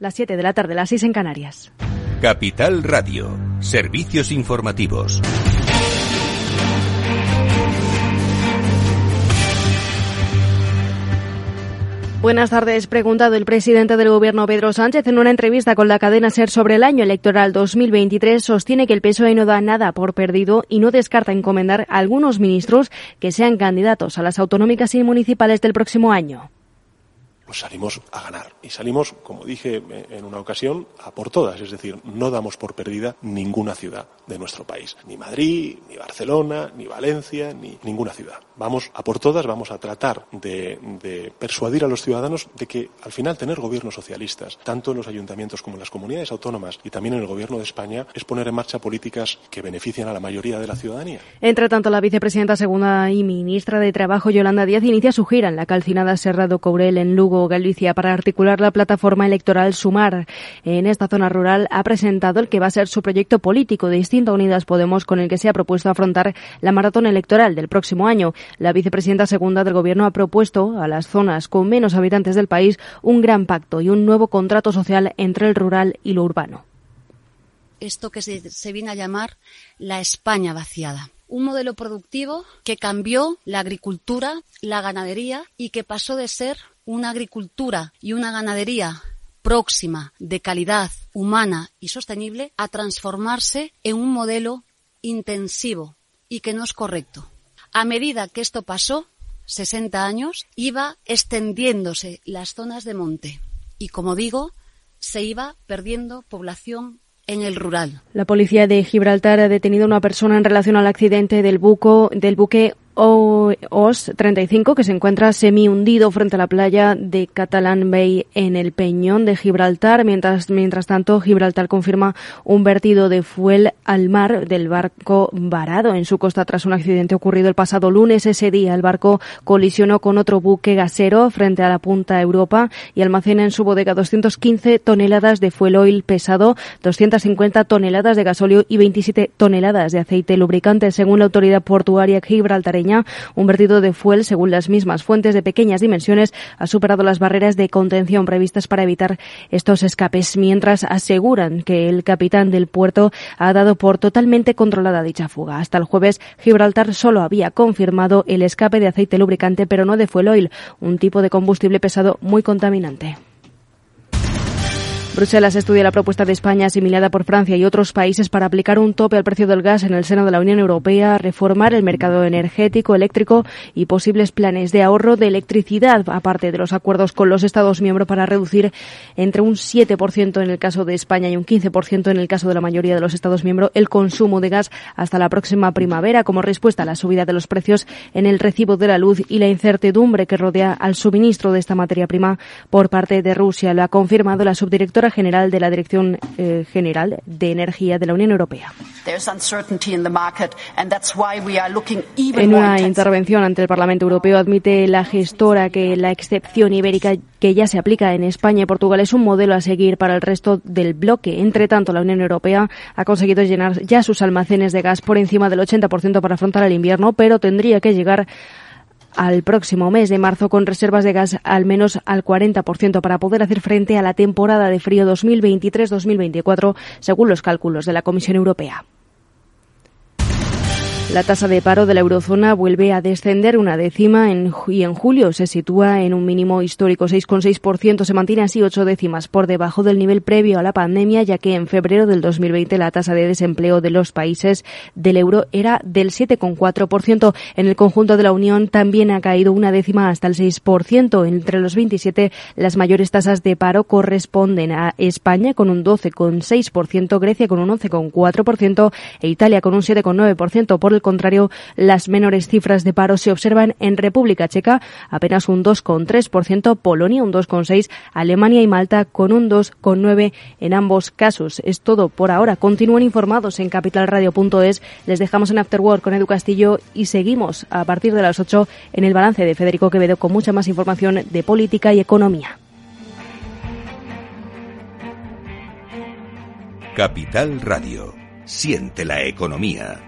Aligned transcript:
Las 0.00 0.14
7 0.14 0.36
de 0.36 0.42
la 0.42 0.52
tarde, 0.52 0.74
las 0.74 0.90
6 0.90 1.02
en 1.04 1.12
Canarias. 1.12 1.72
Capital 2.22 2.84
Radio, 2.84 3.36
servicios 3.60 4.30
informativos. 4.30 5.20
Buenas 12.20 12.50
tardes. 12.50 12.86
Preguntado 12.86 13.34
el 13.34 13.44
presidente 13.44 13.96
del 13.96 14.08
Gobierno, 14.08 14.46
Pedro 14.46 14.72
Sánchez, 14.72 15.06
en 15.06 15.18
una 15.18 15.30
entrevista 15.30 15.74
con 15.74 15.88
la 15.88 15.98
cadena 15.98 16.30
SER 16.30 16.50
sobre 16.50 16.76
el 16.76 16.84
año 16.84 17.04
electoral 17.04 17.52
2023, 17.52 18.42
sostiene 18.42 18.86
que 18.86 18.94
el 18.94 19.00
PSOE 19.00 19.34
no 19.34 19.46
da 19.46 19.60
nada 19.60 19.92
por 19.92 20.14
perdido 20.14 20.64
y 20.68 20.80
no 20.80 20.90
descarta 20.90 21.32
encomendar 21.32 21.86
a 21.88 21.98
algunos 21.98 22.38
ministros 22.40 22.90
que 23.20 23.32
sean 23.32 23.56
candidatos 23.56 24.18
a 24.18 24.22
las 24.22 24.38
autonómicas 24.38 24.94
y 24.94 25.02
municipales 25.02 25.60
del 25.60 25.72
próximo 25.72 26.12
año 26.12 26.50
pues 27.48 27.60
salimos 27.60 27.98
a 28.12 28.20
ganar. 28.20 28.52
Y 28.60 28.68
salimos, 28.68 29.14
como 29.22 29.46
dije 29.46 29.82
en 30.10 30.26
una 30.26 30.38
ocasión, 30.38 30.86
a 30.98 31.12
por 31.12 31.30
todas. 31.30 31.58
Es 31.58 31.70
decir, 31.70 31.98
no 32.04 32.30
damos 32.30 32.58
por 32.58 32.74
perdida 32.74 33.16
ninguna 33.22 33.74
ciudad 33.74 34.06
de 34.26 34.38
nuestro 34.38 34.66
país. 34.66 34.98
Ni 35.06 35.16
Madrid, 35.16 35.78
ni 35.88 35.96
Barcelona, 35.96 36.70
ni 36.76 36.86
Valencia, 36.86 37.54
ni 37.54 37.78
ninguna 37.84 38.12
ciudad. 38.12 38.40
Vamos 38.58 38.90
a 38.94 39.02
por 39.04 39.18
todas, 39.18 39.46
vamos 39.46 39.70
a 39.70 39.78
tratar 39.78 40.26
de, 40.32 40.78
de 41.00 41.32
persuadir 41.38 41.84
a 41.84 41.88
los 41.88 42.02
ciudadanos 42.02 42.48
de 42.58 42.66
que 42.66 42.90
al 43.02 43.12
final 43.12 43.38
tener 43.38 43.60
gobiernos 43.60 43.94
socialistas, 43.94 44.58
tanto 44.64 44.90
en 44.90 44.96
los 44.96 45.08
ayuntamientos 45.08 45.62
como 45.62 45.76
en 45.76 45.80
las 45.80 45.90
comunidades 45.90 46.32
autónomas 46.32 46.80
y 46.82 46.90
también 46.90 47.14
en 47.14 47.20
el 47.20 47.26
gobierno 47.26 47.58
de 47.58 47.62
España, 47.62 48.06
es 48.14 48.24
poner 48.24 48.48
en 48.48 48.54
marcha 48.54 48.78
políticas 48.80 49.38
que 49.50 49.62
benefician 49.62 50.08
a 50.08 50.12
la 50.12 50.20
mayoría 50.20 50.58
de 50.58 50.66
la 50.66 50.76
ciudadanía. 50.76 51.20
Entre 51.40 51.68
tanto, 51.68 51.88
la 51.90 52.00
vicepresidenta 52.00 52.56
segunda 52.56 53.10
y 53.10 53.22
ministra 53.22 53.78
de 53.78 53.92
Trabajo, 53.92 54.30
Yolanda 54.30 54.66
Díaz, 54.66 54.82
inicia 54.82 55.12
su 55.12 55.24
gira 55.24 55.48
en 55.48 55.56
la 55.56 55.66
calcinada 55.66 56.16
Serrado 56.16 56.58
Courel 56.58 56.98
en 56.98 57.14
Lugo 57.14 57.46
Galicia 57.48 57.94
para 57.94 58.12
articular 58.12 58.60
la 58.60 58.72
plataforma 58.72 59.26
electoral 59.26 59.74
Sumar. 59.74 60.26
En 60.64 60.86
esta 60.86 61.08
zona 61.08 61.28
rural 61.28 61.68
ha 61.70 61.82
presentado 61.84 62.40
el 62.40 62.48
que 62.48 62.60
va 62.60 62.66
a 62.66 62.70
ser 62.70 62.88
su 62.88 63.02
proyecto 63.02 63.38
político 63.38 63.88
distinto 63.88 64.32
a 64.32 64.34
Unidas 64.34 64.64
Podemos 64.64 65.04
con 65.04 65.20
el 65.20 65.28
que 65.28 65.38
se 65.38 65.48
ha 65.48 65.52
propuesto 65.52 65.90
afrontar 65.90 66.34
la 66.60 66.72
maratón 66.72 67.06
electoral 67.06 67.54
del 67.54 67.68
próximo 67.68 68.08
año. 68.08 68.34
La 68.58 68.72
vicepresidenta 68.72 69.26
segunda 69.26 69.64
del 69.64 69.74
Gobierno 69.74 70.06
ha 70.06 70.10
propuesto 70.10 70.80
a 70.80 70.88
las 70.88 71.06
zonas 71.06 71.48
con 71.48 71.68
menos 71.68 71.94
habitantes 71.94 72.34
del 72.34 72.48
país 72.48 72.78
un 73.02 73.20
gran 73.20 73.46
pacto 73.46 73.80
y 73.80 73.90
un 73.90 74.06
nuevo 74.06 74.28
contrato 74.28 74.72
social 74.72 75.12
entre 75.16 75.48
el 75.48 75.54
rural 75.54 75.98
y 76.02 76.14
lo 76.14 76.24
urbano. 76.24 76.64
Esto 77.80 78.10
que 78.10 78.22
se, 78.22 78.50
se 78.50 78.72
viene 78.72 78.90
a 78.90 78.94
llamar 78.94 79.36
la 79.78 80.00
España 80.00 80.52
vaciada 80.52 81.10
un 81.28 81.44
modelo 81.44 81.74
productivo 81.74 82.44
que 82.64 82.76
cambió 82.76 83.38
la 83.44 83.60
agricultura, 83.60 84.40
la 84.62 84.80
ganadería 84.80 85.44
y 85.56 85.70
que 85.70 85.84
pasó 85.84 86.16
de 86.16 86.26
ser 86.26 86.56
una 86.86 87.10
agricultura 87.10 87.92
y 88.00 88.14
una 88.14 88.32
ganadería 88.32 89.02
próxima, 89.42 90.12
de 90.18 90.40
calidad, 90.40 90.90
humana 91.12 91.70
y 91.80 91.88
sostenible, 91.88 92.52
a 92.56 92.68
transformarse 92.68 93.72
en 93.84 93.96
un 93.96 94.10
modelo 94.10 94.64
intensivo 95.02 95.96
y 96.28 96.40
que 96.40 96.52
no 96.52 96.64
es 96.64 96.72
correcto. 96.72 97.30
A 97.72 97.84
medida 97.84 98.28
que 98.28 98.40
esto 98.40 98.62
pasó, 98.62 99.06
60 99.46 100.04
años, 100.04 100.46
iba 100.56 100.96
extendiéndose 101.04 102.20
las 102.24 102.54
zonas 102.54 102.84
de 102.84 102.94
monte 102.94 103.40
y, 103.78 103.88
como 103.88 104.14
digo, 104.14 104.52
se 104.98 105.22
iba 105.22 105.56
perdiendo 105.66 106.22
población 106.22 107.00
en 107.26 107.42
el 107.42 107.56
rural. 107.56 108.02
La 108.12 108.24
policía 108.24 108.66
de 108.66 108.82
Gibraltar 108.84 109.38
ha 109.40 109.48
detenido 109.48 109.84
a 109.84 109.86
una 109.86 110.00
persona 110.00 110.36
en 110.36 110.44
relación 110.44 110.76
al 110.76 110.86
accidente 110.86 111.42
del, 111.42 111.58
buco, 111.58 112.10
del 112.12 112.36
buque 112.36 112.74
OS 113.00 114.10
35 114.16 114.74
que 114.74 114.82
se 114.82 114.90
encuentra 114.90 115.32
semi 115.32 115.68
hundido 115.68 116.10
frente 116.10 116.34
a 116.34 116.38
la 116.38 116.48
playa 116.48 116.96
de 116.96 117.28
Catalan 117.28 117.92
Bay 117.92 118.26
en 118.34 118.56
el 118.56 118.72
Peñón 118.72 119.24
de 119.24 119.36
Gibraltar. 119.36 120.04
Mientras, 120.04 120.50
mientras 120.50 120.86
tanto, 120.86 121.20
Gibraltar 121.20 121.68
confirma 121.68 122.16
un 122.42 122.64
vertido 122.64 123.08
de 123.08 123.22
fuel 123.22 123.72
al 123.84 124.08
mar 124.08 124.48
del 124.48 124.68
barco 124.68 125.30
varado 125.32 125.94
en 125.94 126.06
su 126.06 126.18
costa 126.18 126.44
tras 126.44 126.66
un 126.66 126.72
accidente 126.72 127.14
ocurrido 127.14 127.48
el 127.48 127.54
pasado 127.54 127.92
lunes. 127.92 128.26
Ese 128.26 128.50
día 128.50 128.74
el 128.74 128.82
barco 128.82 129.20
colisionó 129.44 130.00
con 130.00 130.18
otro 130.18 130.40
buque 130.40 130.74
gasero 130.74 131.30
frente 131.30 131.62
a 131.62 131.68
la 131.68 131.78
punta 131.78 132.20
Europa 132.20 132.68
y 132.96 133.02
almacena 133.02 133.44
en 133.44 133.52
su 133.52 133.62
bodega 133.62 133.94
215 133.94 134.80
toneladas 134.80 135.38
de 135.38 135.52
fuel 135.52 135.76
oil 135.76 136.02
pesado, 136.02 136.56
250 136.82 137.62
toneladas 137.62 138.16
de 138.16 138.24
gasóleo 138.24 138.64
y 138.68 138.76
27 138.76 139.30
toneladas 139.36 139.92
de 139.92 140.00
aceite 140.00 140.36
lubricante, 140.36 140.90
según 140.90 141.20
la 141.20 141.26
autoridad 141.26 141.62
portuaria 141.62 142.20
gibraltareña 142.20 142.87
un 143.34 143.46
vertido 143.46 143.80
de 143.80 143.92
fuel, 143.92 144.24
según 144.24 144.50
las 144.50 144.68
mismas 144.68 145.02
fuentes 145.02 145.34
de 145.34 145.42
pequeñas 145.42 145.80
dimensiones, 145.80 146.32
ha 146.58 146.66
superado 146.66 147.02
las 147.02 147.18
barreras 147.18 147.56
de 147.56 147.68
contención 147.68 148.24
previstas 148.24 148.68
para 148.68 148.82
evitar 148.82 149.18
estos 149.50 149.82
escapes, 149.82 150.36
mientras 150.36 150.84
aseguran 150.84 151.62
que 151.62 151.88
el 151.88 152.04
capitán 152.04 152.50
del 152.50 152.66
puerto 152.66 153.12
ha 153.36 153.52
dado 153.52 153.76
por 153.76 153.98
totalmente 153.98 154.54
controlada 154.54 155.02
dicha 155.02 155.28
fuga. 155.28 155.58
Hasta 155.58 155.78
el 155.78 155.84
jueves, 155.84 156.20
Gibraltar 156.38 156.94
solo 156.94 157.22
había 157.22 157.50
confirmado 157.50 158.24
el 158.26 158.42
escape 158.42 158.80
de 158.80 158.88
aceite 158.88 159.18
lubricante, 159.18 159.66
pero 159.66 159.84
no 159.84 159.96
de 159.96 160.06
fuel 160.06 160.28
oil, 160.28 160.50
un 160.80 160.98
tipo 160.98 161.22
de 161.22 161.30
combustible 161.30 161.80
pesado 161.80 162.18
muy 162.20 162.42
contaminante. 162.42 163.16
Bruselas 165.18 165.56
estudia 165.56 165.82
la 165.82 165.90
propuesta 165.90 166.24
de 166.24 166.30
España 166.30 166.66
asimilada 166.66 167.10
por 167.10 167.24
Francia 167.24 167.56
y 167.56 167.64
otros 167.64 167.92
países 167.92 168.28
para 168.28 168.46
aplicar 168.46 168.78
un 168.78 168.94
tope 168.94 169.16
al 169.16 169.24
precio 169.24 169.48
del 169.48 169.62
gas 169.62 169.82
en 169.82 169.92
el 169.92 170.04
seno 170.04 170.24
de 170.24 170.30
la 170.30 170.38
Unión 170.38 170.60
Europea, 170.60 171.18
reformar 171.18 171.74
el 171.74 171.82
mercado 171.82 172.22
energético, 172.22 172.94
eléctrico 172.94 173.44
y 173.74 173.86
posibles 173.86 174.30
planes 174.30 174.70
de 174.70 174.84
ahorro 174.84 175.16
de 175.16 175.26
electricidad, 175.26 176.04
aparte 176.06 176.52
de 176.52 176.58
los 176.58 176.72
acuerdos 176.72 177.10
con 177.10 177.30
los 177.30 177.42
Estados 177.42 177.82
miembros 177.82 178.06
para 178.06 178.26
reducir 178.26 178.72
entre 179.16 179.42
un 179.42 179.54
7% 179.54 180.40
en 180.40 180.50
el 180.50 180.58
caso 180.60 180.84
de 180.84 180.94
España 180.94 181.28
y 181.28 181.36
un 181.36 181.44
15% 181.44 182.12
en 182.12 182.18
el 182.18 182.28
caso 182.28 182.46
de 182.46 182.54
la 182.54 182.60
mayoría 182.60 182.94
de 182.94 183.00
los 183.00 183.12
Estados 183.12 183.42
miembros 183.42 183.72
el 183.74 183.88
consumo 183.88 184.40
de 184.40 184.50
gas 184.50 184.70
hasta 184.94 185.18
la 185.18 185.28
próxima 185.28 185.72
primavera 185.72 186.22
como 186.22 186.42
respuesta 186.42 186.84
a 186.84 186.86
la 186.86 186.94
subida 186.94 187.24
de 187.24 187.32
los 187.32 187.48
precios 187.48 187.88
en 188.14 188.26
el 188.26 188.38
recibo 188.38 188.76
de 188.76 188.86
la 188.86 188.98
luz 188.98 189.20
y 189.28 189.40
la 189.40 189.48
incertidumbre 189.48 190.28
que 190.28 190.36
rodea 190.36 190.74
al 190.74 190.94
suministro 190.94 191.50
de 191.50 191.58
esta 191.58 191.74
materia 191.74 192.06
prima 192.06 192.38
por 192.70 192.88
parte 192.88 193.20
de 193.20 193.34
Rusia. 193.34 193.74
Lo 193.74 193.82
ha 193.82 193.88
confirmado 193.88 194.44
la 194.44 194.54
subdirectora 194.54 195.07
general 195.10 195.50
de 195.50 195.60
la 195.60 195.70
Dirección 195.70 196.18
eh, 196.36 196.64
General 196.70 197.20
de 197.26 197.50
Energía 197.50 197.98
de 197.98 198.06
la 198.06 198.14
Unión 198.14 198.30
Europea. 198.30 198.72
En 202.16 202.54
una 202.54 202.80
intervención 202.80 203.42
ante 203.42 203.62
el 203.62 203.68
Parlamento 203.68 204.04
Europeo 204.04 204.38
admite 204.38 204.86
la 204.86 205.04
gestora 205.04 205.70
que 205.70 205.96
la 205.96 206.10
excepción 206.10 206.72
ibérica 206.72 207.14
que 207.38 207.54
ya 207.54 207.66
se 207.66 207.78
aplica 207.78 208.14
en 208.14 208.24
España 208.24 208.64
y 208.64 208.66
Portugal 208.66 209.00
es 209.00 209.12
un 209.12 209.22
modelo 209.22 209.54
a 209.54 209.60
seguir 209.60 209.96
para 209.96 210.14
el 210.14 210.20
resto 210.20 210.60
del 210.64 210.94
bloque. 210.94 211.40
Entre 211.40 211.68
tanto, 211.68 211.92
la 211.92 212.00
Unión 212.00 212.20
Europea 212.20 212.68
ha 212.94 213.04
conseguido 213.04 213.42
llenar 213.42 213.80
ya 213.82 214.02
sus 214.02 214.22
almacenes 214.22 214.72
de 214.72 214.82
gas 214.82 215.00
por 215.00 215.18
encima 215.18 215.48
del 215.48 215.60
80% 215.60 216.20
para 216.20 216.34
afrontar 216.34 216.64
el 216.64 216.72
invierno, 216.72 217.12
pero 217.12 217.38
tendría 217.38 217.80
que 217.80 217.94
llegar 217.94 218.26
al 219.18 219.42
próximo 219.42 219.90
mes 219.90 220.08
de 220.08 220.18
marzo 220.18 220.48
con 220.48 220.64
reservas 220.64 221.04
de 221.04 221.12
gas 221.12 221.38
al 221.42 221.64
menos 221.64 221.98
al 222.06 222.24
40% 222.24 223.00
para 223.00 223.18
poder 223.18 223.42
hacer 223.42 223.60
frente 223.60 223.98
a 223.98 224.02
la 224.02 224.14
temporada 224.14 224.70
de 224.70 224.78
frío 224.78 225.12
2023-2024, 225.12 226.76
según 227.00 227.28
los 227.28 227.42
cálculos 227.42 227.84
de 227.84 227.92
la 227.92 228.02
Comisión 228.02 228.36
Europea. 228.36 228.84
La 231.14 231.22
tasa 231.22 231.48
de 231.48 231.62
paro 231.62 231.86
de 231.86 231.94
la 231.94 232.00
eurozona 232.00 232.52
vuelve 232.52 232.92
a 232.92 233.00
descender 233.00 233.56
una 233.56 233.78
décima 233.78 234.30
y 234.30 234.82
en 234.82 234.92
julio 234.92 235.32
se 235.32 235.46
sitúa 235.46 236.02
en 236.02 236.12
un 236.12 236.26
mínimo 236.26 236.60
histórico 236.60 237.06
6,6%. 237.06 238.04
Se 238.04 238.12
mantiene 238.12 238.42
así 238.42 238.62
ocho 238.62 238.84
décimas 238.84 239.26
por 239.26 239.46
debajo 239.46 239.82
del 239.82 239.98
nivel 239.98 240.20
previo 240.20 240.58
a 240.58 240.62
la 240.62 240.74
pandemia, 240.74 241.22
ya 241.22 241.38
que 241.38 241.54
en 241.54 241.66
febrero 241.66 242.06
del 242.06 242.20
2020 242.20 242.76
la 242.76 242.90
tasa 242.90 243.14
de 243.14 243.26
desempleo 243.26 243.80
de 243.80 243.88
los 243.88 244.12
países 244.12 244.66
del 244.94 245.16
euro 245.16 245.46
era 245.50 245.80
del 245.82 246.10
7,4%. 246.10 247.34
En 247.56 247.68
el 247.68 247.74
conjunto 247.74 248.18
de 248.18 248.24
la 248.24 248.32
Unión 248.32 248.68
también 248.68 249.10
ha 249.10 249.22
caído 249.22 249.52
una 249.52 249.72
décima 249.72 250.10
hasta 250.10 250.26
el 250.26 250.34
6%. 250.34 251.26
Entre 251.26 251.58
los 251.58 251.74
27, 251.74 252.32
las 252.54 252.76
mayores 252.76 253.10
tasas 253.10 253.42
de 253.42 253.56
paro 253.56 253.84
corresponden 253.84 254.72
a 254.72 254.94
España 254.98 255.54
con 255.54 255.70
un 255.70 255.84
12,6%, 255.84 257.18
Grecia 257.18 257.48
con 257.48 257.60
un 257.60 257.70
11,4% 257.70 258.92
e 259.22 259.28
Italia 259.28 259.62
con 259.62 259.72
un 259.72 259.80
7,9%. 259.80 260.78
Por 260.78 260.97
el 260.98 261.02
contrario, 261.02 261.50
las 261.76 262.08
menores 262.08 262.48
cifras 262.48 262.82
de 262.82 262.92
paro 262.92 263.16
se 263.16 263.30
observan 263.30 263.76
en 263.78 263.96
República 263.96 264.48
Checa, 264.48 264.82
apenas 265.10 265.48
un 265.48 265.62
2,3%, 265.62 266.76
Polonia 266.76 267.22
un 267.22 267.32
2,6%, 267.32 267.88
Alemania 268.12 268.62
y 268.62 268.66
Malta 268.66 269.04
con 269.04 269.32
un 269.32 269.48
2,9% 269.48 270.32
en 270.60 270.74
ambos 270.74 271.10
casos. 271.10 271.62
Es 271.64 271.80
todo 271.80 272.08
por 272.08 272.30
ahora. 272.30 272.56
Continúen 272.56 273.04
informados 273.04 273.60
en 273.60 273.68
capitalradio.es. 273.68 274.82
Les 275.06 275.18
dejamos 275.18 275.50
en 275.50 275.58
Afterwork 275.58 276.02
con 276.02 276.14
Edu 276.14 276.26
Castillo 276.26 276.80
y 276.94 277.06
seguimos 277.06 277.66
a 277.70 277.84
partir 277.84 278.12
de 278.12 278.22
las 278.22 278.40
8 278.40 278.66
en 278.92 279.04
el 279.04 279.14
balance 279.14 279.44
de 279.44 279.54
Federico 279.54 279.90
Quevedo 279.90 280.16
con 280.16 280.32
mucha 280.32 280.52
más 280.52 280.66
información 280.66 281.20
de 281.30 281.42
política 281.44 281.94
y 281.94 282.00
economía. 282.00 282.58
Capital 286.96 287.60
Radio. 287.60 288.12
Siente 288.44 289.04
la 289.04 289.22
economía. 289.22 290.07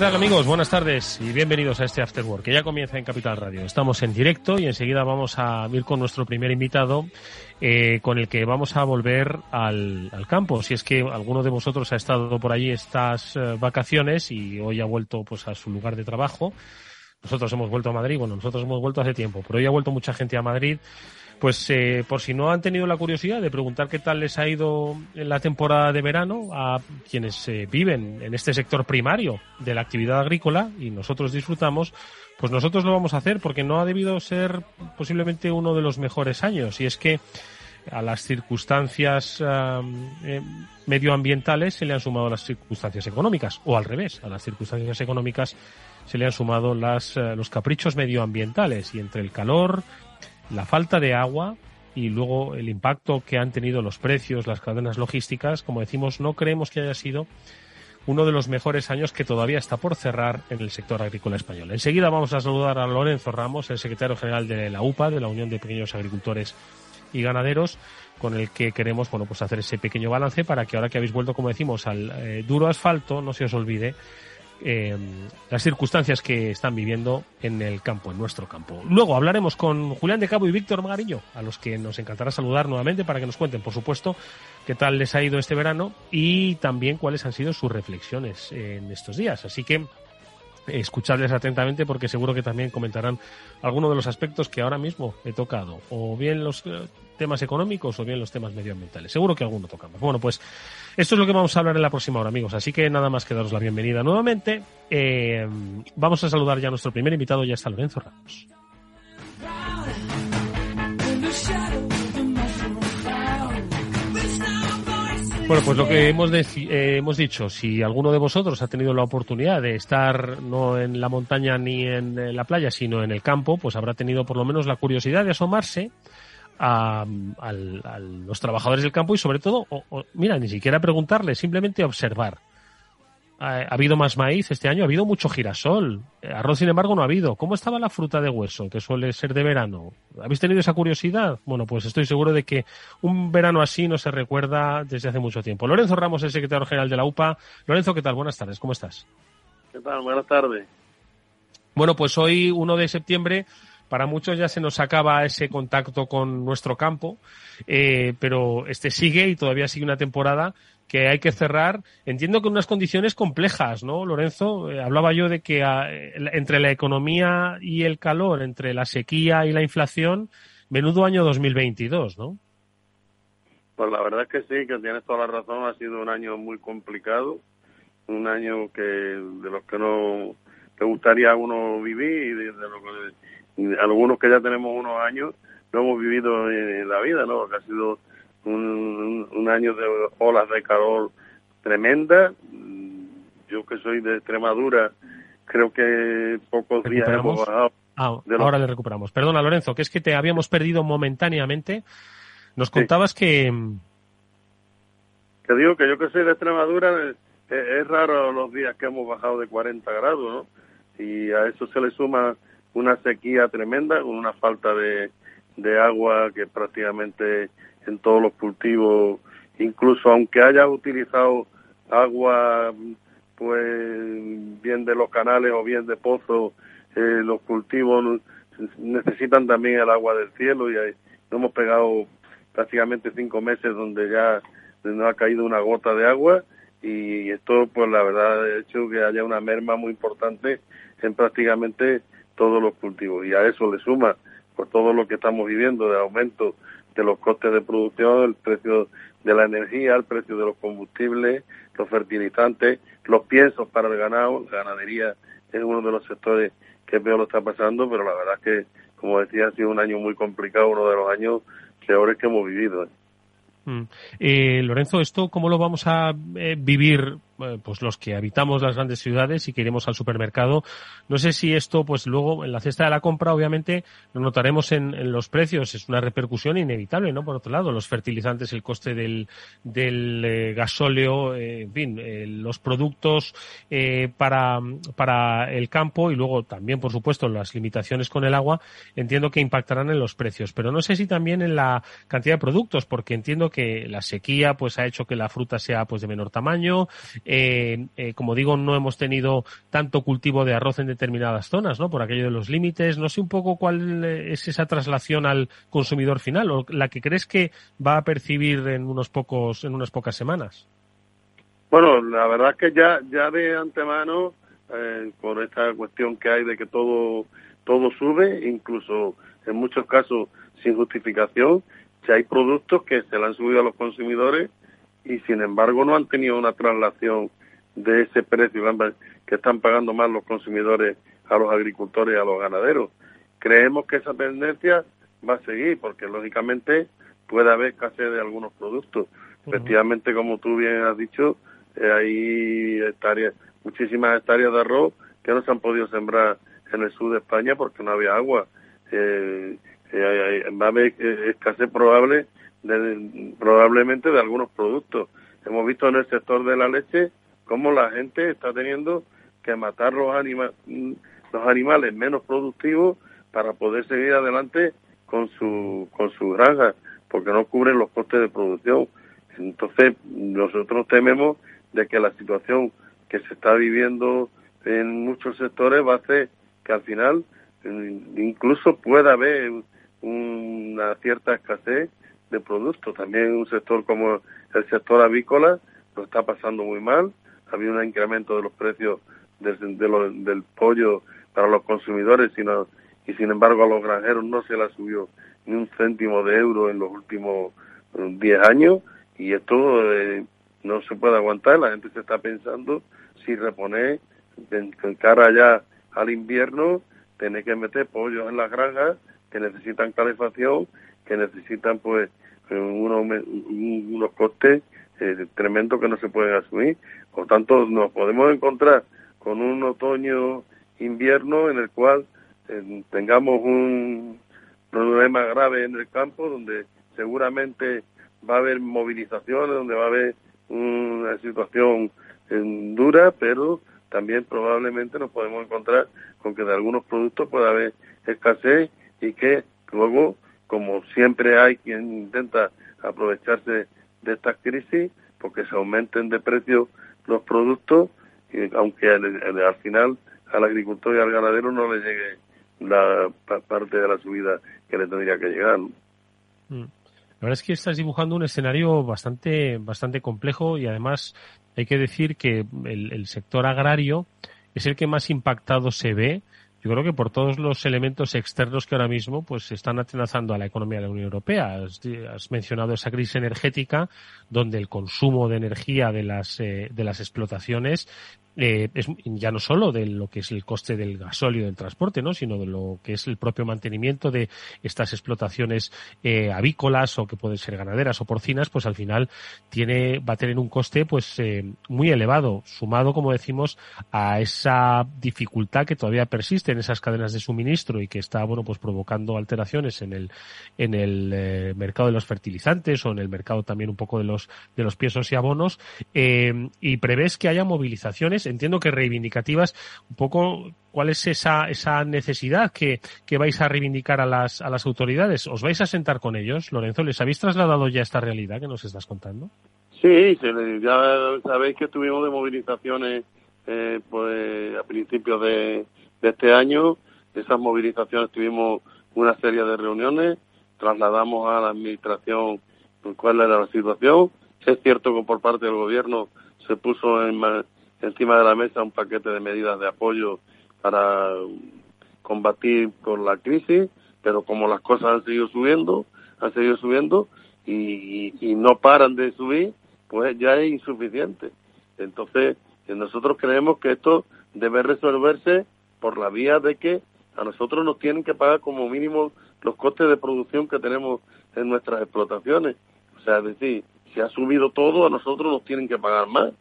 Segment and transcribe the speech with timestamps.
[0.00, 0.46] Tal amigos?
[0.46, 3.60] Buenas tardes y bienvenidos a este After Work que ya comienza en Capital Radio.
[3.66, 7.04] Estamos en directo y enseguida vamos a ir con nuestro primer invitado
[7.60, 10.62] eh, con el que vamos a volver al, al, campo.
[10.62, 14.80] Si es que alguno de vosotros ha estado por allí estas eh, vacaciones y hoy
[14.80, 16.54] ha vuelto pues a su lugar de trabajo.
[17.22, 19.90] Nosotros hemos vuelto a Madrid, bueno, nosotros hemos vuelto hace tiempo, pero hoy ha vuelto
[19.90, 20.78] mucha gente a Madrid
[21.40, 24.46] pues eh, por si no han tenido la curiosidad de preguntar qué tal les ha
[24.46, 29.74] ido en la temporada de verano a quienes eh, viven en este sector primario de
[29.74, 31.94] la actividad agrícola y nosotros disfrutamos,
[32.38, 34.62] pues nosotros lo vamos a hacer porque no ha debido ser
[34.98, 36.78] posiblemente uno de los mejores años.
[36.82, 37.20] Y es que
[37.90, 40.42] a las circunstancias eh,
[40.86, 45.56] medioambientales se le han sumado las circunstancias económicas o al revés, a las circunstancias económicas
[46.04, 48.94] se le han sumado las, los caprichos medioambientales.
[48.94, 49.84] Y entre el calor,
[50.50, 51.56] la falta de agua
[51.94, 56.34] y luego el impacto que han tenido los precios, las cadenas logísticas, como decimos, no
[56.34, 57.26] creemos que haya sido
[58.06, 61.70] uno de los mejores años que todavía está por cerrar en el sector agrícola español.
[61.70, 65.28] Enseguida vamos a saludar a Lorenzo Ramos, el secretario general de la UPA, de la
[65.28, 66.54] Unión de Pequeños Agricultores
[67.12, 67.78] y Ganaderos,
[68.18, 71.12] con el que queremos bueno pues hacer ese pequeño balance para que ahora que habéis
[71.12, 73.94] vuelto, como decimos, al eh, duro asfalto, no se os olvide
[74.62, 74.96] eh,
[75.50, 78.82] las circunstancias que están viviendo en el campo, en nuestro campo.
[78.88, 82.68] Luego hablaremos con Julián de Cabo y Víctor Magariño, a los que nos encantará saludar
[82.68, 84.16] nuevamente para que nos cuenten, por supuesto,
[84.66, 88.90] qué tal les ha ido este verano y también cuáles han sido sus reflexiones en
[88.92, 89.44] estos días.
[89.44, 89.86] Así que
[90.66, 93.18] escucharles atentamente porque seguro que también comentarán
[93.62, 96.86] algunos de los aspectos que ahora mismo he tocado, o bien los eh,
[97.20, 99.12] temas económicos o bien los temas medioambientales.
[99.12, 100.00] Seguro que alguno tocamos.
[100.00, 100.40] Bueno, pues
[100.96, 102.54] esto es lo que vamos a hablar en la próxima hora, amigos.
[102.54, 104.62] Así que nada más que daros la bienvenida nuevamente.
[104.88, 105.46] Eh,
[105.96, 108.46] vamos a saludar ya a nuestro primer invitado, ya está Lorenzo Ramos.
[115.46, 119.02] Bueno, pues lo que hemos, eh, hemos dicho, si alguno de vosotros ha tenido la
[119.02, 123.58] oportunidad de estar no en la montaña ni en la playa, sino en el campo,
[123.58, 125.90] pues habrá tenido por lo menos la curiosidad de asomarse
[126.60, 127.04] a,
[128.00, 129.66] los trabajadores del campo y sobre todo,
[130.14, 132.38] mira, ni siquiera preguntarles, simplemente observar
[133.40, 136.02] ha, habido más maíz este año, ha habido mucho girasol.
[136.20, 137.36] Eh, arroz, sin embargo, no ha habido.
[137.36, 139.92] ¿Cómo estaba la fruta de hueso, que suele ser de verano?
[140.22, 141.38] ¿Habéis tenido esa curiosidad?
[141.46, 142.66] Bueno, pues estoy seguro de que
[143.00, 145.66] un verano así no se recuerda desde hace mucho tiempo.
[145.66, 147.38] Lorenzo Ramos, el secretario general de la UPA.
[147.66, 148.14] Lorenzo, ¿qué tal?
[148.14, 149.06] Buenas tardes, ¿cómo estás?
[149.72, 150.02] ¿Qué tal?
[150.02, 150.66] Buenas tardes.
[151.74, 153.46] Bueno, pues hoy, 1 de septiembre,
[153.90, 157.18] para muchos ya se nos acaba ese contacto con nuestro campo,
[157.66, 160.54] eh, pero este sigue y todavía sigue una temporada
[160.88, 164.70] que hay que cerrar, entiendo que en unas condiciones complejas, ¿no, Lorenzo?
[164.70, 165.88] Eh, hablaba yo de que ah,
[166.32, 170.30] entre la economía y el calor, entre la sequía y la inflación,
[170.68, 172.38] menudo año 2022, ¿no?
[173.76, 176.36] Pues la verdad es que sí, que tienes toda la razón, ha sido un año
[176.36, 177.40] muy complicado,
[178.06, 180.36] un año que de los que no
[180.80, 183.14] te gustaría a uno vivir y de, lo que
[183.80, 185.34] algunos que ya tenemos unos años
[185.72, 187.48] lo hemos vivido en, la vida, ¿no?
[187.48, 187.98] Que ha sido
[188.44, 189.84] un, año de
[190.18, 191.10] olas de calor
[191.62, 192.32] tremenda.
[193.48, 194.92] Yo que soy de Extremadura,
[195.44, 197.72] creo que pocos días hemos bajado.
[197.96, 199.12] Ah, ahora le recuperamos.
[199.12, 201.84] Perdona, Lorenzo, que es que te habíamos perdido momentáneamente.
[202.56, 203.52] Nos contabas que...
[205.46, 207.14] Te digo que yo que soy de Extremadura,
[207.48, 211.04] es, raro los días que hemos bajado de 40 grados, ¿no?
[211.04, 212.36] Y a eso se le suma
[212.74, 215.10] una sequía tremenda, con una falta de,
[215.56, 217.50] de agua que prácticamente
[217.86, 219.20] en todos los cultivos,
[219.58, 221.46] incluso aunque haya utilizado
[221.90, 222.72] agua
[223.36, 226.52] pues bien de los canales o bien de pozos,
[226.94, 228.20] eh, los cultivos
[228.78, 230.92] necesitan también el agua del cielo y ahí,
[231.30, 232.06] hemos pegado
[232.52, 234.42] prácticamente cinco meses donde ya
[234.84, 236.44] no ha caído una gota de agua
[236.82, 240.60] y esto pues la verdad ha hecho que haya una merma muy importante
[241.02, 242.02] en prácticamente
[242.40, 244.16] todos los cultivos y a eso le suma
[244.56, 246.54] por todo lo que estamos viviendo de aumento
[246.96, 248.88] de los costes de producción, el precio
[249.24, 251.44] de la energía, el precio de los combustibles,
[251.76, 255.16] los fertilizantes, los piensos para el ganado, la ganadería
[255.52, 256.52] es uno de los sectores
[256.86, 258.66] que peor lo está pasando, pero la verdad es que,
[258.96, 261.42] como decía, ha sido un año muy complicado, uno de los años
[261.86, 262.84] peores que hemos vivido.
[262.84, 262.88] ¿eh?
[263.66, 263.82] Mm.
[264.18, 267.18] Eh, Lorenzo, ¿esto cómo lo vamos a eh, vivir
[267.62, 270.62] pues los que habitamos las grandes ciudades y que iremos al supermercado.
[271.08, 274.72] No sé si esto, pues luego en la cesta de la compra, obviamente, lo notaremos
[274.72, 275.74] en, los precios.
[275.74, 277.24] Es una repercusión inevitable, ¿no?
[277.24, 279.28] Por otro lado, los fertilizantes, el coste del,
[279.62, 283.34] del eh, gasóleo, eh, en fin, los productos
[284.16, 284.60] para,
[284.96, 288.60] para el campo y luego también, por supuesto, las limitaciones con el agua,
[288.96, 290.52] entiendo que impactarán en los precios.
[290.52, 294.54] Pero no sé si también en la cantidad de productos, porque entiendo que la sequía,
[294.54, 296.88] pues ha hecho que la fruta sea, pues de menor tamaño,
[297.32, 301.88] eh, eh, como digo, no hemos tenido tanto cultivo de arroz en determinadas zonas, ¿no?
[301.88, 302.98] Por aquello de los límites.
[302.98, 307.26] No sé un poco cuál es esa traslación al consumidor final o la que crees
[307.26, 307.52] que
[307.86, 310.68] va a percibir en unos pocos, en unas pocas semanas.
[311.70, 314.34] Bueno, la verdad es que ya, ya de antemano,
[314.74, 317.26] eh, por esta cuestión que hay de que todo,
[317.62, 319.14] todo sube, incluso
[319.46, 320.28] en muchos casos
[320.64, 321.62] sin justificación,
[322.04, 324.50] si hay productos que se le han subido a los consumidores
[325.04, 327.30] y sin embargo no han tenido una traslación
[327.74, 328.62] de ese precio
[329.26, 330.96] que están pagando más los consumidores
[331.28, 332.90] a los agricultores y a los ganaderos.
[333.38, 334.84] Creemos que esa tendencia
[335.26, 336.88] va a seguir porque lógicamente
[337.28, 339.06] puede haber escasez de algunos productos.
[339.46, 341.36] Efectivamente, como tú bien has dicho,
[341.76, 344.92] eh, hay hectáreas, muchísimas hectáreas de arroz
[345.22, 346.38] que no se han podido sembrar
[346.72, 348.46] en el sur de España porque no había agua.
[348.92, 349.56] Eh,
[349.92, 352.26] eh, va a haber escasez probable
[353.38, 355.08] probablemente de algunos productos.
[355.46, 357.10] Hemos visto en el sector de la leche
[357.44, 359.02] cómo la gente está teniendo
[359.42, 362.98] que matar los, anima los animales menos productivos
[363.32, 364.72] para poder seguir adelante
[365.06, 366.74] con su, con su granja,
[367.08, 368.88] porque no cubren los costes de producción.
[369.38, 371.36] Entonces, nosotros tememos
[371.72, 372.72] de que la situación
[373.08, 374.28] que se está viviendo
[374.64, 376.28] en muchos sectores va a hacer
[376.64, 377.24] que al final
[377.64, 379.50] eh, incluso pueda haber
[380.02, 381.90] una cierta escasez
[382.30, 382.94] de productos.
[382.94, 384.20] También un sector como
[384.54, 385.58] el sector avícola
[385.96, 387.12] lo está pasando muy mal.
[387.50, 389.00] Había un incremento de los precios
[389.40, 389.78] del,
[390.24, 391.02] del pollo
[391.34, 392.68] para los consumidores sino,
[393.06, 395.08] y sin embargo a los granjeros no se le subió
[395.46, 397.52] ni un céntimo de euro en los últimos
[397.94, 398.80] 10 eh, años
[399.18, 400.24] y esto eh,
[400.62, 401.58] no se puede aguantar.
[401.58, 402.82] La gente se está pensando
[403.24, 404.00] si reponer
[404.50, 406.82] en, cara ya al invierno,
[407.18, 408.96] tener que meter pollos en las granjas
[409.30, 410.66] que necesitan calefacción,
[411.10, 412.08] que necesitan pues
[412.50, 414.62] unos, unos costes
[415.00, 416.76] eh, tremendos que no se pueden asumir.
[417.12, 418.84] Por tanto, nos podemos encontrar
[419.18, 422.06] con un otoño-invierno en el cual
[422.48, 424.20] eh, tengamos un
[424.70, 426.64] problema grave en el campo, donde
[426.94, 427.82] seguramente
[428.28, 430.14] va a haber movilizaciones, donde va a haber
[430.48, 431.90] una situación
[432.30, 432.40] eh,
[432.76, 435.88] dura, pero también probablemente nos podemos encontrar
[436.18, 437.74] con que de algunos productos pueda haber
[438.06, 440.16] escasez y que luego
[440.50, 442.50] como siempre hay quien intenta
[442.82, 443.68] aprovecharse
[444.02, 444.90] de estas crisis
[445.20, 446.68] porque se aumenten de precio
[447.06, 447.88] los productos,
[448.32, 449.96] y aunque al, final
[450.32, 452.18] al agricultor y al ganadero no le llegue
[452.58, 453.08] la
[453.46, 455.60] parte de la subida que le tendría que llegar.
[456.48, 456.62] Mm.
[456.62, 461.14] La verdad es que estás dibujando un escenario bastante, bastante complejo y además
[461.56, 464.06] hay que decir que el, el sector agrario
[464.54, 466.22] es el que más impactado se ve
[466.62, 470.38] yo creo que por todos los elementos externos que ahora mismo pues están atenazando a
[470.38, 471.58] la economía de la Unión Europea.
[472.14, 473.88] Has, mencionado esa crisis energética
[474.28, 477.88] donde el consumo de energía de las, eh, de las explotaciones
[478.36, 482.02] eh, es ya no solo de lo que es el coste del gasóleo del transporte,
[482.02, 482.14] ¿no?
[482.14, 484.28] sino de lo que es el propio mantenimiento de
[484.62, 485.72] estas explotaciones
[486.02, 489.08] eh, avícolas o que pueden ser ganaderas o porcinas, pues al final
[489.48, 493.58] tiene va a tener un coste pues eh, muy elevado, sumado como decimos
[493.90, 498.44] a esa dificultad que todavía persiste en esas cadenas de suministro y que está bueno
[498.44, 500.10] pues provocando alteraciones en el
[500.58, 504.04] en el eh, mercado de los fertilizantes o en el mercado también un poco de
[504.04, 505.58] los de los piensos y abonos
[505.94, 509.54] eh, y prevés que haya movilizaciones entiendo que reivindicativas,
[509.88, 514.50] un poco cuál es esa, esa necesidad que, que vais a reivindicar a las, a
[514.50, 515.26] las autoridades.
[515.26, 516.82] ¿Os vais a sentar con ellos, Lorenzo?
[516.82, 519.30] ¿Les habéis trasladado ya esta realidad que nos estás contando?
[519.80, 520.18] Sí,
[520.62, 523.04] ya sabéis que tuvimos de movilizaciones
[523.46, 525.64] eh, pues, a principios de,
[526.02, 526.76] de este año.
[527.14, 528.62] Esas movilizaciones tuvimos
[528.94, 530.18] una serie de reuniones,
[530.58, 532.40] trasladamos a la administración
[532.96, 534.10] cuál era la situación.
[534.44, 536.08] Es cierto que por parte del gobierno
[536.46, 537.20] se puso en,
[537.82, 540.20] encima de la mesa un paquete de medidas de apoyo
[540.60, 541.10] para
[542.02, 543.68] combatir con la crisis.
[544.02, 545.84] pero como las cosas han seguido subiendo,
[546.20, 547.08] han seguido subiendo
[547.46, 549.52] y, y no paran de subir,
[549.88, 551.30] pues ya es insuficiente.
[551.76, 552.36] Entonces,
[552.68, 555.46] nosotros creemos que esto debe resolverse
[555.80, 556.82] por la vía de que
[557.16, 561.00] a nosotros nos tienen que pagar como mínimo los costes de producción que tenemos
[561.34, 562.56] en nuestras explotaciones.
[562.98, 566.32] O sea, es decir, si ha subido todo, a nosotros nos tienen que pagar más.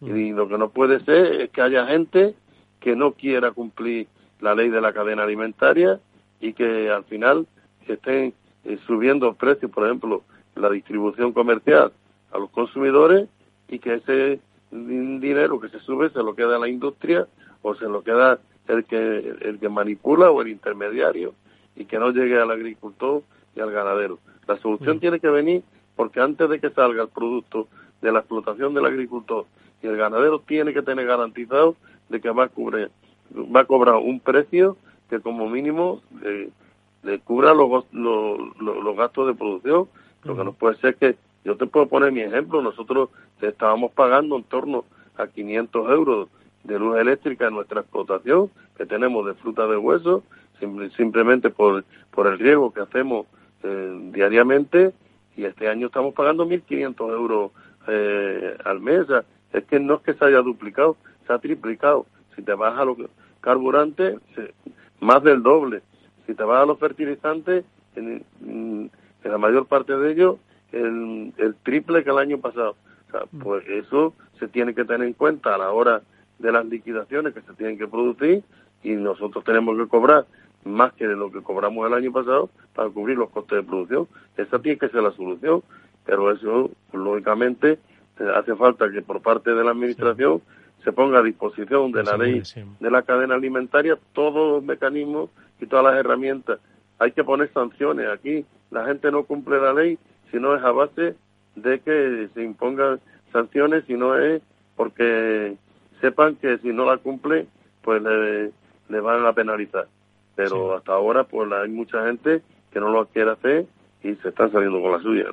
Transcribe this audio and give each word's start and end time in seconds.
Y 0.00 0.32
lo 0.32 0.48
que 0.48 0.58
no 0.58 0.70
puede 0.70 1.00
ser 1.04 1.40
es 1.40 1.50
que 1.50 1.62
haya 1.62 1.86
gente 1.86 2.34
que 2.80 2.94
no 2.94 3.12
quiera 3.12 3.52
cumplir 3.52 4.06
la 4.40 4.54
ley 4.54 4.68
de 4.68 4.80
la 4.80 4.92
cadena 4.92 5.22
alimentaria 5.22 6.00
y 6.40 6.52
que 6.52 6.90
al 6.90 7.04
final 7.04 7.46
estén 7.88 8.34
eh, 8.64 8.78
subiendo 8.86 9.32
precios, 9.34 9.70
por 9.70 9.84
ejemplo, 9.86 10.22
la 10.56 10.70
distribución 10.70 11.32
comercial 11.32 11.92
a 12.32 12.38
los 12.38 12.50
consumidores 12.50 13.28
y 13.68 13.78
que 13.78 13.94
ese 13.94 14.40
dinero 14.70 15.60
que 15.60 15.68
se 15.68 15.80
sube 15.80 16.10
se 16.10 16.22
lo 16.22 16.34
queda 16.34 16.56
a 16.56 16.58
la 16.58 16.68
industria 16.68 17.26
o 17.62 17.74
se 17.74 17.86
lo 17.86 18.02
queda 18.02 18.40
el 18.68 18.84
que 18.84 19.34
el 19.40 19.58
que 19.58 19.68
manipula 19.68 20.30
o 20.30 20.42
el 20.42 20.48
intermediario 20.48 21.34
y 21.76 21.84
que 21.84 21.98
no 21.98 22.10
llegue 22.10 22.38
al 22.38 22.50
agricultor 22.50 23.22
y 23.54 23.60
al 23.60 23.70
ganadero. 23.70 24.18
La 24.46 24.58
solución 24.58 25.00
tiene 25.00 25.20
que 25.20 25.28
venir 25.28 25.62
porque 25.96 26.20
antes 26.20 26.48
de 26.48 26.60
que 26.60 26.70
salga 26.70 27.02
el 27.02 27.08
producto 27.08 27.68
de 28.02 28.12
la 28.12 28.20
explotación 28.20 28.74
del 28.74 28.86
agricultor 28.86 29.46
y 29.84 29.86
el 29.86 29.98
ganadero 29.98 30.38
tiene 30.40 30.72
que 30.72 30.80
tener 30.80 31.06
garantizado 31.06 31.76
de 32.08 32.18
que 32.20 32.30
va 32.30 32.44
a 32.44 32.48
cubrir, 32.48 32.90
va 33.34 33.60
a 33.60 33.64
cobrar 33.66 33.96
un 33.96 34.18
precio 34.18 34.78
que 35.10 35.20
como 35.20 35.46
mínimo 35.48 36.00
le, 37.02 37.18
cubra 37.20 37.52
los, 37.52 37.84
los, 37.92 38.96
gastos 38.96 39.26
de 39.26 39.34
producción. 39.34 39.86
Lo 40.22 40.36
que 40.36 40.44
no 40.44 40.54
puede 40.54 40.76
ser 40.76 40.96
que, 40.96 41.16
yo 41.44 41.58
te 41.58 41.66
puedo 41.66 41.86
poner 41.86 42.12
mi 42.12 42.22
ejemplo, 42.22 42.62
nosotros 42.62 43.10
estábamos 43.42 43.92
pagando 43.92 44.36
en 44.36 44.44
torno 44.44 44.86
a 45.18 45.26
500 45.26 45.90
euros 45.90 46.28
de 46.62 46.78
luz 46.78 46.96
eléctrica 46.96 47.48
en 47.48 47.54
nuestra 47.54 47.82
explotación 47.82 48.50
que 48.78 48.86
tenemos 48.86 49.26
de 49.26 49.34
fruta 49.34 49.66
de 49.66 49.76
hueso, 49.76 50.24
simplemente 50.96 51.50
por, 51.50 51.84
por 52.10 52.26
el 52.26 52.38
riego 52.38 52.72
que 52.72 52.80
hacemos 52.80 53.26
eh, 53.62 54.10
diariamente 54.14 54.94
y 55.36 55.44
este 55.44 55.68
año 55.68 55.88
estamos 55.88 56.14
pagando 56.14 56.46
1.500 56.46 57.12
euros 57.12 57.50
eh, 57.86 58.56
al 58.64 58.80
mes. 58.80 59.06
Es 59.54 59.64
que 59.64 59.80
no 59.80 59.94
es 59.94 60.00
que 60.02 60.14
se 60.14 60.24
haya 60.24 60.42
duplicado, 60.42 60.96
se 61.26 61.32
ha 61.32 61.38
triplicado. 61.38 62.06
Si 62.36 62.42
te 62.42 62.52
vas 62.54 62.76
a 62.78 62.84
los 62.84 62.98
carburantes, 63.40 64.16
más 65.00 65.22
del 65.22 65.42
doble. 65.42 65.82
Si 66.26 66.34
te 66.34 66.42
vas 66.42 66.62
a 66.62 66.66
los 66.66 66.78
fertilizantes, 66.78 67.64
en, 67.94 68.90
la 69.22 69.38
mayor 69.38 69.66
parte 69.66 69.96
de 69.96 70.12
ellos, 70.12 70.36
el, 70.72 71.32
el, 71.38 71.54
triple 71.62 72.04
que 72.04 72.10
el 72.10 72.18
año 72.18 72.38
pasado. 72.38 72.76
O 73.08 73.10
sea, 73.10 73.20
mm. 73.30 73.38
pues 73.38 73.64
eso 73.68 74.12
se 74.38 74.48
tiene 74.48 74.74
que 74.74 74.84
tener 74.84 75.06
en 75.06 75.14
cuenta 75.14 75.54
a 75.54 75.58
la 75.58 75.70
hora 75.70 76.02
de 76.38 76.52
las 76.52 76.66
liquidaciones 76.66 77.32
que 77.32 77.40
se 77.40 77.54
tienen 77.54 77.78
que 77.78 77.86
producir 77.86 78.42
y 78.82 78.90
nosotros 78.90 79.44
tenemos 79.44 79.78
que 79.78 79.88
cobrar 79.88 80.26
más 80.64 80.92
que 80.94 81.06
de 81.06 81.16
lo 81.16 81.30
que 81.30 81.42
cobramos 81.42 81.86
el 81.86 81.94
año 81.94 82.12
pasado 82.12 82.50
para 82.74 82.90
cubrir 82.90 83.16
los 83.16 83.30
costes 83.30 83.58
de 83.58 83.62
producción. 83.62 84.08
Esa 84.36 84.58
tiene 84.58 84.78
que 84.78 84.88
ser 84.88 85.02
la 85.02 85.12
solución, 85.12 85.62
pero 86.04 86.30
eso, 86.30 86.70
lógicamente, 86.92 87.78
hace 88.34 88.54
falta 88.54 88.90
que 88.90 89.02
por 89.02 89.20
parte 89.20 89.54
de 89.54 89.64
la 89.64 89.72
Administración 89.72 90.42
se 90.82 90.92
ponga 90.92 91.18
a 91.18 91.22
disposición 91.22 91.92
de 91.92 92.02
la 92.02 92.16
ley 92.16 92.42
de 92.80 92.90
la 92.90 93.02
cadena 93.02 93.34
alimentaria 93.34 93.98
todos 94.12 94.52
los 94.52 94.62
mecanismos 94.62 95.30
y 95.60 95.66
todas 95.66 95.86
las 95.86 95.96
herramientas. 95.96 96.60
Hay 96.98 97.12
que 97.12 97.24
poner 97.24 97.52
sanciones. 97.52 98.08
Aquí 98.08 98.44
la 98.70 98.84
gente 98.84 99.10
no 99.10 99.24
cumple 99.24 99.60
la 99.60 99.72
ley 99.72 99.98
si 100.30 100.38
no 100.38 100.54
es 100.54 100.62
a 100.62 100.72
base 100.72 101.16
de 101.56 101.80
que 101.80 102.28
se 102.34 102.42
impongan 102.42 103.00
sanciones, 103.32 103.84
si 103.86 103.94
no 103.94 104.18
es 104.18 104.42
porque 104.76 105.56
sepan 106.00 106.36
que 106.36 106.58
si 106.58 106.68
no 106.68 106.84
la 106.84 106.98
cumple, 106.98 107.46
pues 107.82 108.02
le, 108.02 108.52
le 108.88 109.00
van 109.00 109.24
a 109.24 109.32
penalizar 109.32 109.86
pero 110.34 110.76
hasta 110.76 110.92
ahora 110.92 111.24
pues 111.24 111.50
hay 111.52 111.68
mucha 111.68 112.04
gente 112.06 112.42
que 112.72 112.80
no 112.80 112.90
lo 112.90 113.06
quiere 113.06 113.32
hacer 113.32 113.66
y 114.02 114.14
se 114.16 114.28
están 114.28 114.50
saliendo 114.52 114.80
con 114.82 114.92
la 114.92 115.00
suya. 115.00 115.26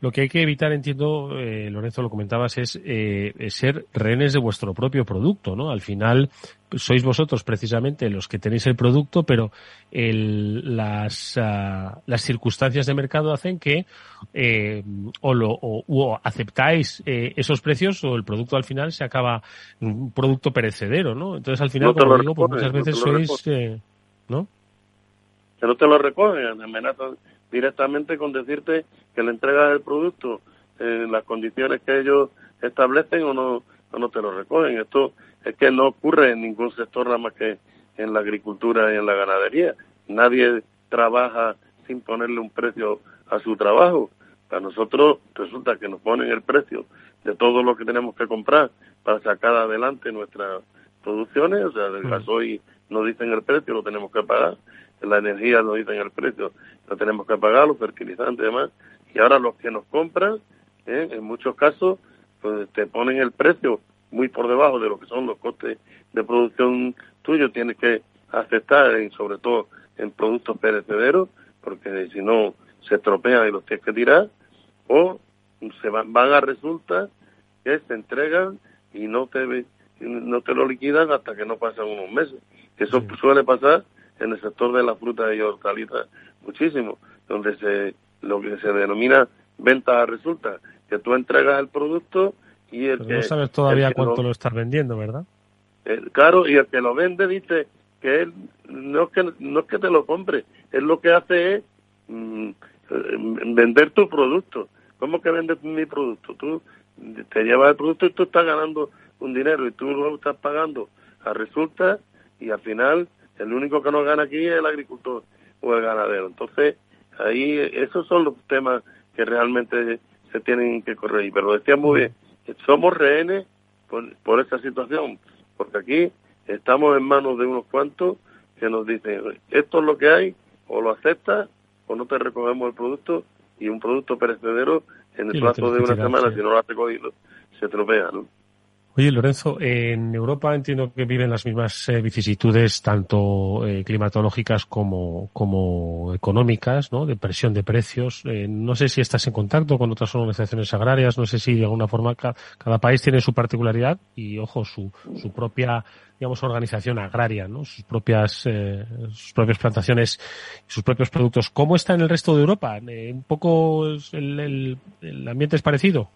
Lo 0.00 0.10
que 0.10 0.22
hay 0.22 0.28
que 0.28 0.42
evitar, 0.42 0.72
entiendo, 0.72 1.38
eh, 1.38 1.70
Lorenzo, 1.70 2.02
lo 2.02 2.10
comentabas, 2.10 2.56
es 2.58 2.80
eh, 2.84 3.32
ser 3.48 3.86
rehenes 3.92 4.32
de 4.32 4.38
vuestro 4.38 4.74
propio 4.74 5.04
producto, 5.04 5.56
¿no? 5.56 5.70
Al 5.70 5.80
final 5.80 6.30
sois 6.76 7.02
vosotros 7.02 7.44
precisamente 7.44 8.10
los 8.10 8.28
que 8.28 8.38
tenéis 8.38 8.66
el 8.66 8.76
producto, 8.76 9.22
pero 9.22 9.50
el, 9.90 10.76
las, 10.76 11.38
ah, 11.38 12.00
las 12.06 12.20
circunstancias 12.22 12.86
de 12.86 12.94
mercado 12.94 13.32
hacen 13.32 13.58
que 13.58 13.86
eh, 14.34 14.82
o, 15.20 15.34
lo, 15.34 15.50
o, 15.50 16.18
aceptáis 16.22 17.02
eh, 17.06 17.32
esos 17.36 17.60
precios 17.60 18.02
o 18.04 18.14
el 18.14 18.24
producto 18.24 18.56
al 18.56 18.64
final 18.64 18.92
se 18.92 19.04
acaba 19.04 19.42
un 19.80 20.12
producto 20.12 20.52
perecedero, 20.52 21.14
¿no? 21.14 21.36
Entonces 21.36 21.60
al 21.60 21.70
final, 21.70 21.94
como 21.94 22.18
digo, 22.18 22.34
pues 22.34 22.50
muchas 22.50 22.72
veces 22.72 22.98
sois... 22.98 23.46
Eh, 23.46 23.80
¿no? 24.28 24.46
Que 25.58 25.66
no 25.66 25.74
te 25.74 25.86
lo 25.86 25.96
amenazan 26.62 27.16
directamente 27.50 28.18
con 28.18 28.32
decirte 28.32 28.84
que 29.14 29.22
le 29.22 29.30
entregas 29.30 29.72
el 29.72 29.80
producto 29.80 30.40
en 30.78 31.10
las 31.10 31.24
condiciones 31.24 31.80
que 31.82 32.00
ellos 32.00 32.30
establecen 32.62 33.22
o 33.22 33.34
no, 33.34 33.62
no 33.96 34.08
te 34.08 34.22
lo 34.22 34.36
recogen. 34.36 34.78
Esto 34.78 35.12
es 35.44 35.56
que 35.56 35.70
no 35.70 35.88
ocurre 35.88 36.32
en 36.32 36.42
ningún 36.42 36.70
sector 36.72 37.06
nada 37.06 37.18
más 37.18 37.32
que 37.34 37.58
en 37.96 38.12
la 38.12 38.20
agricultura 38.20 38.92
y 38.92 38.96
en 38.96 39.06
la 39.06 39.14
ganadería. 39.14 39.74
Nadie 40.06 40.62
trabaja 40.88 41.56
sin 41.86 42.00
ponerle 42.00 42.38
un 42.38 42.50
precio 42.50 43.00
a 43.28 43.38
su 43.40 43.56
trabajo. 43.56 44.10
Para 44.48 44.60
nosotros 44.60 45.18
resulta 45.34 45.76
que 45.76 45.88
nos 45.88 46.00
ponen 46.00 46.30
el 46.30 46.42
precio 46.42 46.86
de 47.24 47.34
todo 47.34 47.62
lo 47.62 47.76
que 47.76 47.84
tenemos 47.84 48.14
que 48.14 48.26
comprar 48.26 48.70
para 49.02 49.20
sacar 49.20 49.54
adelante 49.54 50.12
nuestras 50.12 50.62
producciones, 51.02 51.64
o 51.64 51.72
sea, 51.72 51.90
del 51.90 52.08
gasoil 52.08 52.60
nos 52.88 53.06
dicen 53.06 53.32
el 53.32 53.42
precio, 53.42 53.74
lo 53.74 53.82
tenemos 53.82 54.10
que 54.10 54.22
pagar, 54.22 54.56
la 55.02 55.18
energía 55.18 55.62
nos 55.62 55.76
dicen 55.76 55.94
el 55.94 56.10
precio, 56.10 56.52
lo 56.88 56.96
tenemos 56.96 57.26
que 57.26 57.36
pagar, 57.36 57.68
los 57.68 57.78
fertilizantes 57.78 58.40
y 58.40 58.46
demás, 58.46 58.70
y 59.14 59.18
ahora 59.18 59.38
los 59.38 59.54
que 59.56 59.70
nos 59.70 59.84
compran, 59.86 60.38
¿eh? 60.86 61.08
en 61.10 61.24
muchos 61.24 61.54
casos, 61.54 61.98
pues 62.40 62.68
te 62.70 62.86
ponen 62.86 63.18
el 63.18 63.32
precio 63.32 63.80
muy 64.10 64.28
por 64.28 64.48
debajo 64.48 64.78
de 64.78 64.88
lo 64.88 64.98
que 64.98 65.06
son 65.06 65.26
los 65.26 65.38
costes 65.38 65.78
de 66.12 66.24
producción 66.24 66.94
tuyo, 67.22 67.50
tienes 67.50 67.76
que 67.76 68.02
aceptar, 68.30 68.92
sobre 69.12 69.38
todo 69.38 69.68
en 69.96 70.10
productos 70.10 70.58
perecederos, 70.58 71.28
porque 71.62 72.08
si 72.12 72.22
no 72.22 72.54
se 72.80 72.96
estropean 72.96 73.48
y 73.48 73.50
los 73.50 73.64
tienes 73.64 73.84
que 73.84 73.92
tirar, 73.92 74.28
o 74.86 75.18
se 75.82 75.88
van, 75.90 76.12
van 76.12 76.32
a 76.32 76.40
resulta 76.40 77.08
que 77.64 77.80
se 77.80 77.94
entregan 77.94 78.58
y 78.94 79.06
no 79.06 79.26
te 79.26 79.64
no 80.00 80.40
te 80.42 80.54
lo 80.54 80.66
liquidan 80.66 81.10
hasta 81.10 81.34
que 81.34 81.44
no 81.44 81.56
pasan 81.56 81.86
unos 81.86 82.10
meses. 82.12 82.36
Eso 82.76 83.02
suele 83.20 83.42
pasar 83.42 83.84
en 84.20 84.32
el 84.32 84.40
sector 84.40 84.72
de 84.76 84.82
la 84.82 84.94
fruta 84.94 85.34
y 85.34 85.40
hortalizas 85.40 86.08
muchísimo, 86.44 86.98
donde 87.28 87.56
se 87.56 87.94
lo 88.22 88.40
que 88.40 88.56
se 88.58 88.72
denomina 88.72 89.28
venta 89.58 90.04
resulta, 90.06 90.58
que 90.88 90.98
tú 90.98 91.14
entregas 91.14 91.60
el 91.60 91.68
producto 91.68 92.34
y 92.70 92.86
el 92.86 93.06
que... 93.06 93.14
No 93.14 93.22
sabes 93.22 93.50
todavía 93.50 93.92
cuánto 93.92 94.22
lo, 94.22 94.30
estás 94.30 94.52
vendiendo, 94.52 94.96
¿verdad? 94.96 95.24
Eh, 95.84 96.02
claro, 96.12 96.48
y 96.48 96.56
el 96.56 96.66
que 96.66 96.80
lo 96.80 96.94
vende 96.94 97.26
dice 97.26 97.66
que 98.00 98.22
él 98.22 98.32
no 98.68 99.04
es 99.04 99.10
que, 99.10 99.32
no 99.38 99.60
es 99.60 99.66
que 99.66 99.78
te 99.78 99.90
lo 99.90 100.06
compre, 100.06 100.44
él 100.72 100.84
lo 100.84 101.00
que 101.00 101.12
hace 101.12 101.54
es 101.54 101.62
mm, 102.08 102.50
vender 103.54 103.90
tu 103.90 104.08
producto. 104.08 104.68
¿Cómo 104.98 105.20
que 105.20 105.30
vendes 105.30 105.62
mi 105.62 105.86
producto? 105.86 106.34
Tú 106.34 106.62
te 107.32 107.44
llevas 107.44 107.70
el 107.70 107.76
producto 107.76 108.06
y 108.06 108.10
tú 108.10 108.24
estás 108.24 108.44
ganando 108.44 108.90
un 109.20 109.34
dinero 109.34 109.66
y 109.66 109.72
tú 109.72 109.86
lo 109.86 110.16
estás 110.16 110.36
pagando 110.36 110.88
a 111.24 111.32
resulta 111.32 111.98
y 112.40 112.50
al 112.50 112.60
final 112.60 113.08
el 113.38 113.52
único 113.52 113.82
que 113.82 113.92
no 113.92 114.02
gana 114.02 114.24
aquí 114.24 114.46
es 114.46 114.58
el 114.58 114.66
agricultor 114.66 115.22
o 115.60 115.74
el 115.74 115.82
ganadero. 115.82 116.26
Entonces, 116.26 116.76
ahí 117.18 117.58
esos 117.72 118.06
son 118.06 118.24
los 118.24 118.36
temas 118.46 118.82
que 119.14 119.24
realmente 119.24 120.00
se 120.32 120.40
tienen 120.40 120.82
que 120.82 120.96
corregir. 120.96 121.32
Pero 121.32 121.52
decía 121.52 121.76
muy 121.76 122.00
bien, 122.00 122.14
somos 122.66 122.96
rehenes 122.96 123.46
por, 123.88 124.14
por 124.18 124.40
esta 124.40 124.58
situación, 124.60 125.18
porque 125.56 125.78
aquí 125.78 126.12
estamos 126.46 126.96
en 126.96 127.02
manos 127.04 127.38
de 127.38 127.46
unos 127.46 127.64
cuantos 127.66 128.16
que 128.58 128.68
nos 128.68 128.86
dicen, 128.86 129.22
esto 129.50 129.78
es 129.78 129.84
lo 129.84 129.98
que 129.98 130.08
hay, 130.08 130.34
o 130.66 130.80
lo 130.80 130.90
aceptas 130.90 131.48
o 131.86 131.96
no 131.96 132.06
te 132.06 132.18
recogemos 132.18 132.68
el 132.68 132.74
producto 132.74 133.24
y 133.58 133.68
un 133.68 133.80
producto 133.80 134.18
perecedero 134.18 134.82
en 135.16 135.34
el 135.34 135.40
plazo 135.40 135.72
de 135.72 135.80
una 135.80 135.96
semana, 135.96 136.30
si 136.30 136.36
no 136.36 136.50
lo 136.50 136.58
has 136.58 136.66
recogido, 136.66 137.12
se 137.58 137.68
tropea, 137.68 138.10
¿no? 138.12 138.26
Oye, 138.98 139.12
Lorenzo, 139.12 139.60
en 139.60 140.12
Europa 140.12 140.52
entiendo 140.56 140.92
que 140.92 141.04
viven 141.04 141.30
las 141.30 141.46
mismas 141.46 141.88
eh, 141.88 142.00
vicisitudes, 142.02 142.82
tanto 142.82 143.64
eh, 143.64 143.84
climatológicas 143.84 144.66
como, 144.66 145.30
económicas, 146.12 146.90
¿no? 146.90 147.06
De 147.06 147.14
presión 147.14 147.54
de 147.54 147.62
precios. 147.62 148.22
Eh, 148.24 148.48
no 148.48 148.74
sé 148.74 148.88
si 148.88 149.00
estás 149.00 149.24
en 149.28 149.32
contacto 149.32 149.78
con 149.78 149.92
otras 149.92 150.12
organizaciones 150.16 150.74
agrarias, 150.74 151.16
no 151.16 151.26
sé 151.26 151.38
si 151.38 151.54
de 151.54 151.62
alguna 151.62 151.86
forma 151.86 152.16
cada 152.16 152.78
país 152.78 153.00
tiene 153.00 153.20
su 153.20 153.32
particularidad 153.32 154.00
y, 154.16 154.36
ojo, 154.38 154.64
su, 154.64 154.90
su 155.14 155.30
propia 155.30 155.84
digamos, 156.18 156.42
organización 156.42 156.98
agraria, 156.98 157.46
¿no? 157.46 157.64
Sus 157.64 157.84
propias, 157.84 158.42
eh, 158.46 158.84
sus 159.12 159.32
propias 159.32 159.58
plantaciones, 159.58 160.18
sus 160.66 160.82
propios 160.82 161.10
productos. 161.10 161.50
¿Cómo 161.50 161.76
está 161.76 161.94
en 161.94 162.00
el 162.00 162.08
resto 162.08 162.34
de 162.34 162.40
Europa? 162.40 162.78
¿Un 162.80 163.22
poco 163.22 163.86
el, 163.86 164.78
ambiente 165.28 165.56
es 165.56 165.62
parecido? 165.62 166.10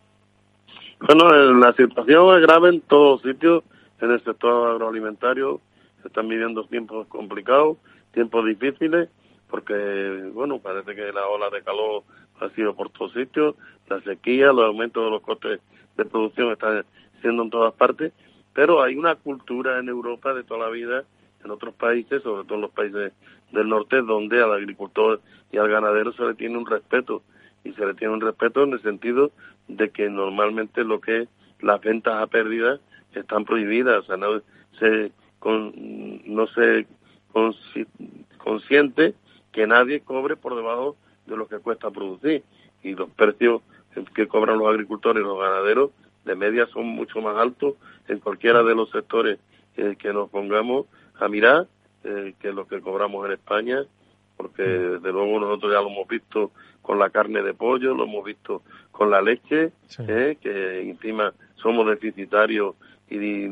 Bueno, 1.07 1.31
la 1.55 1.73
situación 1.75 2.37
es 2.37 2.43
grave 2.43 2.71
en 2.71 2.81
todos 2.81 3.23
sitios. 3.23 3.65
En 4.01 4.11
el 4.11 4.23
sector 4.25 4.73
agroalimentario 4.73 5.61
se 6.01 6.09
están 6.09 6.29
viviendo 6.29 6.65
tiempos 6.65 7.07
complicados, 7.09 7.77
tiempos 8.13 8.45
difíciles, 8.47 9.09
porque, 9.49 10.31
bueno, 10.33 10.59
parece 10.59 10.95
que 10.95 11.13
la 11.13 11.27
ola 11.29 11.51
de 11.51 11.63
calor 11.63 12.03
ha 12.41 12.49
sido 12.51 12.75
por 12.75 12.91
todos 12.91 13.13
sitios, 13.13 13.55
la 13.89 14.01
sequía, 14.01 14.53
los 14.53 14.65
aumentos 14.65 15.05
de 15.05 15.11
los 15.11 15.23
costes 15.23 15.61
de 15.97 16.05
producción 16.05 16.51
están 16.51 16.85
siendo 17.21 17.45
en 17.45 17.51
todas 17.51 17.73
partes 17.75 18.13
pero 18.53 18.83
hay 18.83 18.97
una 18.97 19.15
cultura 19.15 19.79
en 19.79 19.89
Europa 19.89 20.35
de 20.35 20.45
toda 20.45 20.67
la 20.67 20.71
vida, 20.71 21.05
en 21.45 21.51
otros 21.51 21.75
países, 21.75 22.23
sobre 22.23 22.45
todo 22.45 22.57
en 22.57 22.63
los 22.63 22.71
países 22.71 23.13
del 23.51 23.69
norte, 23.69 24.03
donde 24.03 24.43
al 24.43 24.53
agricultor 24.53 25.21
y 25.51 25.59
al 25.59 25.69
ganadero 25.69 26.13
se 26.13 26.23
le 26.25 26.35
tiene 26.35 26.59
un 26.59 26.67
respeto. 26.67 27.23
Y 27.65 27.73
se 27.73 27.87
le 27.87 27.95
tiene 27.95 28.15
un 28.15 28.21
respeto 28.21 28.65
en 28.65 28.73
el 28.73 28.83
sentido 28.83 29.31
de 29.69 29.91
que 29.91 30.09
normalmente 30.09 30.85
lo 30.85 31.01
que 31.01 31.29
las 31.61 31.81
ventas 31.81 32.15
a 32.23 32.27
pérdida 32.27 32.81
están 33.15 33.45
prohibidas, 33.45 33.99
o 33.99 34.03
sea, 34.05 34.17
no 34.17 34.43
se, 34.79 35.13
con, 35.39 35.73
no 36.25 36.47
se 36.49 36.87
consciente 38.39 39.15
que 39.53 39.67
nadie 39.67 40.01
cobre 40.01 40.37
por 40.37 40.57
debajo 40.57 40.97
de 41.27 41.37
lo 41.37 41.47
que 41.47 41.59
cuesta 41.59 41.91
producir. 41.91 42.43
Y 42.83 42.95
los 42.95 43.11
precios 43.11 43.63
que 44.15 44.27
cobran 44.27 44.59
los 44.59 44.69
agricultores 44.69 45.23
y 45.23 45.27
los 45.27 45.39
ganaderos 45.39 45.91
de 46.25 46.35
media 46.35 46.67
son 46.67 46.87
mucho 46.87 47.21
más 47.21 47.37
altos 47.37 47.75
en 48.09 48.19
cualquiera 48.19 48.63
de 48.63 48.75
los 48.75 48.91
sectores 48.91 49.39
que 49.75 50.13
nos 50.13 50.29
pongamos 50.31 50.87
a 51.19 51.29
mirar 51.29 51.67
eh, 52.05 52.35
que 52.41 52.53
lo 52.53 52.67
que 52.67 52.81
cobramos 52.81 53.25
en 53.27 53.33
España, 53.33 53.85
porque 54.37 54.63
mm. 54.63 54.93
desde 54.95 55.13
luego 55.13 55.39
nosotros 55.41 55.73
ya 55.73 55.81
lo 55.81 55.89
hemos 55.89 56.09
visto 56.09 56.51
con 56.83 56.99
la 56.99 57.11
carne 57.11 57.43
de 57.43 57.55
pollo, 57.55 57.95
lo 57.95 58.05
hemos 58.05 58.25
visto 58.25 58.63
con 58.93 59.11
la 59.11 59.21
leche, 59.21 59.73
eh, 60.07 60.37
que 60.41 60.83
encima 60.83 61.33
somos 61.57 61.87
deficitarios 61.89 62.77
y, 63.11 63.47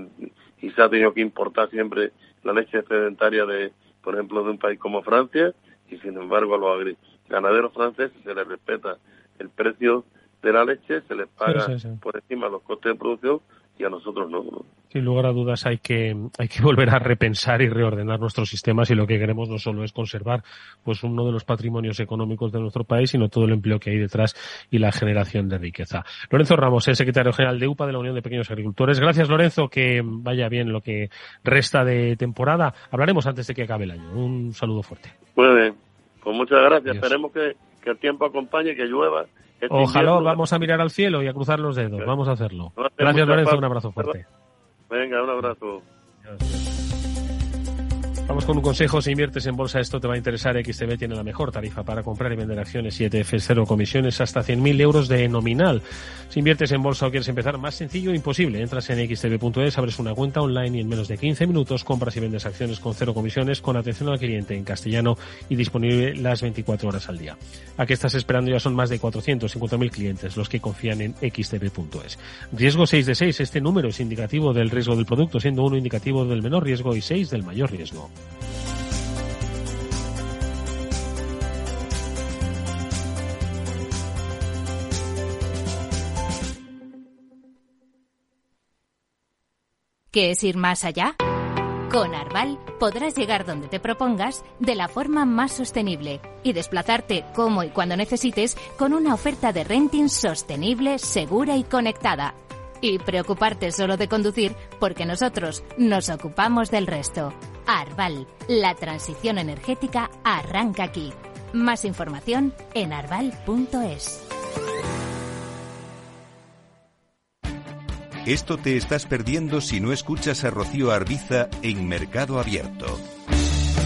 y 0.60 0.70
se 0.74 0.82
ha 0.82 0.88
tenido 0.88 1.12
que 1.12 1.20
importar 1.20 1.68
siempre 1.70 2.12
la 2.44 2.52
leche 2.52 2.78
excedentaria 2.78 3.44
de, 3.44 3.72
por 4.02 4.14
ejemplo, 4.14 4.44
de 4.44 4.50
un 4.50 4.58
país 4.58 4.78
como 4.78 5.02
Francia, 5.02 5.52
y 5.90 5.98
sin 5.98 6.16
embargo 6.16 6.54
a 6.54 6.58
los 6.58 6.94
ganaderos 7.28 7.72
franceses 7.72 8.16
se 8.22 8.34
les 8.34 8.46
respeta 8.46 8.98
el 9.38 9.48
precio 9.48 10.04
de 10.42 10.52
la 10.52 10.64
leche, 10.64 11.02
se 11.02 11.14
les 11.14 11.28
paga 11.28 11.66
por 12.00 12.16
encima 12.16 12.48
los 12.48 12.62
costes 12.62 12.92
de 12.92 12.98
producción 12.98 13.40
y 13.80 13.84
a 13.84 13.88
nosotros 13.88 14.30
no, 14.30 14.44
Sin 14.88 15.04
lugar 15.04 15.26
a 15.26 15.32
dudas 15.32 15.64
hay 15.64 15.78
que, 15.78 16.14
hay 16.38 16.48
que 16.48 16.62
volver 16.62 16.90
a 16.90 16.98
repensar 16.98 17.62
y 17.62 17.68
reordenar 17.68 18.20
nuestros 18.20 18.50
sistemas 18.50 18.90
y 18.90 18.94
lo 18.94 19.06
que 19.06 19.18
queremos 19.18 19.48
no 19.48 19.58
solo 19.58 19.84
es 19.84 19.92
conservar 19.92 20.42
pues 20.84 21.02
uno 21.02 21.24
de 21.24 21.32
los 21.32 21.44
patrimonios 21.44 21.98
económicos 22.00 22.52
de 22.52 22.60
nuestro 22.60 22.84
país, 22.84 23.10
sino 23.10 23.28
todo 23.28 23.46
el 23.46 23.52
empleo 23.52 23.78
que 23.78 23.90
hay 23.90 23.98
detrás 23.98 24.34
y 24.70 24.78
la 24.78 24.92
generación 24.92 25.48
de 25.48 25.58
riqueza. 25.58 26.04
Lorenzo 26.30 26.56
Ramos, 26.56 26.86
es 26.88 26.98
secretario 26.98 27.32
general 27.32 27.58
de 27.58 27.68
UPA 27.68 27.86
de 27.86 27.92
la 27.92 27.98
Unión 27.98 28.14
de 28.14 28.22
Pequeños 28.22 28.50
Agricultores. 28.50 29.00
Gracias 29.00 29.28
Lorenzo, 29.28 29.68
que 29.68 30.02
vaya 30.04 30.48
bien 30.48 30.72
lo 30.72 30.82
que 30.82 31.08
resta 31.42 31.84
de 31.84 32.16
temporada. 32.16 32.74
Hablaremos 32.90 33.26
antes 33.26 33.46
de 33.46 33.54
que 33.54 33.62
acabe 33.62 33.84
el 33.84 33.92
año. 33.92 34.12
Un 34.12 34.52
saludo 34.52 34.82
fuerte. 34.82 35.10
Muy 35.36 35.54
bien, 35.54 35.74
pues 36.22 36.36
muchas 36.36 36.62
gracias. 36.62 36.96
Esperemos 36.96 37.32
que, 37.32 37.56
que 37.82 37.90
el 37.90 37.98
tiempo 37.98 38.24
acompañe, 38.26 38.74
que 38.74 38.84
llueva 38.84 39.26
este 39.60 39.68
Ojalá 39.76 40.12
vamos 40.20 40.52
a 40.54 40.58
mirar 40.58 40.80
al 40.80 40.90
cielo 40.90 41.22
y 41.22 41.28
a 41.28 41.34
cruzar 41.34 41.60
los 41.60 41.76
dedos. 41.76 42.00
Vamos 42.06 42.28
a 42.28 42.32
hacerlo. 42.32 42.72
Gracias, 42.96 43.28
Lorenzo. 43.28 43.58
Un 43.58 43.64
abrazo 43.64 43.92
fuerte. 43.92 44.26
Venga, 44.88 45.22
un 45.22 45.30
abrazo. 45.30 45.82
Vamos 48.30 48.44
con 48.44 48.56
un 48.56 48.62
consejo. 48.62 49.02
Si 49.02 49.10
inviertes 49.10 49.44
en 49.46 49.56
bolsa, 49.56 49.80
esto 49.80 49.98
te 49.98 50.06
va 50.06 50.14
a 50.14 50.16
interesar. 50.16 50.54
XTB 50.56 50.96
tiene 50.96 51.16
la 51.16 51.24
mejor 51.24 51.50
tarifa 51.50 51.82
para 51.82 52.04
comprar 52.04 52.32
y 52.32 52.36
vender 52.36 52.60
acciones 52.60 53.00
y 53.00 53.04
ETFs, 53.06 53.42
cero 53.44 53.66
comisiones, 53.66 54.20
hasta 54.20 54.44
100.000 54.44 54.80
euros 54.80 55.08
de 55.08 55.28
nominal. 55.28 55.82
Si 56.28 56.38
inviertes 56.38 56.70
en 56.70 56.80
bolsa 56.80 57.08
o 57.08 57.10
quieres 57.10 57.26
empezar, 57.26 57.58
más 57.58 57.74
sencillo 57.74 58.14
imposible. 58.14 58.62
Entras 58.62 58.88
en 58.90 59.04
xtb.es, 59.04 59.76
abres 59.76 59.98
una 59.98 60.14
cuenta 60.14 60.42
online 60.42 60.78
y 60.78 60.80
en 60.80 60.88
menos 60.88 61.08
de 61.08 61.18
15 61.18 61.44
minutos 61.48 61.82
compras 61.82 62.16
y 62.16 62.20
vendes 62.20 62.46
acciones 62.46 62.78
con 62.78 62.94
cero 62.94 63.14
comisiones, 63.14 63.60
con 63.60 63.76
atención 63.76 64.10
al 64.10 64.20
cliente 64.20 64.54
en 64.56 64.62
castellano 64.62 65.18
y 65.48 65.56
disponible 65.56 66.14
las 66.14 66.40
24 66.40 66.88
horas 66.88 67.08
al 67.08 67.18
día. 67.18 67.36
¿A 67.78 67.84
qué 67.84 67.94
estás 67.94 68.14
esperando? 68.14 68.52
Ya 68.52 68.60
son 68.60 68.76
más 68.76 68.90
de 68.90 69.00
450.000 69.00 69.90
clientes 69.90 70.36
los 70.36 70.48
que 70.48 70.60
confían 70.60 71.00
en 71.00 71.14
xtb.es. 71.14 72.16
Riesgo 72.52 72.86
6 72.86 73.06
de 73.06 73.14
6. 73.16 73.40
Este 73.40 73.60
número 73.60 73.88
es 73.88 73.98
indicativo 73.98 74.52
del 74.52 74.70
riesgo 74.70 74.94
del 74.94 75.04
producto, 75.04 75.40
siendo 75.40 75.64
uno 75.64 75.76
indicativo 75.76 76.24
del 76.24 76.42
menor 76.42 76.62
riesgo 76.62 76.94
y 76.94 77.00
6 77.00 77.28
del 77.28 77.42
mayor 77.42 77.72
riesgo. 77.72 78.08
¿Qué 90.12 90.32
es 90.32 90.42
ir 90.42 90.56
más 90.56 90.84
allá? 90.84 91.14
Con 91.88 92.16
Arval 92.16 92.58
podrás 92.80 93.16
llegar 93.16 93.46
donde 93.46 93.68
te 93.68 93.78
propongas 93.78 94.44
de 94.58 94.74
la 94.74 94.88
forma 94.88 95.24
más 95.24 95.52
sostenible 95.52 96.20
y 96.42 96.52
desplazarte 96.52 97.24
como 97.32 97.62
y 97.62 97.68
cuando 97.68 97.96
necesites 97.96 98.56
con 98.76 98.92
una 98.92 99.14
oferta 99.14 99.52
de 99.52 99.62
renting 99.62 100.08
sostenible, 100.08 100.98
segura 100.98 101.56
y 101.56 101.62
conectada. 101.62 102.34
Y 102.80 102.98
preocuparte 102.98 103.72
solo 103.72 103.96
de 103.96 104.08
conducir 104.08 104.54
porque 104.78 105.06
nosotros 105.06 105.62
nos 105.76 106.08
ocupamos 106.08 106.70
del 106.70 106.86
resto. 106.86 107.32
Arval, 107.66 108.26
la 108.48 108.74
transición 108.74 109.38
energética 109.38 110.10
arranca 110.24 110.84
aquí. 110.84 111.12
Más 111.52 111.84
información 111.84 112.54
en 112.74 112.92
arval.es. 112.92 114.26
Esto 118.26 118.58
te 118.58 118.76
estás 118.76 119.06
perdiendo 119.06 119.60
si 119.60 119.80
no 119.80 119.92
escuchas 119.92 120.44
a 120.44 120.50
Rocío 120.50 120.92
Arbiza 120.92 121.48
en 121.62 121.88
Mercado 121.88 122.38
Abierto. 122.38 122.86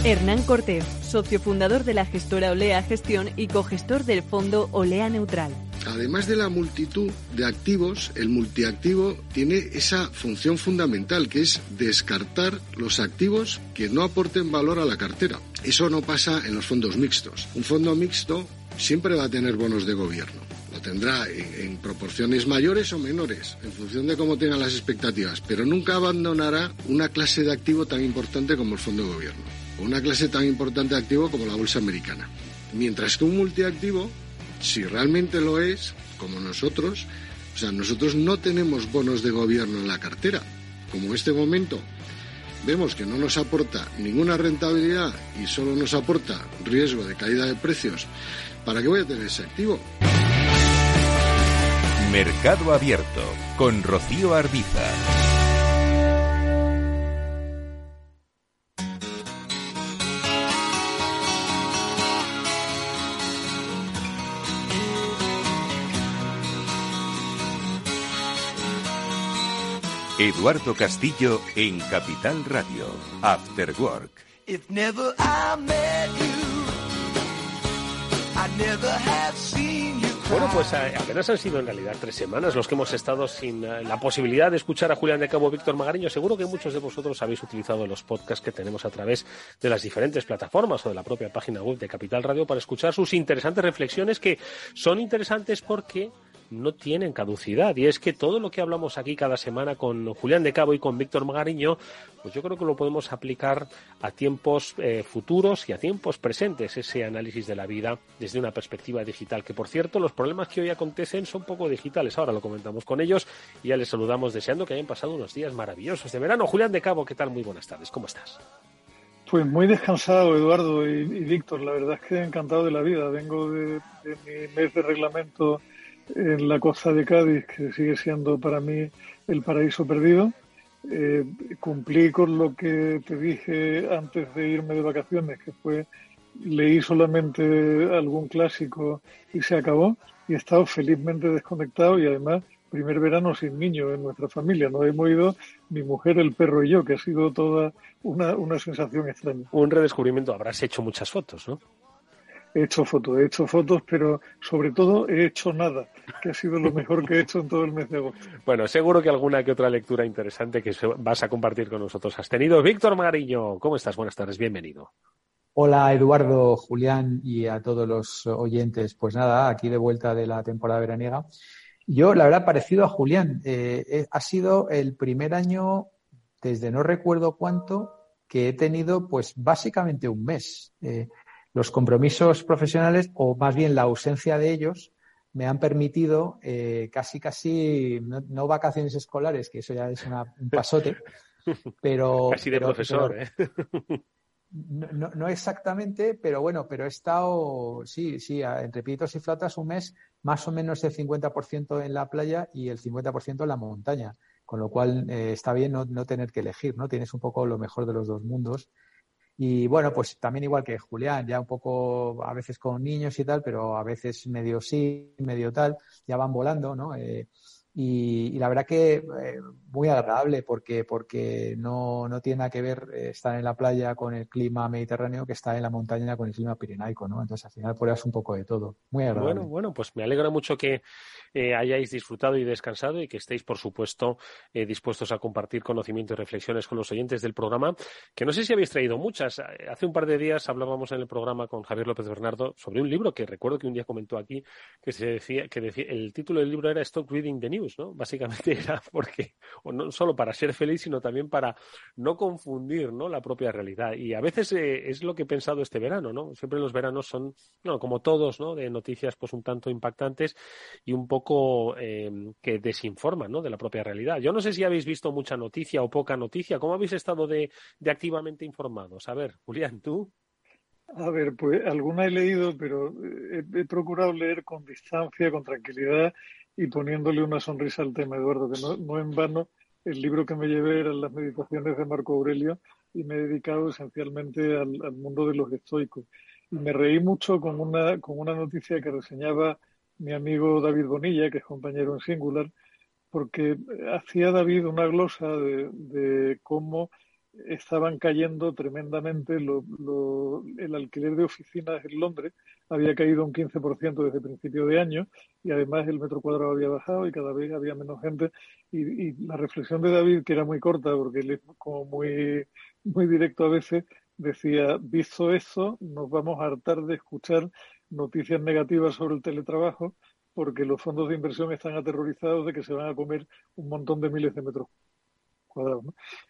Hernán 0.03 0.43
Cortés, 0.43 0.85
socio 1.01 1.39
fundador 1.39 1.83
de 1.83 1.95
la 1.95 2.05
gestora 2.05 2.51
Olea 2.51 2.83
Gestión 2.83 3.29
y 3.37 3.47
cogestor 3.47 4.03
del 4.03 4.21
fondo 4.21 4.69
Olea 4.71 5.09
Neutral. 5.09 5.51
Además 5.85 6.27
de 6.27 6.35
la 6.35 6.49
multitud 6.49 7.11
de 7.35 7.45
activos, 7.45 8.11
el 8.15 8.29
multiactivo 8.29 9.17
tiene 9.33 9.57
esa 9.73 10.07
función 10.09 10.57
fundamental 10.57 11.29
que 11.29 11.41
es 11.41 11.61
descartar 11.77 12.59
los 12.75 12.99
activos 12.99 13.61
que 13.73 13.89
no 13.89 14.03
aporten 14.03 14.51
valor 14.51 14.79
a 14.79 14.85
la 14.85 14.97
cartera. 14.97 15.39
Eso 15.63 15.89
no 15.89 16.01
pasa 16.01 16.41
en 16.45 16.55
los 16.55 16.65
fondos 16.65 16.97
mixtos. 16.97 17.47
Un 17.55 17.63
fondo 17.63 17.95
mixto 17.95 18.47
siempre 18.77 19.15
va 19.15 19.25
a 19.25 19.29
tener 19.29 19.55
bonos 19.55 19.85
de 19.85 19.93
gobierno 19.93 20.55
lo 20.75 20.81
tendrá 20.81 21.25
en, 21.29 21.77
proporciones 21.77 22.47
mayores 22.47 22.91
o 22.91 22.99
menores, 22.99 23.55
en 23.63 23.71
función 23.71 24.07
de 24.07 24.17
cómo 24.17 24.37
tengan 24.37 24.59
las 24.59 24.73
expectativas, 24.73 25.39
pero 25.39 25.65
nunca 25.65 25.95
abandonará 25.95 26.73
una 26.89 27.07
clase 27.07 27.43
de 27.43 27.53
activo 27.53 27.85
tan 27.85 28.03
importante 28.03 28.57
como 28.57 28.73
el 28.73 28.79
fondo 28.79 29.03
de 29.03 29.13
gobierno, 29.13 29.43
o 29.79 29.83
una 29.83 30.01
clase 30.01 30.27
tan 30.27 30.45
importante 30.45 30.95
de 30.95 30.99
activo 30.99 31.31
como 31.31 31.45
la 31.45 31.55
bolsa 31.55 31.79
americana. 31.79 32.27
Mientras 32.73 33.17
que 33.17 33.23
un 33.23 33.37
multiactivo, 33.37 34.11
si 34.59 34.83
realmente 34.83 35.41
lo 35.41 35.59
es, 35.59 35.93
como 36.17 36.39
nosotros, 36.39 37.05
o 37.55 37.57
sea, 37.57 37.71
nosotros 37.71 38.15
no 38.15 38.37
tenemos 38.37 38.91
bonos 38.91 39.23
de 39.23 39.31
gobierno 39.31 39.79
en 39.79 39.87
la 39.87 39.99
cartera. 39.99 40.41
Como 40.91 41.07
en 41.07 41.15
este 41.15 41.31
momento 41.31 41.79
vemos 42.65 42.95
que 42.95 43.05
no 43.05 43.17
nos 43.17 43.37
aporta 43.37 43.87
ninguna 43.99 44.37
rentabilidad 44.37 45.13
y 45.41 45.47
solo 45.47 45.75
nos 45.75 45.93
aporta 45.93 46.39
riesgo 46.63 47.03
de 47.03 47.15
caída 47.15 47.45
de 47.45 47.55
precios, 47.55 48.07
¿para 48.65 48.81
qué 48.81 48.87
voy 48.87 49.01
a 49.01 49.05
tener 49.05 49.25
ese 49.25 49.43
activo? 49.43 49.79
Mercado 52.11 52.73
Abierto 52.73 53.23
con 53.57 53.83
Rocío 53.83 54.33
Arbiza. 54.33 55.24
Eduardo 70.17 70.73
Castillo 70.75 71.41
en 71.57 71.77
Capital 71.91 72.45
Radio, 72.45 72.87
After 73.21 73.73
Work. 73.77 74.25
If 74.47 74.69
never 74.69 75.13
I 75.19 75.57
met 75.59 76.09
you, 76.17 76.25
I 78.37 78.47
never 78.57 78.91
have 78.91 79.35
seen 79.35 79.99
you 79.99 80.07
Bueno, 80.29 80.49
pues 80.53 80.71
eh, 80.71 80.93
apenas 80.97 81.29
han 81.29 81.37
sido 81.37 81.59
en 81.59 81.65
realidad 81.65 81.97
tres 81.99 82.15
semanas 82.15 82.55
los 82.55 82.65
que 82.65 82.75
hemos 82.75 82.93
estado 82.93 83.27
sin 83.27 83.65
eh, 83.65 83.83
la 83.83 83.99
posibilidad 83.99 84.49
de 84.49 84.55
escuchar 84.55 84.89
a 84.89 84.95
Julián 84.95 85.19
de 85.19 85.27
Cabo 85.27 85.51
Víctor 85.51 85.75
Magariño. 85.75 86.09
Seguro 86.09 86.37
que 86.37 86.45
muchos 86.45 86.73
de 86.73 86.79
vosotros 86.79 87.21
habéis 87.21 87.43
utilizado 87.43 87.85
los 87.85 88.03
podcasts 88.03 88.43
que 88.43 88.53
tenemos 88.53 88.85
a 88.85 88.89
través 88.89 89.25
de 89.61 89.69
las 89.69 89.81
diferentes 89.81 90.23
plataformas 90.23 90.85
o 90.85 90.89
de 90.89 90.95
la 90.95 91.03
propia 91.03 91.31
página 91.31 91.61
web 91.61 91.77
de 91.77 91.89
Capital 91.89 92.23
Radio 92.23 92.47
para 92.47 92.59
escuchar 92.59 92.93
sus 92.93 93.13
interesantes 93.13 93.63
reflexiones 93.65 94.21
que 94.21 94.39
son 94.73 95.01
interesantes 95.01 95.61
porque 95.61 96.09
no 96.49 96.73
tienen 96.73 97.13
caducidad. 97.13 97.75
Y 97.75 97.87
es 97.87 97.99
que 97.99 98.13
todo 98.13 98.39
lo 98.39 98.51
que 98.51 98.61
hablamos 98.61 98.97
aquí 98.97 99.15
cada 99.15 99.37
semana 99.37 99.75
con 99.75 100.13
Julián 100.13 100.43
de 100.43 100.53
Cabo 100.53 100.73
y 100.73 100.79
con 100.79 100.97
Víctor 100.97 101.25
Magariño, 101.25 101.77
pues 102.21 102.33
yo 102.33 102.41
creo 102.41 102.57
que 102.57 102.65
lo 102.65 102.75
podemos 102.75 103.11
aplicar 103.11 103.67
a 104.01 104.11
tiempos 104.11 104.75
eh, 104.77 105.03
futuros 105.03 105.67
y 105.69 105.73
a 105.73 105.77
tiempos 105.77 106.17
presentes, 106.17 106.77
ese 106.77 107.03
análisis 107.03 107.47
de 107.47 107.55
la 107.55 107.65
vida 107.65 107.97
desde 108.19 108.39
una 108.39 108.51
perspectiva 108.51 109.03
digital. 109.03 109.43
Que 109.43 109.53
por 109.53 109.67
cierto, 109.67 109.99
los 109.99 110.11
problemas 110.11 110.47
que 110.47 110.61
hoy 110.61 110.69
acontecen 110.69 111.25
son 111.25 111.43
poco 111.43 111.69
digitales. 111.69 112.17
Ahora 112.17 112.33
lo 112.33 112.41
comentamos 112.41 112.85
con 112.85 113.01
ellos 113.01 113.27
y 113.63 113.69
ya 113.69 113.77
les 113.77 113.89
saludamos 113.89 114.33
deseando 114.33 114.65
que 114.65 114.73
hayan 114.73 114.85
pasado 114.85 115.15
unos 115.15 115.33
días 115.33 115.53
maravillosos 115.53 116.11
de 116.11 116.19
verano. 116.19 116.47
Julián 116.47 116.71
de 116.71 116.81
Cabo, 116.81 117.05
¿qué 117.05 117.15
tal? 117.15 117.29
Muy 117.29 117.43
buenas 117.43 117.67
tardes. 117.67 117.91
¿Cómo 117.91 118.07
estás? 118.07 118.39
Pues 119.29 119.45
muy 119.45 119.65
descansado, 119.65 120.35
Eduardo 120.35 120.87
y, 120.87 121.03
Víctor. 121.03 121.61
La 121.61 121.71
verdad 121.71 121.99
es 122.01 122.07
que 122.07 122.23
encantado 122.23 122.63
de 122.63 122.71
la 122.71 122.81
vida. 122.81 123.09
Vengo 123.09 123.49
de 123.49 123.81
mi 124.03 124.53
mes 124.55 124.73
de 124.73 124.81
reglamento 124.83 125.61
en 126.13 126.47
la 126.47 126.59
costa 126.59 126.93
de 126.93 127.05
Cádiz, 127.05 127.45
que 127.45 127.71
sigue 127.71 127.95
siendo 127.95 128.37
para 128.37 128.59
mí 128.59 128.89
el 129.27 129.41
paraíso 129.41 129.85
perdido. 129.85 130.31
Eh, 130.91 131.25
cumplí 131.59 132.11
con 132.11 132.37
lo 132.37 132.55
que 132.55 133.01
te 133.05 133.17
dije 133.17 133.87
antes 133.91 134.33
de 134.35 134.49
irme 134.49 134.75
de 134.75 134.81
vacaciones, 134.81 135.39
que 135.41 135.51
fue 135.51 135.87
leí 136.43 136.81
solamente 136.81 137.41
algún 137.91 138.27
clásico 138.27 139.01
y 139.33 139.41
se 139.41 139.55
acabó. 139.55 139.97
Y 140.27 140.33
he 140.33 140.37
estado 140.37 140.65
felizmente 140.65 141.29
desconectado 141.29 141.99
y 141.99 142.07
además 142.07 142.43
primer 142.69 142.99
verano 142.99 143.33
sin 143.33 143.57
niños 143.57 143.93
en 143.93 144.03
nuestra 144.03 144.27
familia. 144.27 144.69
No 144.69 144.83
hemos 144.83 145.09
ido 145.09 145.35
mi 145.69 145.83
mujer, 145.83 146.19
el 146.19 146.33
perro 146.33 146.63
y 146.63 146.69
yo, 146.69 146.83
que 146.83 146.93
ha 146.93 146.97
sido 146.97 147.31
toda 147.31 147.71
una, 148.03 148.35
una 148.35 148.59
sensación 148.59 149.07
extraña. 149.09 149.45
Un 149.51 149.71
redescubrimiento. 149.71 150.33
Habrás 150.33 150.61
hecho 150.63 150.81
muchas 150.81 151.09
fotos, 151.09 151.47
¿no? 151.47 151.59
He 152.55 152.63
hecho 152.63 152.85
fotos, 152.85 153.19
he 153.19 153.25
hecho 153.25 153.45
fotos, 153.45 153.81
pero 153.87 154.21
sobre 154.39 154.71
todo 154.71 155.07
he 155.09 155.25
hecho 155.25 155.51
nada, 155.51 155.89
que 156.21 156.29
ha 156.29 156.33
sido 156.33 156.57
lo 156.57 156.71
mejor 156.71 157.05
que 157.05 157.15
he 157.15 157.19
hecho 157.19 157.41
en 157.41 157.49
todo 157.49 157.65
el 157.65 157.73
mes 157.73 157.89
de 157.89 157.97
agosto. 157.97 158.25
Bueno, 158.45 158.67
seguro 158.67 159.01
que 159.01 159.09
alguna 159.09 159.43
que 159.43 159.51
otra 159.51 159.69
lectura 159.69 160.05
interesante 160.05 160.63
que 160.63 160.71
vas 160.97 161.21
a 161.21 161.29
compartir 161.29 161.69
con 161.69 161.81
nosotros 161.81 162.17
has 162.17 162.29
tenido. 162.29 162.63
Víctor 162.63 162.95
Magariño, 162.95 163.59
¿cómo 163.59 163.75
estás? 163.75 163.97
Buenas 163.97 164.15
tardes, 164.15 164.37
bienvenido. 164.37 164.93
Hola 165.53 165.93
Eduardo, 165.93 166.55
Julián 166.55 167.19
y 167.23 167.47
a 167.47 167.61
todos 167.61 167.87
los 167.87 168.25
oyentes. 168.25 168.95
Pues 168.95 169.15
nada, 169.15 169.49
aquí 169.49 169.67
de 169.67 169.77
vuelta 169.77 170.15
de 170.15 170.25
la 170.25 170.41
temporada 170.41 170.79
veraniega. 170.79 171.25
Yo, 171.85 172.15
la 172.15 172.23
verdad, 172.25 172.45
parecido 172.45 172.85
a 172.85 172.89
Julián, 172.89 173.41
eh, 173.43 173.85
eh, 173.87 174.07
ha 174.09 174.19
sido 174.21 174.69
el 174.69 174.95
primer 174.95 175.33
año 175.33 175.87
desde 176.41 176.71
no 176.71 176.83
recuerdo 176.83 177.37
cuánto 177.37 177.91
que 178.27 178.49
he 178.49 178.53
tenido 178.53 179.07
pues 179.07 179.33
básicamente 179.35 180.07
un 180.09 180.23
mes. 180.23 180.73
Eh, 180.81 181.07
los 181.55 181.71
compromisos 181.71 182.43
profesionales, 182.43 183.09
o 183.13 183.33
más 183.37 183.55
bien 183.55 183.75
la 183.75 183.83
ausencia 183.83 184.37
de 184.37 184.51
ellos, 184.51 184.91
me 185.31 185.47
han 185.47 185.57
permitido 185.57 186.37
eh, 186.43 186.89
casi, 186.91 187.17
casi, 187.21 188.01
no, 188.01 188.45
vacaciones 188.45 188.93
escolares, 188.93 189.49
que 189.49 189.59
eso 189.59 189.73
ya 189.73 189.89
es 189.89 190.05
un 190.05 190.49
pasote, 190.49 190.97
pero... 191.81 192.29
Casi 192.31 192.49
de 192.49 192.59
profesor, 192.59 193.17
¿eh? 193.17 193.29
No, 194.51 195.09
no, 195.09 195.27
exactamente, 195.27 196.13
pero 196.13 196.39
bueno, 196.39 196.65
pero 196.65 196.85
he 196.85 196.87
estado, 196.87 197.81
sí, 197.83 198.21
sí, 198.21 198.41
entre 198.41 198.83
pitos 198.83 199.13
y 199.15 199.19
flautas 199.19 199.57
un 199.57 199.67
mes, 199.67 199.95
más 200.21 200.47
o 200.47 200.51
menos 200.51 200.81
el 200.85 200.95
50% 200.95 201.83
en 201.83 201.93
la 201.93 202.09
playa 202.09 202.49
y 202.53 202.69
el 202.69 202.79
50% 202.79 203.41
en 203.41 203.49
la 203.49 203.57
montaña, 203.57 204.13
con 204.45 204.61
lo 204.61 204.69
cual 204.69 205.09
eh, 205.09 205.33
está 205.33 205.51
bien 205.51 205.73
no, 205.73 205.83
no, 205.83 206.05
tener 206.05 206.31
que 206.31 206.39
elegir, 206.39 206.77
¿no? 206.77 206.87
Tienes 206.87 207.13
un 207.13 207.19
poco 207.19 207.45
lo 207.45 207.57
mejor 207.57 207.85
de 207.85 207.93
los 207.93 208.07
dos 208.07 208.23
mundos 208.23 208.69
y 209.37 209.67
bueno, 209.67 209.91
pues 209.91 210.17
también 210.17 210.45
igual 210.45 210.63
que 210.63 210.77
Julián, 210.77 211.27
ya 211.27 211.39
un 211.39 211.45
poco 211.45 212.23
a 212.23 212.33
veces 212.33 212.57
con 212.57 212.81
niños 212.83 213.19
y 213.19 213.25
tal, 213.25 213.41
pero 213.41 213.77
a 213.77 213.83
veces 213.83 214.27
medio 214.27 214.61
sí, 214.61 215.13
medio 215.19 215.51
tal, 215.51 215.77
ya 216.07 216.15
van 216.15 216.31
volando, 216.31 216.75
¿no? 216.75 216.95
Eh, 216.95 217.27
y, 217.77 218.39
la 218.39 218.47
verdad 218.47 218.65
que 218.65 218.93
eh, 218.93 219.41
muy 219.67 219.89
agradable 219.89 220.43
porque, 220.43 220.85
porque 220.85 221.55
no, 221.57 222.07
no 222.07 222.21
tiene 222.21 222.37
nada 222.37 222.49
que 222.49 222.61
ver 222.61 222.87
eh, 222.93 223.09
estar 223.09 223.37
en 223.37 223.43
la 223.43 223.53
playa 223.53 223.95
con 223.95 224.13
el 224.13 224.29
clima 224.29 224.69
mediterráneo 224.69 225.25
que 225.25 225.33
estar 225.33 225.57
en 225.57 225.63
la 225.63 225.69
montaña 225.69 226.15
con 226.15 226.29
el 226.29 226.33
clima 226.33 226.55
pirenaico, 226.55 227.09
¿no? 227.09 227.21
Entonces 227.21 227.43
al 227.43 227.51
final 227.51 227.75
pruebas 227.75 228.05
un 228.05 228.13
poco 228.13 228.35
de 228.35 228.45
todo. 228.45 228.77
Muy 228.91 229.03
agradable. 229.03 229.33
Bueno, 229.33 229.49
bueno, 229.49 229.73
pues 229.73 229.93
me 229.93 230.03
alegra 230.05 230.29
mucho 230.29 230.57
que 230.57 230.83
eh, 231.35 231.53
hayáis 231.53 231.91
disfrutado 231.91 232.37
y 232.37 232.43
descansado 232.43 232.99
y 233.01 233.07
que 233.07 233.17
estéis, 233.17 233.43
por 233.43 233.57
supuesto, 233.57 234.17
dispuestos 234.53 235.11
a 235.11 235.19
compartir 235.19 235.63
conocimiento 235.63 236.13
y 236.13 236.15
reflexiones 236.15 236.67
con 236.67 236.77
los 236.77 236.91
oyentes 236.91 237.21
del 237.21 237.33
programa, 237.33 237.75
que 238.15 238.25
no 238.25 238.31
sé 238.31 238.43
si 238.43 238.53
habéis 238.53 238.69
traído 238.69 238.97
muchas. 238.97 239.39
Hace 239.39 239.85
un 239.85 239.93
par 239.93 240.05
de 240.05 240.17
días 240.17 240.47
hablábamos 240.49 240.91
en 240.91 241.01
el 241.01 241.07
programa 241.07 241.47
con 241.47 241.61
Javier 241.61 241.87
López 241.87 242.07
Bernardo 242.07 242.53
sobre 242.57 242.81
un 242.81 242.89
libro 242.89 243.13
que 243.13 243.25
recuerdo 243.25 243.59
que 243.59 243.67
un 243.67 243.73
día 243.73 243.83
comentó 243.83 244.17
aquí 244.17 244.43
que 244.81 244.91
se 244.91 245.05
decía 245.05 245.47
que 245.49 245.61
decía, 245.61 245.85
el 245.89 246.13
título 246.13 246.39
del 246.39 246.49
libro 246.49 246.69
era 246.69 246.81
Stop 246.81 247.11
Reading 247.11 247.39
the 247.39 247.49
News 247.49 247.75
¿no? 247.77 247.93
Básicamente 247.93 248.51
era 248.59 248.81
porque, 248.91 249.35
o 249.63 249.71
no 249.71 249.91
solo 249.91 250.15
para 250.15 250.33
ser 250.33 250.53
feliz, 250.53 250.81
sino 250.81 251.01
también 251.01 251.29
para 251.29 251.55
no 251.97 252.15
confundir, 252.15 252.91
¿no? 252.93 253.09
La 253.09 253.21
propia 253.21 253.51
realidad. 253.51 253.93
Y 253.93 254.13
a 254.13 254.21
veces 254.21 254.51
eh, 254.53 254.89
es 254.89 255.03
lo 255.03 255.15
que 255.15 255.23
he 255.23 255.25
pensado 255.25 255.61
este 255.61 255.79
verano, 255.79 256.13
¿no? 256.13 256.33
Siempre 256.35 256.59
los 256.59 256.73
veranos 256.73 257.07
son, 257.07 257.33
no, 257.63 257.79
como 257.79 258.01
todos, 258.01 258.39
¿no? 258.39 258.55
De 258.55 258.69
noticias 258.69 259.15
pues 259.15 259.33
un 259.33 259.43
tanto 259.43 259.69
impactantes 259.69 260.35
y 260.83 260.93
un 260.93 261.07
poco 261.07 261.24
em, 261.77 262.33
que 262.41 262.59
desinforman, 262.59 263.31
¿no? 263.31 263.41
De 263.41 263.49
la 263.49 263.57
propia 263.57 263.83
realidad. 263.83 264.19
Yo 264.19 264.31
no 264.31 264.41
sé 264.41 264.53
si 264.53 264.63
habéis 264.63 264.85
visto 264.85 265.11
mucha 265.11 265.37
noticia 265.37 265.81
o 265.81 265.89
poca 265.89 266.15
noticia. 266.17 266.59
¿Cómo 266.59 266.73
habéis 266.73 266.93
estado 266.93 267.27
de, 267.27 267.49
activamente 267.85 268.45
informados? 268.45 269.07
A 269.09 269.13
ver, 269.13 269.35
Julián, 269.45 269.81
¿tú? 269.81 270.11
A 270.87 271.09
ver, 271.09 271.35
pues 271.35 271.65
alguna 271.65 272.05
he 272.05 272.11
leído, 272.11 272.55
pero 272.57 272.93
he, 273.31 273.43
he, 273.59 273.65
procurado 273.65 274.13
leer 274.13 274.43
con 274.43 274.63
distancia, 274.63 275.31
con 275.31 275.43
tranquilidad 275.43 276.13
y 276.55 276.67
poniéndole 276.67 277.23
una 277.23 277.39
sonrisa 277.39 277.81
al 277.81 277.93
tema, 277.93 278.17
Eduardo, 278.17 278.49
que 278.51 278.61
no, 278.61 278.77
no 278.77 278.99
en 278.99 279.11
vano 279.11 279.49
el 279.85 280.01
libro 280.01 280.25
que 280.25 280.35
me 280.35 280.47
llevé 280.47 280.79
eran 280.79 280.99
las 280.99 281.11
meditaciones 281.11 281.77
de 281.77 281.85
Marco 281.85 282.13
Aurelio 282.13 282.59
y 282.91 283.03
me 283.03 283.15
he 283.15 283.27
dedicado 283.27 283.69
esencialmente 283.69 284.57
al, 284.57 284.91
mundo 284.93 285.27
de 285.27 285.35
los 285.35 285.53
estoicos. 285.53 286.05
Y 286.49 286.55
me 286.55 286.73
reí 286.73 286.99
mucho 286.99 287.39
con 287.39 287.59
una, 287.59 287.99
con 287.99 288.17
una 288.17 288.33
noticia 288.33 288.81
que 288.81 288.89
reseñaba 288.89 289.59
mi 289.97 290.13
amigo 290.13 290.61
David 290.61 290.85
Bonilla, 290.85 291.29
que 291.29 291.39
es 291.39 291.43
compañero 291.43 291.93
en 291.93 291.99
Singular, 291.99 292.51
porque 293.09 293.57
hacía 293.93 294.31
David 294.31 294.65
una 294.65 294.87
glosa 294.87 295.27
de, 295.27 296.39
cómo 296.43 296.89
estaban 297.47 297.97
cayendo 297.97 298.53
tremendamente. 298.53 299.35
el 299.35 300.75
alquiler 300.75 301.15
de 301.15 301.23
oficinas 301.23 301.83
en 301.85 301.99
Londres 301.99 302.33
había 302.69 302.95
caído 302.95 303.23
un 303.23 303.33
15% 303.33 304.03
desde 304.03 304.21
principio 304.21 304.65
de 304.65 304.79
año 304.79 305.07
y 305.43 305.51
además 305.51 305.87
el 305.87 305.99
metro 305.99 306.21
cuadrado 306.21 306.51
había 306.51 306.69
bajado 306.69 307.07
y 307.07 307.11
cada 307.11 307.33
vez 307.33 307.51
había 307.53 307.75
menos 307.75 308.01
gente. 308.01 308.31
Y, 308.71 309.13
la 309.25 309.37
reflexión 309.37 309.81
de 309.81 309.91
David, 309.91 310.23
que 310.23 310.33
era 310.33 310.43
muy 310.43 310.59
corta 310.59 310.91
porque 310.91 311.19
él 311.19 311.31
es 311.31 311.41
como 311.57 311.85
muy, 311.85 312.45
muy 312.83 313.07
directo 313.07 313.45
a 313.45 313.49
veces, 313.49 313.85
decía, 314.17 314.77
visto 314.81 315.33
eso, 315.33 315.77
nos 315.79 316.09
vamos 316.09 316.39
a 316.39 316.45
hartar 316.45 316.81
de 316.83 316.95
escuchar 316.95 317.49
noticias 317.89 318.41
negativas 318.41 318.95
sobre 318.95 319.15
el 319.15 319.21
teletrabajo 319.21 319.95
porque 320.33 320.65
los 320.65 320.81
fondos 320.81 321.09
de 321.09 321.15
inversión 321.15 321.51
están 321.53 321.75
aterrorizados 321.75 322.45
de 322.45 322.53
que 322.53 322.63
se 322.63 322.73
van 322.73 322.89
a 322.89 322.95
comer 322.95 323.25
un 323.55 323.69
montón 323.69 324.01
de 324.01 324.09
miles 324.09 324.35
de 324.35 324.41
metros 324.41 324.67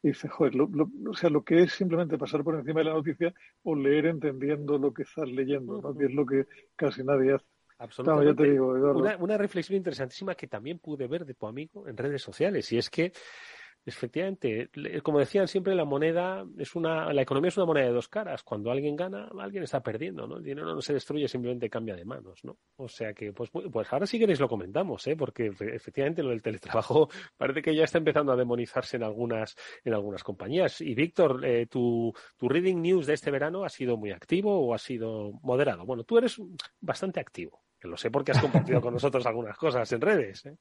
y 0.03 0.09
dice, 0.09 0.27
joder, 0.27 0.53
o 0.61 1.13
sea, 1.15 1.29
lo 1.29 1.43
que 1.43 1.63
es 1.63 1.73
simplemente 1.73 2.17
pasar 2.17 2.43
por 2.43 2.55
encima 2.55 2.81
de 2.81 2.85
la 2.85 2.93
noticia 2.93 3.33
o 3.63 3.75
leer 3.75 4.05
entendiendo 4.05 4.77
lo 4.77 4.93
que 4.93 5.03
estás 5.03 5.27
leyendo, 5.29 5.81
¿no? 5.81 5.97
Que 5.97 6.05
es 6.05 6.13
lo 6.13 6.25
que 6.25 6.45
casi 6.75 7.03
nadie 7.03 7.33
hace. 7.33 7.45
Absolutamente. 7.77 8.43
te 8.43 8.51
digo, 8.51 8.67
una, 8.67 9.17
una, 9.17 9.37
reflexión 9.37 9.75
interesantísima 9.75 10.35
que 10.35 10.47
también 10.47 10.79
pude 10.79 11.07
ver 11.07 11.25
de 11.25 11.33
tu 11.33 11.45
amigo 11.45 11.87
en 11.87 11.97
redes 11.97 12.21
sociales, 12.21 12.71
y 12.71 12.77
es 12.77 12.89
que 12.89 13.11
Efectivamente, 13.87 14.71
como 15.03 15.19
decían 15.19 15.47
siempre, 15.47 15.75
la 15.75 15.85
moneda 15.85 16.43
es 16.57 16.75
una, 16.75 17.13
la 17.13 17.21
economía 17.21 17.49
es 17.49 17.57
una 17.57 17.67
moneda 17.67 17.85
de 17.85 17.91
dos 17.93 18.07
caras. 18.07 18.41
Cuando 18.41 18.71
alguien 18.71 18.95
gana, 18.95 19.29
alguien 19.39 19.63
está 19.63 19.83
perdiendo, 19.83 20.25
¿no? 20.25 20.37
El 20.37 20.43
dinero 20.43 20.73
no 20.73 20.81
se 20.81 20.93
destruye, 20.93 21.27
simplemente 21.27 21.69
cambia 21.69 21.95
de 21.95 22.03
manos, 22.03 22.43
¿no? 22.43 22.57
O 22.77 22.87
sea 22.87 23.13
que, 23.13 23.31
pues, 23.31 23.51
pues 23.51 23.93
ahora 23.93 24.07
sí 24.07 24.17
queréis 24.17 24.39
lo 24.39 24.49
comentamos, 24.49 25.05
¿eh? 25.05 25.15
Porque 25.15 25.51
efectivamente 25.59 26.23
lo 26.23 26.29
del 26.29 26.41
teletrabajo 26.41 27.09
parece 27.37 27.61
que 27.61 27.75
ya 27.75 27.83
está 27.83 27.99
empezando 27.99 28.31
a 28.31 28.35
demonizarse 28.35 28.97
en 28.97 29.03
algunas, 29.03 29.55
en 29.83 29.93
algunas 29.93 30.23
compañías. 30.23 30.81
Y 30.81 30.95
Víctor, 30.95 31.45
eh, 31.45 31.67
tu, 31.67 32.11
tu 32.37 32.49
reading 32.49 32.81
news 32.81 33.05
de 33.05 33.13
este 33.13 33.29
verano 33.29 33.65
ha 33.65 33.69
sido 33.69 33.97
muy 33.97 34.11
activo 34.11 34.65
o 34.65 34.73
ha 34.73 34.79
sido 34.79 35.33
moderado. 35.43 35.85
Bueno, 35.85 36.03
tú 36.03 36.17
eres 36.17 36.41
bastante 36.81 37.19
activo, 37.19 37.61
que 37.79 37.87
lo 37.87 37.97
sé 37.97 38.09
porque 38.09 38.31
has 38.31 38.41
compartido 38.41 38.81
con 38.81 38.93
nosotros 38.95 39.23
algunas 39.27 39.55
cosas 39.57 39.91
en 39.91 40.01
redes, 40.01 40.43
¿eh? 40.47 40.57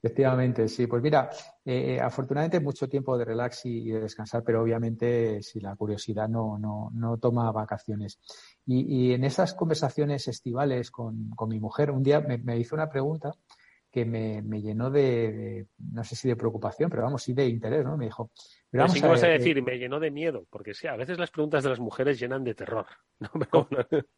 Efectivamente, 0.00 0.68
sí. 0.68 0.86
Pues 0.86 1.02
mira, 1.02 1.28
eh, 1.64 1.96
eh, 1.96 2.00
afortunadamente 2.00 2.60
mucho 2.60 2.88
tiempo 2.88 3.18
de 3.18 3.24
relax 3.24 3.66
y, 3.66 3.90
de 3.90 4.00
descansar, 4.00 4.44
pero 4.44 4.62
obviamente 4.62 5.42
si 5.42 5.58
la 5.58 5.74
curiosidad 5.74 6.28
no, 6.28 6.56
no, 6.56 6.90
no 6.94 7.18
toma 7.18 7.50
vacaciones. 7.50 8.20
Y, 8.64 9.12
en 9.12 9.24
esas 9.24 9.54
conversaciones 9.54 10.28
estivales 10.28 10.92
con, 10.92 11.30
con 11.30 11.48
mi 11.48 11.58
mujer, 11.58 11.90
un 11.90 12.04
día 12.04 12.20
me, 12.20 12.58
hizo 12.58 12.76
una 12.76 12.88
pregunta 12.88 13.32
que 13.90 14.04
me, 14.04 14.40
me 14.42 14.60
llenó 14.62 14.90
de, 14.90 15.66
no 15.78 16.04
sé 16.04 16.14
si 16.14 16.28
de 16.28 16.36
preocupación, 16.36 16.90
pero 16.90 17.02
vamos, 17.02 17.22
sí 17.22 17.32
de 17.32 17.48
interés, 17.48 17.84
¿no? 17.84 17.96
Me 17.96 18.04
dijo... 18.04 18.30
Pero 18.70 18.84
vamos 18.84 19.02
a, 19.02 19.08
vas 19.08 19.22
a, 19.24 19.28
decir, 19.28 19.60
me 19.62 19.78
llenó 19.78 19.98
de 19.98 20.10
miedo, 20.10 20.44
porque 20.50 20.74
sí, 20.74 20.86
a 20.86 20.94
veces 20.94 21.18
las 21.18 21.30
preguntas 21.30 21.64
de 21.64 21.70
las 21.70 21.80
mujeres 21.80 22.20
llenan 22.20 22.44
de 22.44 22.54
terror. 22.54 22.86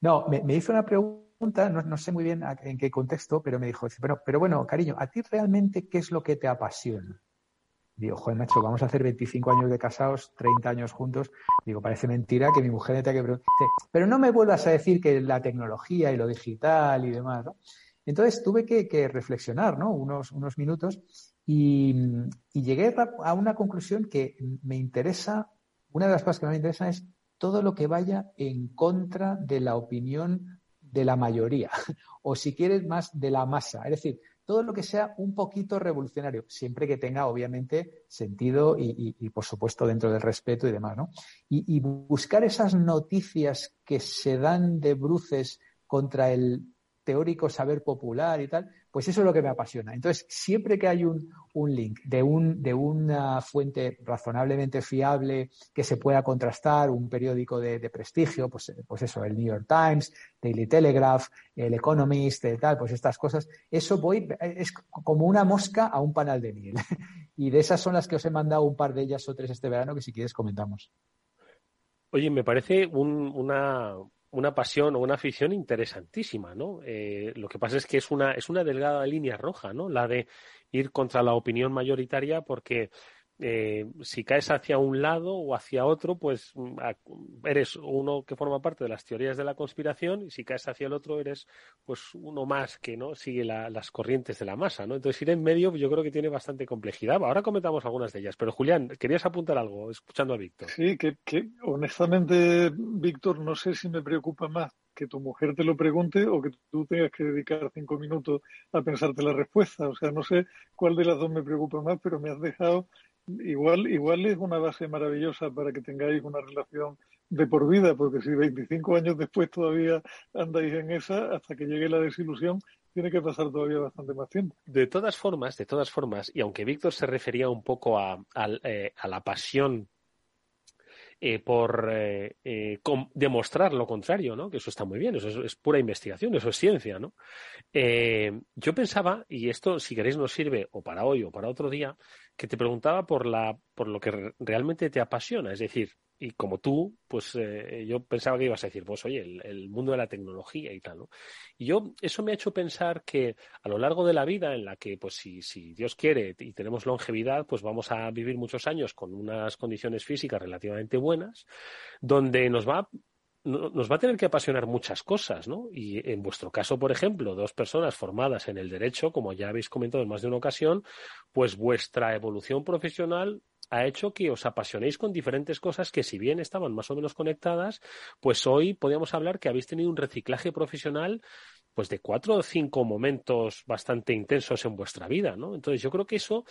No, 0.00 0.22
no 0.22 0.28
me, 0.28 0.42
me 0.42 0.54
hizo 0.56 0.72
una 0.72 0.82
pregunta 0.82 1.23
no, 1.40 1.96
sé 1.96 2.12
muy 2.12 2.24
bien 2.24 2.42
en 2.62 2.78
qué 2.78 2.90
contexto, 2.90 3.42
pero 3.42 3.58
me 3.58 3.66
dijo, 3.66 3.86
pero, 4.00 4.20
pero 4.24 4.38
bueno, 4.38 4.66
cariño, 4.66 4.96
¿a 4.98 5.06
ti 5.08 5.22
realmente 5.22 5.88
qué 5.88 5.98
es 5.98 6.10
lo 6.10 6.22
que 6.22 6.36
te 6.36 6.48
apasiona? 6.48 7.20
Digo, 7.96 8.16
joder, 8.16 8.36
macho, 8.36 8.60
vamos 8.60 8.82
a 8.82 8.86
hacer 8.86 9.04
25 9.04 9.52
años 9.52 9.70
de 9.70 9.78
casados, 9.78 10.32
30 10.36 10.68
años 10.68 10.92
juntos. 10.92 11.30
Digo, 11.64 11.80
parece 11.80 12.08
mentira 12.08 12.50
que 12.52 12.60
mi 12.60 12.70
mujer 12.70 12.96
tenga 13.02 13.18
que 13.18 13.22
preguntar. 13.22 13.46
Pero 13.92 14.06
no 14.06 14.18
me 14.18 14.32
vuelvas 14.32 14.66
a 14.66 14.70
decir 14.70 15.00
que 15.00 15.20
la 15.20 15.40
tecnología 15.40 16.10
y 16.10 16.16
lo 16.16 16.26
digital 16.26 17.04
y 17.04 17.10
demás, 17.10 17.44
¿no? 17.44 17.56
Entonces 18.04 18.42
tuve 18.42 18.66
que, 18.66 19.08
reflexionar, 19.08 19.78
¿no? 19.78 19.92
Unos, 19.92 20.58
minutos 20.58 21.00
y, 21.46 21.94
y, 22.52 22.62
llegué 22.62 22.94
a 23.22 23.32
una 23.32 23.54
conclusión 23.54 24.06
que 24.10 24.36
me 24.62 24.76
interesa, 24.76 25.50
una 25.92 26.06
de 26.06 26.12
las 26.12 26.22
cosas 26.22 26.40
que 26.40 26.46
me 26.46 26.56
interesa 26.56 26.88
es 26.88 27.06
todo 27.38 27.62
lo 27.62 27.74
que 27.74 27.86
vaya 27.86 28.30
en 28.36 28.68
contra 28.68 29.36
de 29.36 29.60
la 29.60 29.76
opinión 29.76 30.60
de 30.94 31.04
la 31.04 31.16
mayoría, 31.16 31.70
o 32.22 32.34
si 32.36 32.54
quieres 32.54 32.86
más 32.86 33.10
de 33.12 33.30
la 33.30 33.44
masa. 33.44 33.82
Es 33.84 33.90
decir, 33.90 34.20
todo 34.46 34.62
lo 34.62 34.72
que 34.72 34.82
sea 34.82 35.14
un 35.18 35.34
poquito 35.34 35.78
revolucionario, 35.78 36.44
siempre 36.48 36.86
que 36.86 36.96
tenga 36.96 37.26
obviamente 37.26 38.04
sentido 38.08 38.76
y, 38.78 39.28
por 39.30 39.44
supuesto 39.44 39.86
dentro 39.86 40.12
del 40.12 40.20
respeto 40.20 40.68
y 40.68 40.72
demás, 40.72 40.96
¿no? 40.96 41.10
Y, 41.48 41.76
y, 41.76 41.80
buscar 41.80 42.44
esas 42.44 42.74
noticias 42.74 43.74
que 43.84 44.00
se 44.00 44.38
dan 44.38 44.80
de 44.80 44.94
bruces 44.94 45.60
contra 45.86 46.30
el 46.30 46.62
teórico 47.02 47.48
saber 47.48 47.82
popular 47.82 48.40
y 48.40 48.48
tal, 48.48 48.70
pues 48.94 49.08
eso 49.08 49.22
es 49.22 49.24
lo 49.24 49.32
que 49.32 49.42
me 49.42 49.48
apasiona. 49.48 49.92
Entonces, 49.92 50.24
siempre 50.28 50.78
que 50.78 50.86
hay 50.86 51.04
un, 51.04 51.28
un 51.54 51.74
link 51.74 51.98
de, 52.04 52.22
un, 52.22 52.62
de 52.62 52.72
una 52.72 53.40
fuente 53.40 53.98
razonablemente 54.04 54.82
fiable 54.82 55.50
que 55.74 55.82
se 55.82 55.96
pueda 55.96 56.22
contrastar, 56.22 56.90
un 56.90 57.08
periódico 57.08 57.58
de, 57.58 57.90
prestigio, 57.90 58.48
pues, 58.48 58.72
pues 58.86 59.02
eso, 59.02 59.24
el 59.24 59.34
New 59.34 59.48
York 59.48 59.66
Times, 59.66 60.14
Daily 60.40 60.68
Telegraph, 60.68 61.26
el 61.56 61.74
Economist, 61.74 62.44
tal, 62.60 62.78
pues 62.78 62.92
estas 62.92 63.18
cosas, 63.18 63.48
eso 63.68 63.98
voy, 63.98 64.28
es 64.38 64.70
como 64.70 65.26
una 65.26 65.42
mosca 65.42 65.88
a 65.88 66.00
un 66.00 66.12
panal 66.12 66.40
de 66.40 66.52
miel. 66.52 66.74
y 67.36 67.50
de 67.50 67.58
esas 67.58 67.80
son 67.80 67.94
las 67.94 68.06
que 68.06 68.14
os 68.14 68.24
he 68.24 68.30
mandado 68.30 68.62
un 68.62 68.76
par 68.76 68.94
de 68.94 69.02
ellas 69.02 69.28
o 69.28 69.34
tres 69.34 69.50
este 69.50 69.68
verano 69.68 69.96
que 69.96 70.02
si 70.02 70.12
quieres 70.12 70.32
comentamos. 70.32 70.92
Oye, 72.10 72.30
me 72.30 72.44
parece 72.44 72.86
un, 72.86 73.32
una, 73.34 73.96
una 74.34 74.54
pasión 74.54 74.96
o 74.96 74.98
una 74.98 75.14
afición 75.14 75.52
interesantísima, 75.52 76.54
¿no? 76.54 76.80
Eh, 76.84 77.32
lo 77.36 77.48
que 77.48 77.58
pasa 77.58 77.76
es 77.76 77.86
que 77.86 77.98
es 77.98 78.10
una, 78.10 78.32
es 78.32 78.48
una 78.48 78.64
delgada 78.64 79.06
línea 79.06 79.36
roja, 79.36 79.72
¿no? 79.72 79.88
La 79.88 80.08
de 80.08 80.26
ir 80.72 80.90
contra 80.90 81.22
la 81.22 81.34
opinión 81.34 81.72
mayoritaria 81.72 82.42
porque 82.42 82.90
eh, 83.40 83.86
si 84.02 84.22
caes 84.22 84.50
hacia 84.50 84.78
un 84.78 85.02
lado 85.02 85.34
o 85.34 85.54
hacia 85.54 85.84
otro, 85.84 86.16
pues 86.16 86.52
mm, 86.54 86.78
eres 87.44 87.76
uno 87.76 88.22
que 88.22 88.36
forma 88.36 88.60
parte 88.60 88.84
de 88.84 88.90
las 88.90 89.04
teorías 89.04 89.36
de 89.36 89.44
la 89.44 89.54
conspiración 89.54 90.22
y 90.22 90.30
si 90.30 90.44
caes 90.44 90.68
hacia 90.68 90.86
el 90.86 90.92
otro 90.92 91.20
eres 91.20 91.46
pues 91.84 92.14
uno 92.14 92.46
más 92.46 92.78
que 92.78 92.96
no 92.96 93.14
sigue 93.14 93.44
las 93.44 93.90
corrientes 93.90 94.38
de 94.38 94.46
la 94.46 94.56
masa, 94.56 94.86
¿no? 94.86 94.94
Entonces 94.94 95.20
ir 95.22 95.30
en 95.30 95.42
medio 95.42 95.74
yo 95.74 95.90
creo 95.90 96.04
que 96.04 96.12
tiene 96.12 96.28
bastante 96.28 96.64
complejidad. 96.64 97.16
Ahora 97.16 97.42
comentamos 97.42 97.84
algunas 97.84 98.12
de 98.12 98.20
ellas, 98.20 98.36
pero 98.36 98.52
Julián, 98.52 98.88
querías 98.98 99.26
apuntar 99.26 99.58
algo 99.58 99.90
escuchando 99.90 100.34
a 100.34 100.36
Víctor. 100.36 100.70
Sí, 100.70 100.96
que, 100.96 101.16
que 101.24 101.48
honestamente, 101.62 102.70
Víctor, 102.72 103.40
no 103.40 103.54
sé 103.54 103.74
si 103.74 103.88
me 103.88 104.02
preocupa 104.02 104.48
más 104.48 104.72
que 104.94 105.06
tu 105.08 105.20
mujer 105.20 105.54
te 105.54 105.64
lo 105.64 105.76
pregunte 105.76 106.26
o 106.26 106.40
que 106.40 106.50
tú 106.70 106.86
tengas 106.86 107.10
que 107.10 107.24
dedicar 107.24 107.70
cinco 107.74 107.98
minutos 107.98 108.42
a 108.72 108.80
pensarte 108.82 109.22
la 109.22 109.32
respuesta. 109.32 109.88
O 109.88 109.96
sea, 109.96 110.10
no 110.10 110.22
sé 110.22 110.46
cuál 110.74 110.96
de 110.96 111.04
las 111.04 111.18
dos 111.18 111.30
me 111.30 111.42
preocupa 111.42 111.82
más, 111.82 111.98
pero 112.00 112.20
me 112.20 112.30
has 112.30 112.40
dejado 112.40 112.86
igual, 113.26 113.86
igual 113.86 114.26
es 114.26 114.36
una 114.38 114.58
base 114.58 114.88
maravillosa 114.88 115.50
para 115.50 115.72
que 115.72 115.80
tengáis 115.80 116.22
una 116.22 116.40
relación 116.40 116.98
de 117.30 117.46
por 117.46 117.68
vida, 117.68 117.94
porque 117.94 118.20
si 118.20 118.30
25 118.30 118.96
años 118.96 119.18
después 119.18 119.50
todavía 119.50 120.02
andáis 120.34 120.74
en 120.74 120.90
esa, 120.90 121.34
hasta 121.34 121.56
que 121.56 121.64
llegue 121.64 121.88
la 121.88 122.00
desilusión, 122.00 122.60
tiene 122.92 123.10
que 123.10 123.20
pasar 123.20 123.50
todavía 123.50 123.78
bastante 123.78 124.14
más 124.14 124.28
tiempo. 124.28 124.56
De 124.66 124.86
todas 124.86 125.16
formas, 125.16 125.56
de 125.56 125.66
todas 125.66 125.90
formas, 125.90 126.30
y 126.32 126.40
aunque 126.40 126.64
Víctor 126.64 126.92
se 126.92 127.06
refería 127.06 127.48
un 127.48 127.62
poco 127.62 127.98
a, 127.98 128.24
eh, 128.62 128.92
a 128.96 129.08
la 129.08 129.20
pasión 129.20 129.88
eh, 131.26 131.38
por 131.38 131.88
eh, 131.90 132.36
eh, 132.44 132.80
demostrar 133.14 133.72
lo 133.72 133.86
contrario, 133.86 134.36
¿no? 134.36 134.50
Que 134.50 134.58
eso 134.58 134.68
está 134.68 134.84
muy 134.84 134.98
bien, 134.98 135.16
eso 135.16 135.42
es, 135.42 135.56
pura 135.56 135.78
investigación, 135.78 136.34
eso 136.34 136.50
es 136.50 136.56
ciencia, 136.58 136.98
¿no? 136.98 137.14
yo 138.54 138.74
pensaba, 138.74 139.24
y 139.26 139.48
esto 139.48 139.80
si 139.80 139.94
queréis 139.94 140.18
nos 140.18 140.34
sirve 140.34 140.68
o 140.72 140.82
para 140.82 141.06
hoy 141.06 141.22
o 141.22 141.30
para 141.30 141.48
otro 141.48 141.70
día, 141.70 141.96
que 142.36 142.46
te 142.46 142.58
preguntaba 142.58 143.06
por 143.06 143.24
la, 143.24 143.56
por 143.74 143.88
lo 143.88 144.00
que 144.00 144.34
realmente 144.38 144.90
te 144.90 145.00
apasiona, 145.00 145.50
es 145.54 145.60
decir, 145.60 145.92
y 146.18 146.30
como 146.32 146.58
tú, 146.58 146.96
pues 147.08 147.34
eh, 147.34 147.84
yo 147.86 148.04
pensaba 148.04 148.38
que 148.38 148.44
ibas 148.44 148.62
a 148.64 148.68
decir, 148.68 148.84
pues 148.84 149.04
oye, 149.04 149.20
el, 149.20 149.68
mundo 149.68 149.92
de 149.92 149.98
la 149.98 150.06
tecnología 150.06 150.72
y 150.72 150.80
tal, 150.80 150.98
¿no? 150.98 151.08
Y 151.58 151.66
yo, 151.66 151.94
eso 152.00 152.22
me 152.22 152.32
ha 152.32 152.34
hecho 152.34 152.52
pensar 152.52 153.02
que 153.04 153.36
a 153.62 153.68
lo 153.68 153.78
largo 153.78 154.06
de 154.06 154.14
la 154.14 154.24
vida, 154.24 154.54
en 154.54 154.64
la 154.64 154.76
que, 154.76 154.96
pues 154.96 155.14
si, 155.14 155.42
si 155.42 155.74
Dios 155.74 155.96
quiere 155.96 156.34
y 156.38 156.52
tenemos 156.52 156.86
longevidad, 156.86 157.46
pues 157.46 157.62
vamos 157.62 157.90
a 157.90 158.10
vivir 158.10 158.36
muchos 158.36 158.66
años 158.66 158.94
con 158.94 159.14
unas 159.14 159.56
condiciones 159.56 160.04
físicas 160.04 160.40
relativamente 160.40 160.96
buenas, 160.96 161.46
donde 162.00 162.48
nos 162.48 162.68
va 162.68 162.88
nos 163.44 163.90
va 163.90 163.96
a 163.96 163.98
tener 163.98 164.16
que 164.16 164.24
apasionar 164.24 164.66
muchas 164.66 165.02
cosas, 165.02 165.46
¿no? 165.46 165.68
Y 165.70 166.10
en 166.10 166.22
vuestro 166.22 166.50
caso, 166.50 166.78
por 166.78 166.90
ejemplo, 166.90 167.34
dos 167.34 167.52
personas 167.52 167.94
formadas 167.94 168.48
en 168.48 168.56
el 168.56 168.70
derecho, 168.70 169.12
como 169.12 169.34
ya 169.34 169.50
habéis 169.50 169.68
comentado 169.68 170.02
en 170.02 170.08
más 170.08 170.22
de 170.22 170.28
una 170.28 170.38
ocasión, 170.38 170.82
pues 171.30 171.56
vuestra 171.56 172.14
evolución 172.14 172.64
profesional 172.64 173.42
ha 173.70 173.86
hecho 173.86 174.12
que 174.12 174.30
os 174.30 174.46
apasionéis 174.46 174.98
con 174.98 175.12
diferentes 175.12 175.60
cosas 175.60 175.90
que 175.90 176.02
si 176.02 176.18
bien 176.18 176.40
estaban 176.40 176.72
más 176.72 176.90
o 176.90 176.96
menos 176.96 177.14
conectadas, 177.14 177.80
pues 178.20 178.46
hoy 178.46 178.74
podríamos 178.74 179.14
hablar 179.14 179.38
que 179.38 179.48
habéis 179.48 179.66
tenido 179.66 179.90
un 179.90 179.96
reciclaje 179.96 180.52
profesional 180.52 181.20
pues 181.74 181.88
de 181.88 181.98
cuatro 181.98 182.36
o 182.36 182.42
cinco 182.42 182.84
momentos 182.84 183.64
bastante 183.66 184.12
intensos 184.12 184.64
en 184.64 184.76
vuestra 184.76 185.08
vida, 185.08 185.36
¿no? 185.36 185.54
Entonces 185.54 185.82
yo 185.82 185.90
creo 185.90 186.06
que 186.06 186.16
eso 186.16 186.44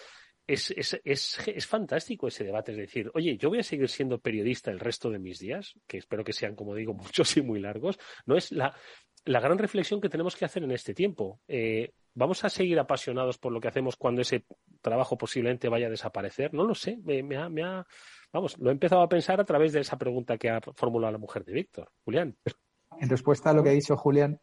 es, 0.46 0.72
es, 0.72 1.00
es, 1.06 1.40
es, 1.48 1.66
fantástico 1.66 2.28
ese 2.28 2.44
debate, 2.44 2.74
es 2.74 2.78
decir, 2.78 3.10
oye, 3.14 3.38
yo 3.38 3.50
voy 3.50 3.60
a 3.60 3.64
seguir 3.64 3.88
siendo 3.88 4.20
periodista 4.20 4.72
el 4.72 4.80
resto 4.80 5.10
de 5.10 5.20
mis 5.20 5.40
días, 5.40 5.74
que 5.88 5.98
espero 5.98 6.26
que 6.26 6.34
sean, 6.34 6.56
como 6.56 6.76
digo, 6.76 6.94
muchos 6.94 7.38
y 7.38 7.42
muy 7.42 7.62
largos, 7.62 7.98
no 8.26 8.36
es 8.36 8.52
la, 8.52 8.76
la 9.26 9.40
gran 9.40 9.58
reflexión 9.58 10.02
que 10.02 10.10
tenemos 10.10 10.36
que 10.36 10.46
hacer 10.46 10.64
en 10.64 10.72
este 10.72 10.94
tiempo. 10.94 11.40
Eh, 11.48 11.94
¿Vamos 12.16 12.44
a 12.44 12.50
seguir 12.50 12.78
apasionados 12.80 13.38
por 13.38 13.52
lo 13.52 13.60
que 13.60 13.68
hacemos 13.68 13.96
cuando 13.96 14.22
ese 14.22 14.46
trabajo 14.82 15.18
posiblemente 15.18 15.70
vaya 15.70 15.88
a 15.88 15.90
desaparecer? 15.90 16.54
No 16.54 16.64
lo 16.64 16.76
sé. 16.76 16.98
Me, 17.04 17.38
ha, 17.38 17.86
vamos, 18.32 18.58
lo 18.60 18.70
he 18.70 18.74
empezado 18.74 19.02
a 19.02 19.10
pensar 19.10 19.40
a 19.40 19.46
través 19.46 19.74
de 19.74 19.80
esa 19.80 19.98
pregunta 19.98 20.38
que 20.38 20.50
ha 20.50 20.62
formulado 20.76 21.12
la 21.12 21.18
mujer 21.18 21.44
de 21.44 21.54
Víctor. 21.54 21.90
Julián. 22.04 22.36
En 23.00 23.10
respuesta 23.10 23.50
a 23.50 23.54
lo 23.54 23.64
que 23.64 23.70
ha 23.70 23.74
dicho 23.74 23.98
Julián, 23.98 24.40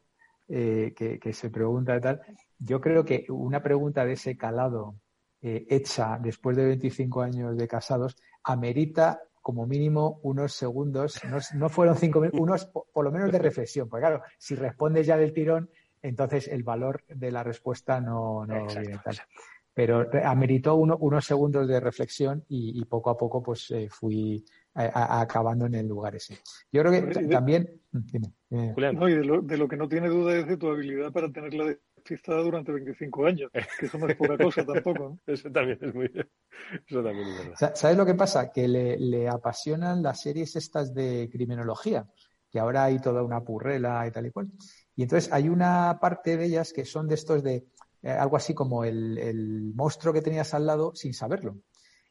eh, 0.49 0.93
que, 0.97 1.33
se 1.33 1.51
pregunta 1.51 1.97
y 1.97 2.01
tal, 2.01 2.21
yo 2.59 2.81
creo 2.81 3.05
que 3.05 3.27
una 3.29 3.63
pregunta 3.63 4.05
de 4.05 4.15
ese 4.15 4.37
calado 4.37 4.97
eh, 5.43 5.65
hecha 5.71 6.19
después 6.21 6.57
de 6.57 6.67
25 6.67 7.23
años 7.23 7.57
de 7.57 7.69
casados 7.69 8.17
amerita 8.43 9.21
como 9.51 9.67
mínimo 9.67 10.21
unos 10.23 10.53
segundos, 10.53 11.21
no, 11.55 11.69
fueron 11.69 11.97
cinco 11.97 12.21
minutos, 12.21 12.41
unos 12.41 12.67
por, 12.67 13.05
lo 13.05 13.11
menos 13.11 13.33
de 13.33 13.41
reflexión. 13.41 13.89
Porque 13.89 14.03
claro, 14.07 14.23
si 14.39 14.55
respondes 14.55 15.09
ya 15.09 15.17
del 15.17 15.33
tirón, 15.33 15.69
entonces 16.01 16.47
el 16.47 16.63
valor 16.63 17.03
de 17.09 17.33
la 17.33 17.43
respuesta 17.43 18.01
no, 18.01 18.47
no 18.47 18.67
viene 18.67 19.01
tal. 19.03 19.17
Pero 19.75 20.09
ameritó 20.25 20.77
unos 20.77 21.25
segundos 21.25 21.67
de 21.67 21.81
reflexión 21.81 22.45
y, 22.49 22.85
poco 22.85 23.11
a 23.11 23.17
poco 23.17 23.43
pues 23.43 23.73
eh, 23.73 23.89
fui 23.91 24.45
acabando 24.73 25.67
en 25.67 25.75
el 25.75 25.89
lugar 25.89 26.15
ese. 26.15 26.39
Yo 26.71 26.85
creo 26.85 26.93
que 26.93 27.27
también... 27.27 27.81
Mm, 28.51 28.75
no, 28.95 29.09
y 29.09 29.15
de 29.15 29.25
lo, 29.25 29.43
de 29.43 29.57
lo, 29.57 29.67
que 29.67 29.77
no 29.77 29.89
tiene 29.89 30.09
duda 30.09 30.37
es 30.37 30.47
de 30.47 30.57
tu 30.57 30.69
habilidad 30.69 31.11
para 31.11 31.33
tenerla 31.33 31.75
despistada 32.01 32.43
durante 32.43 32.73
25 32.73 33.27
años, 33.27 33.51
que 33.79 33.87
eso 33.87 33.99
no 33.99 34.09
es 34.09 34.17
poca 34.17 34.37
cosa 34.37 34.65
tampoco. 34.67 35.19
Eso 35.27 35.51
también 35.51 35.79
es 35.81 35.95
muy... 35.95 36.07
Eso 36.07 37.03
también 37.03 37.29
es 37.29 37.39
verdad. 37.39 37.75
¿Sabes 37.75 37.97
lo 37.97 38.07
que 38.07 38.15
pasa? 38.15 38.51
Que 38.51 38.67
le, 38.67 38.99
le 38.99 39.29
apasionan 39.29 40.03
las 40.03 40.21
series 40.21 40.57
estas 40.57 40.95
de 40.95 41.29
criminología, 41.31 42.07
que 42.51 42.59
ahora 42.59 42.85
hay 42.85 42.99
toda 43.01 43.23
una 43.23 43.43
purrela 43.43 44.07
y 44.07 44.11
tal 44.11 44.27
y 44.27 44.31
cual. 44.31 44.49
Y 44.97 45.03
entonces 45.03 45.33
hay 45.33 45.49
una 45.49 45.99
parte 46.01 46.37
de 46.37 46.47
ellas 46.47 46.73
que 46.73 46.85
son 46.85 47.09
de 47.09 47.15
estos 47.15 47.43
de 47.43 47.65
eh, 48.03 48.11
algo 48.11 48.37
así 48.37 48.55
como 48.55 48.85
el, 48.85 49.19
el, 49.19 49.75
monstruo 49.75 50.13
que 50.13 50.23
tenías 50.23 50.55
al 50.55 50.67
lado 50.67 50.95
sin 50.95 51.13
saberlo. 51.13 51.59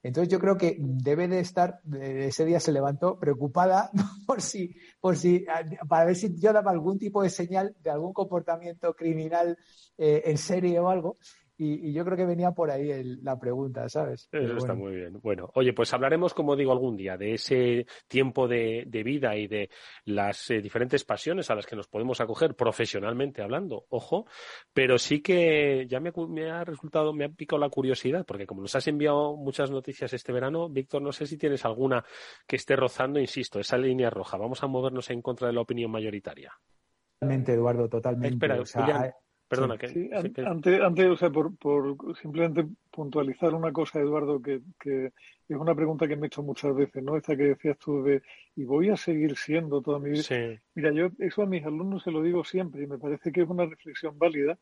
Entonces 0.02 0.32
yo 0.32 0.40
creo 0.40 0.58
que 0.58 0.78
debe 0.80 1.28
de 1.28 1.40
estar, 1.40 1.82
ese 2.02 2.46
día 2.46 2.60
se 2.60 2.72
levantó 2.72 3.20
preocupada 3.20 3.92
por 4.26 4.42
si, 4.42 4.76
por 5.00 5.18
si, 5.18 5.46
para 5.88 6.06
ver 6.06 6.16
si 6.16 6.40
yo 6.40 6.54
daba 6.54 6.72
algún 6.72 6.98
tipo 6.98 7.22
de 7.22 7.30
señal 7.30 7.76
de 7.82 7.90
algún 7.90 8.14
comportamiento 8.14 8.94
criminal 8.94 9.58
eh, 9.98 10.24
en 10.26 10.38
serie 10.38 10.80
o 10.80 10.90
algo. 10.90 11.18
Y, 11.62 11.92
yo 11.92 12.06
creo 12.06 12.16
que 12.16 12.26
venía 12.26 12.52
por 12.52 12.72
ahí 12.72 13.04
la 13.22 13.38
pregunta, 13.38 13.90
¿sabes? 13.90 14.30
Eso 14.32 14.56
está 14.56 14.74
muy 14.74 14.96
bien. 14.96 15.20
Bueno, 15.22 15.52
oye, 15.56 15.74
pues 15.74 15.94
hablaremos, 15.94 16.34
como 16.34 16.56
digo, 16.56 16.72
algún 16.72 16.96
día 16.96 17.18
de 17.18 17.34
ese 17.34 17.86
tiempo 18.08 18.48
de, 18.48 18.88
vida 19.04 19.36
y 19.36 19.48
de 19.48 19.70
las 20.06 20.50
eh, 20.52 20.62
diferentes 20.62 21.04
pasiones 21.04 21.50
a 21.50 21.56
las 21.56 21.66
que 21.66 21.76
nos 21.76 21.90
podemos 21.90 22.22
acoger 22.22 22.56
profesionalmente 22.56 23.42
hablando, 23.42 23.86
ojo, 23.90 24.26
pero 24.74 24.98
sí 24.98 25.22
que 25.22 25.86
ya 25.88 26.00
me, 26.00 26.14
me, 26.30 26.50
ha 26.50 26.64
resultado, 26.64 27.12
me 27.12 27.26
ha 27.26 27.30
picado 27.30 27.60
la 27.60 27.70
curiosidad, 27.70 28.26
porque 28.26 28.48
como 28.48 28.62
nos 28.62 28.76
has 28.76 28.88
enviado 28.88 29.36
muchas 29.36 29.70
noticias 29.70 30.14
este 30.14 30.32
verano, 30.32 30.70
Víctor, 30.70 31.02
no 31.02 31.12
sé 31.12 31.28
si 31.28 31.38
tienes 31.38 31.66
alguna 31.66 32.06
que 32.48 32.56
esté 32.56 32.78
rozando, 32.78 33.20
insisto, 33.20 33.60
esa 33.60 33.78
línea 33.78 34.10
roja. 34.10 34.38
Vamos 34.38 34.64
a 34.64 34.68
movernos 34.68 35.10
en 35.10 35.22
contra 35.22 35.48
de 35.48 35.54
la 35.54 35.62
opinión 35.62 35.92
mayoritaria. 35.92 36.54
Totalmente, 37.20 37.52
Eduardo, 37.52 37.90
totalmente. 37.90 38.36
Espera, 38.36 39.14
Perdona, 39.50 39.80
que, 39.80 39.88
sí, 39.88 40.10
antes, 40.14 40.80
antes, 40.80 41.08
o 41.08 41.18
sea, 41.18 41.32
por, 41.32 41.58
por, 41.58 41.98
simplemente 42.22 42.68
puntualizar 42.92 43.56
una 43.56 43.74
cosa, 43.74 44.00
Eduardo, 44.00 44.40
que, 44.40 44.62
que, 44.80 45.08
es 45.48 45.58
una 45.58 45.74
pregunta 45.74 46.08
que 46.08 46.16
me 46.16 46.26
he 46.26 46.28
hecho 46.28 46.44
muchas 46.44 46.76
veces, 46.76 47.02
¿no? 47.04 47.18
Esta 47.18 47.36
que 47.36 47.44
decías 47.44 47.78
tú 47.80 48.04
de, 48.04 48.22
¿y 48.56 48.64
voy 48.64 48.90
a 48.90 48.96
seguir 48.96 49.36
siendo 49.36 49.82
toda 49.82 49.98
mi 49.98 50.12
vida? 50.12 50.60
Mira, 50.76 50.92
yo 50.92 51.10
eso 51.18 51.42
a 51.42 51.48
mis 51.48 51.66
alumnos 51.66 52.04
se 52.04 52.12
lo 52.12 52.22
digo 52.22 52.44
siempre 52.44 52.84
y 52.84 52.88
me 52.88 53.00
parece 53.00 53.32
que 53.32 53.42
es 53.42 53.50
una 53.50 53.66
reflexión 53.66 54.20
válida 54.20 54.60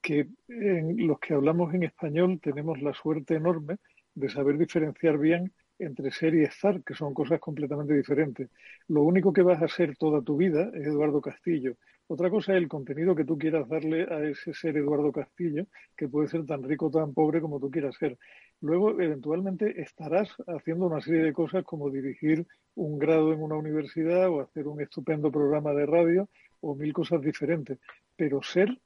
que 0.00 0.28
en 0.48 1.06
los 1.08 1.18
que 1.18 1.34
hablamos 1.34 1.74
en 1.74 1.82
español 1.82 2.38
tenemos 2.40 2.80
la 2.80 2.94
suerte 2.94 3.34
enorme 3.34 3.78
de 4.14 4.28
saber 4.28 4.58
diferenciar 4.58 5.18
bien 5.18 5.52
entre 5.80 6.12
ser 6.12 6.34
y 6.34 6.44
estar, 6.44 6.82
que 6.84 6.94
son 6.94 7.14
cosas 7.14 7.40
completamente 7.40 7.94
diferentes. 7.94 8.48
Lo 8.86 9.02
único 9.02 9.32
que 9.32 9.42
vas 9.42 9.62
a 9.62 9.68
ser 9.68 9.96
toda 9.96 10.22
tu 10.22 10.36
vida 10.36 10.70
es 10.74 10.86
Eduardo 10.86 11.20
Castillo. 11.20 11.76
Otra 12.12 12.28
cosa 12.28 12.54
es 12.54 12.58
el 12.58 12.66
contenido 12.66 13.14
que 13.14 13.24
tú 13.24 13.38
quieras 13.38 13.68
darle 13.68 14.02
a 14.02 14.18
ese 14.28 14.52
ser 14.52 14.76
Eduardo 14.76 15.12
Castillo, 15.12 15.66
que 15.96 16.08
puede 16.08 16.26
ser 16.26 16.44
tan 16.44 16.64
rico 16.64 16.86
o 16.86 16.90
tan 16.90 17.14
pobre 17.14 17.40
como 17.40 17.60
tú 17.60 17.70
quieras 17.70 17.94
ser. 17.94 18.18
Luego, 18.60 19.00
eventualmente, 19.00 19.80
estarás 19.80 20.34
haciendo 20.48 20.86
una 20.86 21.00
serie 21.00 21.22
de 21.22 21.32
cosas 21.32 21.62
como 21.62 21.88
dirigir 21.88 22.48
un 22.74 22.98
grado 22.98 23.32
en 23.32 23.40
una 23.40 23.54
universidad 23.54 24.28
o 24.28 24.40
hacer 24.40 24.66
un 24.66 24.80
estupendo 24.80 25.30
programa 25.30 25.72
de 25.72 25.86
radio 25.86 26.28
o 26.60 26.74
mil 26.74 26.92
cosas 26.92 27.22
diferentes. 27.22 27.78
Pero 28.16 28.42
ser 28.42 28.76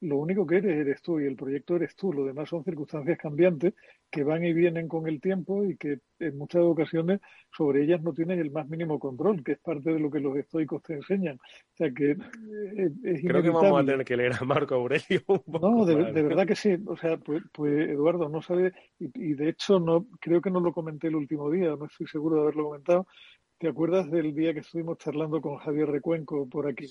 lo 0.00 0.16
único 0.16 0.46
que 0.46 0.56
eres 0.56 0.78
eres 0.78 1.02
tú 1.02 1.20
y 1.20 1.26
el 1.26 1.36
proyecto 1.36 1.76
eres 1.76 1.94
tú. 1.94 2.12
Lo 2.12 2.24
demás 2.24 2.48
son 2.48 2.64
circunstancias 2.64 3.18
cambiantes 3.18 3.74
que 4.10 4.24
van 4.24 4.44
y 4.44 4.52
vienen 4.52 4.88
con 4.88 5.06
el 5.06 5.20
tiempo 5.20 5.64
y 5.64 5.76
que 5.76 6.00
en 6.18 6.38
muchas 6.38 6.62
ocasiones 6.62 7.20
sobre 7.56 7.84
ellas 7.84 8.02
no 8.02 8.12
tienes 8.12 8.38
el 8.38 8.50
más 8.50 8.68
mínimo 8.68 8.98
control, 8.98 9.44
que 9.44 9.52
es 9.52 9.58
parte 9.58 9.92
de 9.92 10.00
lo 10.00 10.10
que 10.10 10.20
los 10.20 10.36
estoicos 10.36 10.82
te 10.82 10.94
enseñan. 10.94 11.36
O 11.36 11.76
sea 11.76 11.90
que 11.90 12.12
eh, 12.12 12.90
es, 13.04 13.22
Creo 13.22 13.42
que 13.42 13.50
vamos 13.50 13.82
a 13.82 13.84
tener 13.84 14.04
que 14.04 14.16
leer 14.16 14.32
a 14.40 14.44
Marco 14.44 14.74
Aurelio. 14.74 15.22
no, 15.46 15.84
de, 15.84 16.22
verdad 16.22 16.46
que 16.46 16.56
sí. 16.56 16.76
O 16.86 16.96
sea, 16.96 17.18
pues, 17.18 17.42
pues 17.52 17.90
Eduardo 17.90 18.28
no 18.28 18.40
sabe 18.40 18.72
y, 18.98 19.34
de 19.34 19.50
hecho 19.50 19.80
no 19.80 20.06
creo 20.20 20.40
que 20.40 20.50
no 20.50 20.60
lo 20.60 20.72
comenté 20.72 21.08
el 21.08 21.16
último 21.16 21.50
día, 21.50 21.76
no 21.76 21.86
estoy 21.86 22.06
seguro 22.06 22.36
de 22.36 22.42
haberlo 22.42 22.64
comentado. 22.64 23.06
¿Te 23.58 23.68
acuerdas 23.68 24.10
del 24.10 24.34
día 24.34 24.54
que 24.54 24.60
estuvimos 24.60 24.96
charlando 24.96 25.42
con 25.42 25.58
Javier 25.58 25.90
Recuenco 25.90 26.48
por 26.48 26.66
aquí? 26.66 26.86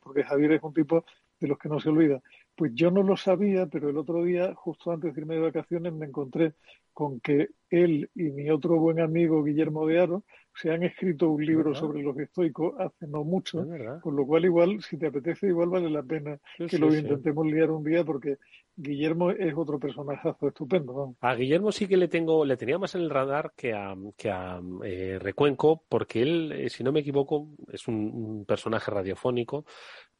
porque 0.00 0.24
Javier 0.24 0.52
es 0.52 0.62
un 0.64 0.74
tipo 0.74 1.04
de 1.42 1.48
los 1.48 1.58
que 1.58 1.68
no 1.68 1.80
se 1.80 1.90
olvida. 1.90 2.22
Pues 2.56 2.72
yo 2.74 2.90
no 2.90 3.02
lo 3.02 3.16
sabía, 3.16 3.66
pero 3.66 3.90
el 3.90 3.98
otro 3.98 4.22
día, 4.24 4.54
justo 4.54 4.92
antes 4.92 5.12
de 5.14 5.20
irme 5.20 5.34
de 5.34 5.42
vacaciones, 5.42 5.92
me 5.92 6.06
encontré 6.06 6.54
con 6.92 7.20
que 7.20 7.48
él 7.68 8.10
y 8.14 8.30
mi 8.30 8.48
otro 8.50 8.78
buen 8.78 9.00
amigo 9.00 9.42
Guillermo 9.42 9.86
de 9.86 9.98
Aro 9.98 10.24
se 10.54 10.70
han 10.70 10.82
escrito 10.82 11.30
un 11.30 11.44
libro 11.44 11.74
sobre 11.74 12.02
los 12.02 12.16
estoicos 12.18 12.74
hace 12.78 13.06
no 13.06 13.24
mucho, 13.24 13.66
con 14.00 14.16
lo 14.16 14.26
cual 14.26 14.44
igual, 14.44 14.82
si 14.82 14.96
te 14.96 15.06
apetece, 15.06 15.48
igual 15.48 15.70
vale 15.70 15.90
la 15.90 16.02
pena 16.02 16.38
que 16.68 16.78
lo 16.78 16.94
intentemos 16.94 17.46
liar 17.46 17.70
un 17.70 17.84
día 17.84 18.04
porque 18.04 18.38
Guillermo 18.74 19.30
es 19.30 19.54
otro 19.56 19.78
personajazo 19.78 20.48
estupendo. 20.48 21.14
A 21.20 21.34
Guillermo 21.34 21.72
sí 21.72 21.86
que 21.86 21.96
le 21.96 22.08
tengo, 22.08 22.44
le 22.44 22.56
tenía 22.56 22.78
más 22.78 22.94
en 22.94 23.02
el 23.02 23.10
radar 23.10 23.52
que 23.56 23.74
a, 23.74 23.94
que 24.16 24.30
a 24.30 24.60
eh, 24.84 25.18
Recuenco, 25.20 25.84
porque 25.88 26.22
él, 26.22 26.52
eh, 26.52 26.70
si 26.70 26.82
no 26.82 26.92
me 26.92 27.00
equivoco, 27.00 27.48
es 27.70 27.86
un 27.88 28.44
personaje 28.46 28.90
radiofónico 28.90 29.64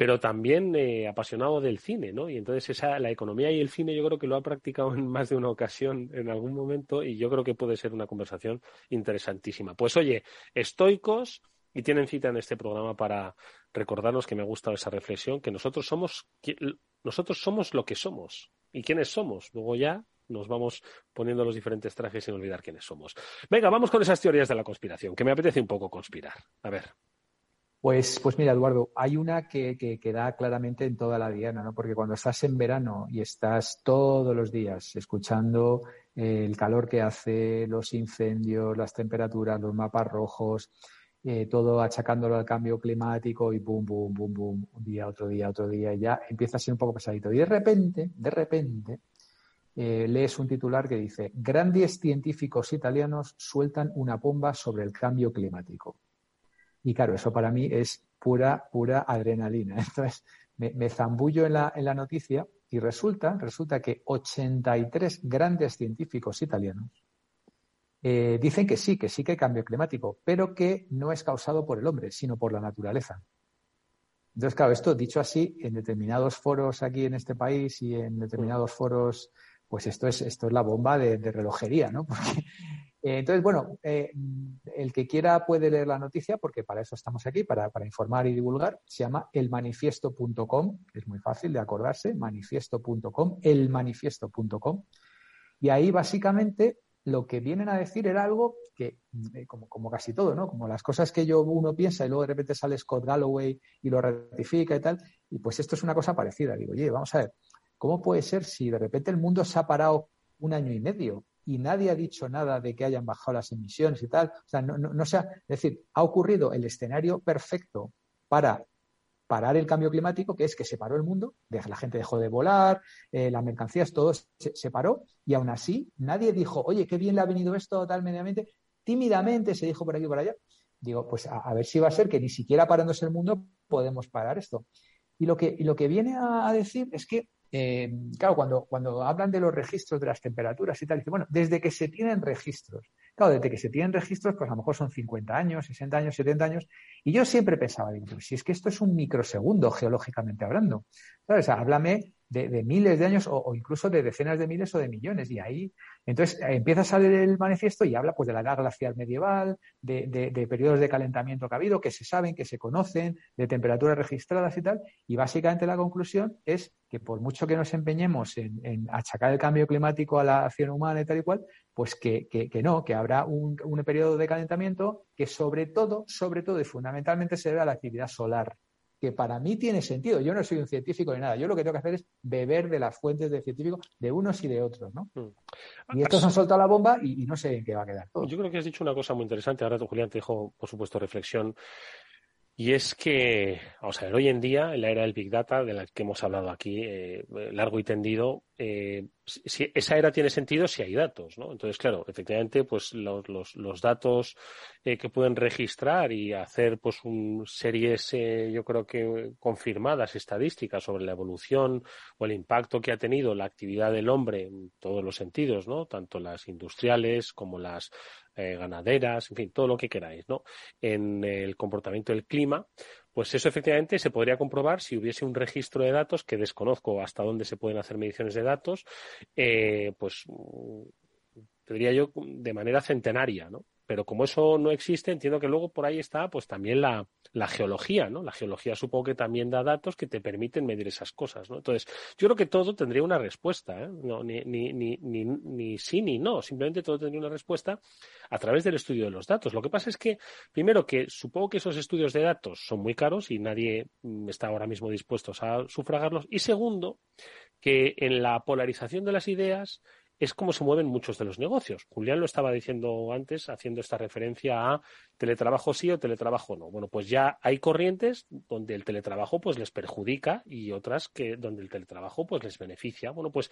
pero 0.02 0.18
también 0.18 0.74
eh, 0.74 1.06
apasionado 1.06 1.60
del 1.60 1.78
cine, 1.78 2.12
¿no? 2.12 2.28
Y 2.28 2.36
entonces 2.36 2.70
esa, 2.70 2.98
la 2.98 3.10
economía 3.10 3.52
y 3.52 3.60
el 3.60 3.68
cine 3.68 3.94
yo 3.94 4.04
creo 4.04 4.18
que 4.18 4.26
lo 4.26 4.34
ha 4.34 4.40
practicado 4.40 4.94
en 4.96 5.06
más 5.06 5.28
de 5.28 5.36
una 5.36 5.48
ocasión 5.48 6.10
en 6.12 6.28
algún 6.28 6.54
momento 6.54 7.04
y 7.04 7.16
yo 7.16 7.30
creo 7.30 7.44
que 7.44 7.54
puede 7.54 7.76
ser 7.76 7.92
una 7.92 8.08
conversación 8.08 8.60
interesantísima. 8.90 9.74
Pues 9.74 9.96
oye, 9.96 10.21
estoicos 10.54 11.42
y 11.74 11.82
tienen 11.82 12.06
cita 12.06 12.28
en 12.28 12.36
este 12.36 12.56
programa 12.56 12.96
para 12.96 13.34
recordarnos 13.72 14.26
que 14.26 14.34
me 14.34 14.42
ha 14.42 14.46
gustado 14.46 14.74
esa 14.74 14.90
reflexión, 14.90 15.40
que 15.40 15.50
nosotros 15.50 15.86
somos, 15.86 16.26
nosotros 17.02 17.38
somos 17.40 17.74
lo 17.74 17.84
que 17.84 17.94
somos. 17.94 18.50
¿Y 18.72 18.82
quiénes 18.82 19.08
somos? 19.08 19.50
Luego 19.52 19.76
ya 19.76 20.04
nos 20.28 20.48
vamos 20.48 20.82
poniendo 21.12 21.44
los 21.44 21.54
diferentes 21.54 21.94
trajes 21.94 22.24
sin 22.24 22.34
olvidar 22.34 22.62
quiénes 22.62 22.84
somos. 22.84 23.14
Venga, 23.50 23.70
vamos 23.70 23.90
con 23.90 24.02
esas 24.02 24.20
teorías 24.20 24.48
de 24.48 24.54
la 24.54 24.64
conspiración, 24.64 25.14
que 25.14 25.24
me 25.24 25.32
apetece 25.32 25.60
un 25.60 25.66
poco 25.66 25.90
conspirar. 25.90 26.34
A 26.62 26.70
ver. 26.70 26.94
Pues, 27.82 28.20
pues 28.20 28.38
mira, 28.38 28.52
Eduardo, 28.52 28.92
hay 28.94 29.16
una 29.16 29.48
que, 29.48 29.76
que, 29.76 30.12
da 30.12 30.36
claramente 30.36 30.84
en 30.84 30.96
toda 30.96 31.18
la 31.18 31.28
diana, 31.32 31.64
¿no? 31.64 31.74
Porque 31.74 31.96
cuando 31.96 32.14
estás 32.14 32.44
en 32.44 32.56
verano 32.56 33.06
y 33.10 33.20
estás 33.20 33.80
todos 33.82 34.36
los 34.36 34.52
días 34.52 34.94
escuchando 34.94 35.82
el 36.14 36.56
calor 36.56 36.88
que 36.88 37.02
hace, 37.02 37.66
los 37.66 37.92
incendios, 37.92 38.76
las 38.76 38.94
temperaturas, 38.94 39.60
los 39.60 39.74
mapas 39.74 40.06
rojos, 40.06 40.70
eh, 41.24 41.46
todo 41.46 41.80
achacándolo 41.82 42.36
al 42.36 42.44
cambio 42.44 42.78
climático 42.78 43.52
y 43.52 43.58
boom, 43.58 43.84
boom, 43.84 44.14
boom, 44.14 44.32
boom, 44.32 44.68
un 44.74 44.84
día, 44.84 45.08
otro 45.08 45.26
día, 45.26 45.48
otro 45.48 45.68
día, 45.68 45.92
y 45.92 45.98
ya 45.98 46.20
empieza 46.30 46.58
a 46.58 46.60
ser 46.60 46.74
un 46.74 46.78
poco 46.78 46.94
pesadito. 46.94 47.32
Y 47.32 47.38
de 47.38 47.46
repente, 47.46 48.12
de 48.14 48.30
repente, 48.30 49.00
eh, 49.74 50.06
lees 50.08 50.38
un 50.38 50.46
titular 50.46 50.88
que 50.88 50.94
dice, 50.98 51.32
grandes 51.34 51.98
científicos 51.98 52.72
italianos 52.72 53.34
sueltan 53.36 53.90
una 53.96 54.18
bomba 54.18 54.54
sobre 54.54 54.84
el 54.84 54.92
cambio 54.92 55.32
climático. 55.32 55.96
Y 56.82 56.94
claro, 56.94 57.14
eso 57.14 57.32
para 57.32 57.50
mí 57.50 57.68
es 57.70 58.04
pura, 58.18 58.68
pura 58.70 59.04
adrenalina. 59.06 59.76
Entonces, 59.78 60.24
me, 60.56 60.88
zambullo 60.88 61.46
en 61.46 61.54
la, 61.54 61.72
en 61.74 61.84
la 61.84 61.94
noticia 61.94 62.46
y 62.68 62.78
resulta, 62.78 63.36
resulta 63.38 63.80
que 63.80 64.02
83 64.04 65.20
grandes 65.24 65.76
científicos 65.76 66.40
italianos 66.42 66.90
eh, 68.02 68.38
dicen 68.40 68.66
que 68.66 68.76
sí, 68.76 68.96
que 68.98 69.08
sí 69.08 69.22
que 69.22 69.32
hay 69.32 69.38
cambio 69.38 69.64
climático, 69.64 70.18
pero 70.24 70.54
que 70.54 70.86
no 70.90 71.12
es 71.12 71.22
causado 71.22 71.64
por 71.64 71.78
el 71.78 71.86
hombre, 71.86 72.10
sino 72.10 72.36
por 72.36 72.52
la 72.52 72.60
naturaleza. 72.60 73.22
Entonces, 74.34 74.54
claro, 74.54 74.72
esto 74.72 74.94
dicho 74.94 75.20
así, 75.20 75.56
en 75.60 75.74
determinados 75.74 76.36
foros 76.36 76.82
aquí 76.82 77.04
en 77.04 77.14
este 77.14 77.34
país 77.34 77.80
y 77.82 77.94
en 77.94 78.18
determinados 78.18 78.72
foros, 78.72 79.30
pues 79.68 79.86
esto 79.86 80.08
es, 80.08 80.22
esto 80.22 80.46
es 80.46 80.52
la 80.52 80.62
bomba 80.62 80.98
de, 80.98 81.18
de 81.18 81.30
relojería, 81.30 81.90
¿no? 81.90 82.04
Porque 82.06 82.44
eh, 83.02 83.18
entonces, 83.18 83.42
bueno, 83.42 83.78
eh, 83.82 84.12
el 84.76 84.92
que 84.92 85.08
quiera 85.08 85.44
puede 85.44 85.70
leer 85.70 85.88
la 85.88 85.98
noticia, 85.98 86.38
porque 86.38 86.62
para 86.62 86.82
eso 86.82 86.94
estamos 86.94 87.26
aquí, 87.26 87.42
para, 87.42 87.70
informar 87.84 88.28
y 88.28 88.34
divulgar. 88.34 88.78
Se 88.86 89.02
llama 89.02 89.28
elmanifiesto.com, 89.32 90.78
es 90.94 91.08
muy 91.08 91.18
fácil 91.18 91.52
de 91.52 91.58
acordarse, 91.58 92.14
manifiesto.com, 92.14 93.38
elmanifiesto.com. 93.42 94.84
Y 95.60 95.68
ahí 95.68 95.90
básicamente 95.90 96.78
lo 97.04 97.26
que 97.26 97.40
vienen 97.40 97.68
a 97.68 97.76
decir 97.76 98.06
era 98.06 98.22
algo 98.22 98.54
que, 98.72 98.98
eh, 99.34 99.46
como, 99.48 99.68
como, 99.68 99.90
casi 99.90 100.14
todo, 100.14 100.36
¿no? 100.36 100.46
Como 100.46 100.68
las 100.68 100.84
cosas 100.84 101.10
que 101.10 101.26
yo 101.26 101.40
uno 101.40 101.74
piensa 101.74 102.06
y 102.06 102.08
luego 102.08 102.22
de 102.22 102.28
repente 102.28 102.54
sale 102.54 102.78
Scott 102.78 103.04
Galloway 103.04 103.60
y 103.82 103.90
lo 103.90 104.00
ratifica 104.00 104.76
y 104.76 104.80
tal. 104.80 105.02
Y 105.28 105.40
pues 105.40 105.58
esto 105.58 105.74
es 105.74 105.82
una 105.82 105.94
cosa 105.94 106.14
parecida. 106.14 106.56
Digo, 106.56 106.72
oye, 106.72 106.88
vamos 106.88 107.12
a 107.16 107.18
ver, 107.18 107.34
¿cómo 107.76 108.00
puede 108.00 108.22
ser 108.22 108.44
si 108.44 108.70
de 108.70 108.78
repente 108.78 109.10
el 109.10 109.16
mundo 109.16 109.44
se 109.44 109.58
ha 109.58 109.66
parado 109.66 110.08
un 110.38 110.52
año 110.52 110.72
y 110.72 110.78
medio 110.78 111.24
y 111.44 111.58
nadie 111.58 111.90
ha 111.90 111.94
dicho 111.94 112.28
nada 112.28 112.60
de 112.60 112.74
que 112.74 112.84
hayan 112.84 113.04
bajado 113.04 113.34
las 113.34 113.52
emisiones 113.52 114.02
y 114.02 114.08
tal. 114.08 114.28
O 114.28 114.48
sea, 114.48 114.62
no, 114.62 114.78
no, 114.78 115.02
es 115.02 115.16
decir, 115.48 115.84
ha 115.94 116.02
ocurrido 116.02 116.52
el 116.52 116.64
escenario 116.64 117.18
perfecto 117.20 117.92
para 118.28 118.64
parar 119.26 119.56
el 119.56 119.66
cambio 119.66 119.90
climático, 119.90 120.36
que 120.36 120.44
es 120.44 120.54
que 120.54 120.64
se 120.64 120.76
paró 120.76 120.94
el 120.94 121.02
mundo, 121.02 121.36
la 121.48 121.76
gente 121.76 121.96
dejó 121.96 122.18
de 122.18 122.28
volar, 122.28 122.82
eh, 123.10 123.30
las 123.30 123.42
mercancías, 123.42 123.90
todo 123.92 124.12
se, 124.12 124.70
paró, 124.70 125.04
y 125.24 125.32
aún 125.32 125.48
así 125.48 125.90
nadie 125.96 126.34
dijo, 126.34 126.62
oye, 126.66 126.86
qué 126.86 126.98
bien 126.98 127.14
le 127.14 127.22
ha 127.22 127.24
venido 127.24 127.54
esto 127.54 127.86
tal 127.86 128.02
mediamente. 128.02 128.54
Tímidamente 128.84 129.54
se 129.54 129.64
dijo 129.64 129.86
por 129.86 129.96
aquí 129.96 130.04
y 130.04 130.08
por 130.08 130.18
allá. 130.18 130.34
Digo, 130.80 131.08
pues 131.08 131.26
a, 131.28 131.54
ver 131.54 131.64
si 131.64 131.78
va 131.78 131.88
a 131.88 131.92
ser 131.92 132.10
que 132.10 132.20
ni 132.20 132.28
siquiera 132.28 132.66
parándose 132.66 133.06
el 133.06 133.12
mundo 133.12 133.42
podemos 133.68 134.06
parar 134.08 134.36
esto. 134.36 134.66
Y 135.18 135.24
lo 135.24 135.36
que, 135.36 135.56
lo 135.60 135.76
que 135.76 135.88
viene 135.88 136.14
a 136.18 136.52
decir 136.52 136.88
es 136.92 137.06
que 137.06 137.28
eh, 137.52 137.92
claro, 138.18 138.34
cuando, 138.34 138.64
cuando 138.64 139.02
hablan 139.02 139.30
de 139.30 139.38
los 139.38 139.54
registros 139.54 140.00
de 140.00 140.06
las 140.06 140.20
temperaturas 140.22 140.80
y 140.80 140.86
tal, 140.86 140.98
dice, 140.98 141.10
bueno, 141.10 141.26
desde 141.28 141.60
que 141.60 141.70
se 141.70 141.88
tienen 141.88 142.22
registros. 142.22 142.90
Claro, 143.14 143.34
desde 143.34 143.50
que 143.50 143.58
se 143.58 143.68
tienen 143.68 143.92
registros, 143.92 144.34
pues 144.38 144.48
a 144.48 144.52
lo 144.52 144.56
mejor 144.56 144.74
son 144.74 144.90
50 144.90 145.36
años, 145.36 145.66
60 145.66 145.98
años, 145.98 146.14
70 146.14 146.44
años. 146.46 146.66
Y 147.04 147.12
yo 147.12 147.26
siempre 147.26 147.58
pensaba, 147.58 147.90
si 148.20 148.34
es 148.34 148.42
que 148.42 148.52
esto 148.52 148.70
es 148.70 148.80
un 148.80 148.94
microsegundo 148.94 149.70
geológicamente 149.70 150.46
hablando. 150.46 150.86
Háblame 151.28 152.14
de, 152.32 152.62
miles 152.64 152.98
de 152.98 153.06
años 153.06 153.28
o, 153.30 153.54
incluso 153.54 153.90
de 153.90 154.02
decenas 154.02 154.38
de 154.38 154.46
miles 154.46 154.74
o 154.74 154.78
de 154.78 154.88
millones. 154.88 155.30
Y 155.30 155.38
ahí, 155.38 155.72
entonces, 156.06 156.40
empieza 156.40 156.80
a 156.80 156.84
salir 156.84 157.12
el 157.12 157.38
manifiesto 157.38 157.84
y 157.84 157.94
habla 157.94 158.14
pues 158.14 158.26
de 158.26 158.32
la 158.32 158.40
edad 158.40 158.56
glacial 158.56 158.96
medieval, 158.96 159.56
de, 159.80 160.06
de, 160.32 160.46
periodos 160.46 160.80
de 160.80 160.88
calentamiento 160.88 161.48
que 161.48 161.54
ha 161.54 161.56
habido, 161.56 161.80
que 161.80 161.90
se 161.90 162.04
saben, 162.04 162.34
que 162.34 162.44
se 162.44 162.58
conocen, 162.58 163.18
de 163.36 163.46
temperaturas 163.46 163.98
registradas 163.98 164.56
y 164.56 164.62
tal. 164.62 164.80
Y 165.06 165.16
básicamente 165.16 165.66
la 165.66 165.76
conclusión 165.76 166.38
es 166.46 166.74
que 166.88 167.00
por 167.00 167.20
mucho 167.20 167.46
que 167.46 167.56
nos 167.56 167.72
empeñemos 167.74 168.36
en, 168.38 168.86
achacar 168.90 169.32
el 169.32 169.38
cambio 169.38 169.66
climático 169.66 170.18
a 170.18 170.24
la 170.24 170.46
acción 170.46 170.70
humana 170.70 171.02
y 171.02 171.04
tal 171.04 171.18
y 171.18 171.22
cual, 171.22 171.44
pues 171.74 171.94
que, 171.94 172.28
que, 172.28 172.62
no, 172.62 172.84
que 172.84 172.94
habrá 172.94 173.24
un, 173.24 173.56
un 173.64 173.84
periodo 173.84 174.16
de 174.16 174.26
calentamiento 174.26 175.04
que 175.14 175.26
sobre 175.26 175.66
todo, 175.66 176.04
sobre 176.06 176.42
todo 176.42 176.60
y 176.60 176.64
fundamentalmente 176.64 177.36
se 177.36 177.50
debe 177.50 177.62
a 177.62 177.64
la 177.66 177.72
actividad 177.72 178.08
solar 178.08 178.56
que 179.02 179.10
para 179.10 179.40
mí 179.40 179.56
tiene 179.56 179.82
sentido. 179.82 180.20
Yo 180.20 180.32
no 180.32 180.44
soy 180.44 180.58
un 180.58 180.68
científico 180.68 181.12
ni 181.12 181.18
nada. 181.18 181.34
Yo 181.34 181.48
lo 181.48 181.56
que 181.56 181.64
tengo 181.64 181.72
que 181.72 181.78
hacer 181.78 181.94
es 181.94 182.06
beber 182.22 182.68
de 182.68 182.78
las 182.78 182.96
fuentes 182.96 183.32
de 183.32 183.42
científicos 183.42 183.80
de 183.98 184.12
unos 184.12 184.44
y 184.44 184.46
de 184.46 184.62
otros, 184.62 184.94
¿no? 184.94 185.10
Mm. 185.14 185.98
Y 185.98 186.02
estos 186.02 186.22
han 186.22 186.30
soltado 186.30 186.60
la 186.60 186.66
bomba 186.66 187.00
y, 187.02 187.26
no 187.26 187.36
sé 187.36 187.56
en 187.56 187.64
qué 187.64 187.74
va 187.74 187.82
a 187.82 187.86
quedar. 187.86 188.08
Yo 188.14 188.38
creo 188.38 188.48
que 188.48 188.58
has 188.58 188.64
dicho 188.64 188.84
una 188.84 188.94
cosa 188.94 189.12
muy 189.14 189.24
interesante. 189.24 189.64
Ahora 189.64 189.76
tú, 189.76 189.88
Julián, 189.88 190.08
te 190.08 190.18
dejo, 190.18 190.54
por 190.56 190.68
supuesto, 190.68 191.00
reflexión. 191.00 191.56
Y 192.54 192.74
es 192.74 192.94
que, 192.94 193.60
vamos 193.80 194.00
a 194.00 194.04
ver, 194.04 194.14
hoy 194.14 194.28
en 194.28 194.40
día, 194.40 194.72
en 194.72 194.82
la 194.82 194.90
era 194.90 195.02
del 195.02 195.14
Big 195.14 195.30
Data, 195.30 195.64
de 195.64 195.72
la 195.72 195.84
que 195.86 196.04
hemos 196.04 196.22
hablado 196.22 196.48
aquí 196.48 196.84
eh, 196.84 197.26
largo 197.50 197.80
y 197.80 197.82
tendido, 197.82 198.44
eh, 198.58 199.08
si, 199.24 199.70
esa 199.74 199.96
era 199.96 200.12
tiene 200.12 200.30
sentido 200.30 200.68
si 200.68 200.82
hay 200.82 200.94
datos, 200.94 201.38
¿no? 201.38 201.52
Entonces, 201.52 201.78
claro, 201.78 202.04
efectivamente, 202.06 202.64
pues 202.64 202.92
los, 202.92 203.28
los, 203.28 203.54
los 203.56 203.80
datos 203.80 204.36
eh, 204.84 204.98
que 204.98 205.08
pueden 205.08 205.36
registrar 205.36 206.12
y 206.12 206.32
hacer, 206.32 206.78
pues, 206.78 207.04
un, 207.04 207.44
series, 207.46 208.12
eh, 208.14 208.50
yo 208.52 208.64
creo 208.64 208.86
que 208.86 209.32
confirmadas, 209.38 210.16
estadísticas 210.16 210.84
sobre 210.84 211.04
la 211.04 211.12
evolución 211.12 211.82
o 212.18 212.24
el 212.24 212.32
impacto 212.32 212.80
que 212.80 212.92
ha 212.92 212.98
tenido 212.98 213.34
la 213.34 213.44
actividad 213.44 213.92
del 213.92 214.08
hombre 214.08 214.42
en 214.42 214.72
todos 214.78 215.02
los 215.02 215.16
sentidos, 215.16 215.66
¿no? 215.66 215.86
Tanto 215.86 216.18
las 216.18 216.48
industriales 216.48 217.32
como 217.32 217.58
las 217.58 217.90
eh, 218.34 218.56
ganaderas, 218.56 219.30
en 219.30 219.36
fin, 219.36 219.52
todo 219.52 219.66
lo 219.66 219.76
que 219.76 219.90
queráis, 219.90 220.26
¿no? 220.28 220.42
En 220.80 221.22
el 221.22 221.54
comportamiento 221.54 222.12
del 222.12 222.24
clima, 222.24 222.66
pues 223.12 223.34
eso 223.34 223.48
efectivamente 223.48 223.98
se 223.98 224.10
podría 224.10 224.36
comprobar 224.36 224.80
si 224.80 224.96
hubiese 224.96 225.24
un 225.24 225.34
registro 225.34 225.84
de 225.84 225.92
datos 225.92 226.24
que 226.24 226.36
desconozco 226.36 227.00
hasta 227.02 227.22
dónde 227.22 227.44
se 227.44 227.56
pueden 227.56 227.78
hacer 227.78 227.98
mediciones 227.98 228.34
de 228.34 228.42
datos, 228.42 228.84
eh, 229.36 229.92
pues 229.98 230.24
te 231.64 231.74
diría 231.74 231.92
yo 231.92 232.10
de 232.14 232.52
manera 232.52 232.80
centenaria, 232.80 233.50
¿no? 233.50 233.64
Pero 233.86 234.04
como 234.04 234.24
eso 234.24 234.58
no 234.58 234.70
existe, 234.70 235.10
entiendo 235.10 235.40
que 235.40 235.48
luego 235.48 235.70
por 235.70 235.86
ahí 235.86 235.98
está 235.98 236.28
pues 236.30 236.46
también 236.46 236.80
la, 236.80 237.06
geología, 237.48 238.08
¿no? 238.08 238.22
La 238.22 238.32
geología 238.32 238.74
supongo 238.76 239.04
que 239.04 239.14
también 239.14 239.50
da 239.50 239.62
datos 239.62 239.96
que 239.96 240.06
te 240.06 240.20
permiten 240.20 240.64
medir 240.66 240.88
esas 240.88 241.12
cosas, 241.12 241.50
¿no? 241.50 241.56
Entonces, 241.56 241.86
yo 242.16 242.28
creo 242.28 242.36
que 242.36 242.46
todo 242.46 242.74
tendría 242.74 243.02
una 243.02 243.18
respuesta, 243.18 243.82
¿eh? 243.82 243.88
No, 243.88 244.22
ni, 244.22 244.40
ni, 244.44 244.72
ni, 244.72 244.96
ni, 244.98 245.24
ni 245.24 245.78
sí 245.78 246.02
ni 246.02 246.18
no, 246.18 246.42
simplemente 246.42 246.82
todo 246.82 246.98
tendría 246.98 247.20
una 247.20 247.28
respuesta 247.28 247.80
a 248.30 248.38
través 248.38 248.64
del 248.64 248.74
estudio 248.74 249.04
de 249.04 249.10
los 249.10 249.26
datos. 249.26 249.52
Lo 249.52 249.62
que 249.62 249.70
pasa 249.70 249.90
es 249.90 249.96
que, 249.96 250.18
primero, 250.52 250.86
que 250.86 251.06
supongo 251.08 251.48
que 251.48 251.58
esos 251.58 251.76
estudios 251.76 252.12
de 252.12 252.22
datos 252.22 252.64
son 252.66 252.80
muy 252.80 252.94
caros 252.94 253.30
y 253.30 253.38
nadie 253.38 253.88
mm, 254.02 254.28
está 254.28 254.48
ahora 254.48 254.66
mismo 254.66 254.90
dispuesto 254.90 255.32
a 255.40 255.66
sufragarlos. 255.68 256.26
Y 256.30 256.38
segundo, 256.38 256.98
que 257.60 257.94
en 257.96 258.22
la 258.22 258.40
polarización 258.40 259.04
de 259.04 259.12
las 259.12 259.28
ideas 259.28 259.82
es 260.24 260.34
como 260.34 260.52
se 260.52 260.62
mueven 260.62 260.86
muchos 260.86 261.18
de 261.18 261.24
los 261.24 261.40
negocios. 261.40 261.84
Julián 261.88 262.20
lo 262.20 262.26
estaba 262.26 262.52
diciendo 262.52 263.12
antes, 263.12 263.48
haciendo 263.48 263.80
esta 263.80 263.98
referencia 263.98 264.70
a 264.70 264.80
teletrabajo 265.16 265.74
sí 265.74 265.90
o 265.90 265.98
teletrabajo 265.98 266.56
no. 266.56 266.70
Bueno, 266.70 266.86
pues 266.86 267.08
ya 267.08 267.38
hay 267.42 267.58
corrientes 267.58 268.26
donde 268.30 268.76
el 268.76 268.84
teletrabajo 268.84 269.40
pues 269.40 269.58
les 269.58 269.72
perjudica 269.72 270.42
y 270.46 270.70
otras 270.70 271.08
que 271.08 271.36
donde 271.36 271.62
el 271.62 271.68
teletrabajo 271.68 272.24
pues 272.24 272.44
les 272.44 272.56
beneficia. 272.56 273.10
Bueno, 273.10 273.32
pues 273.32 273.50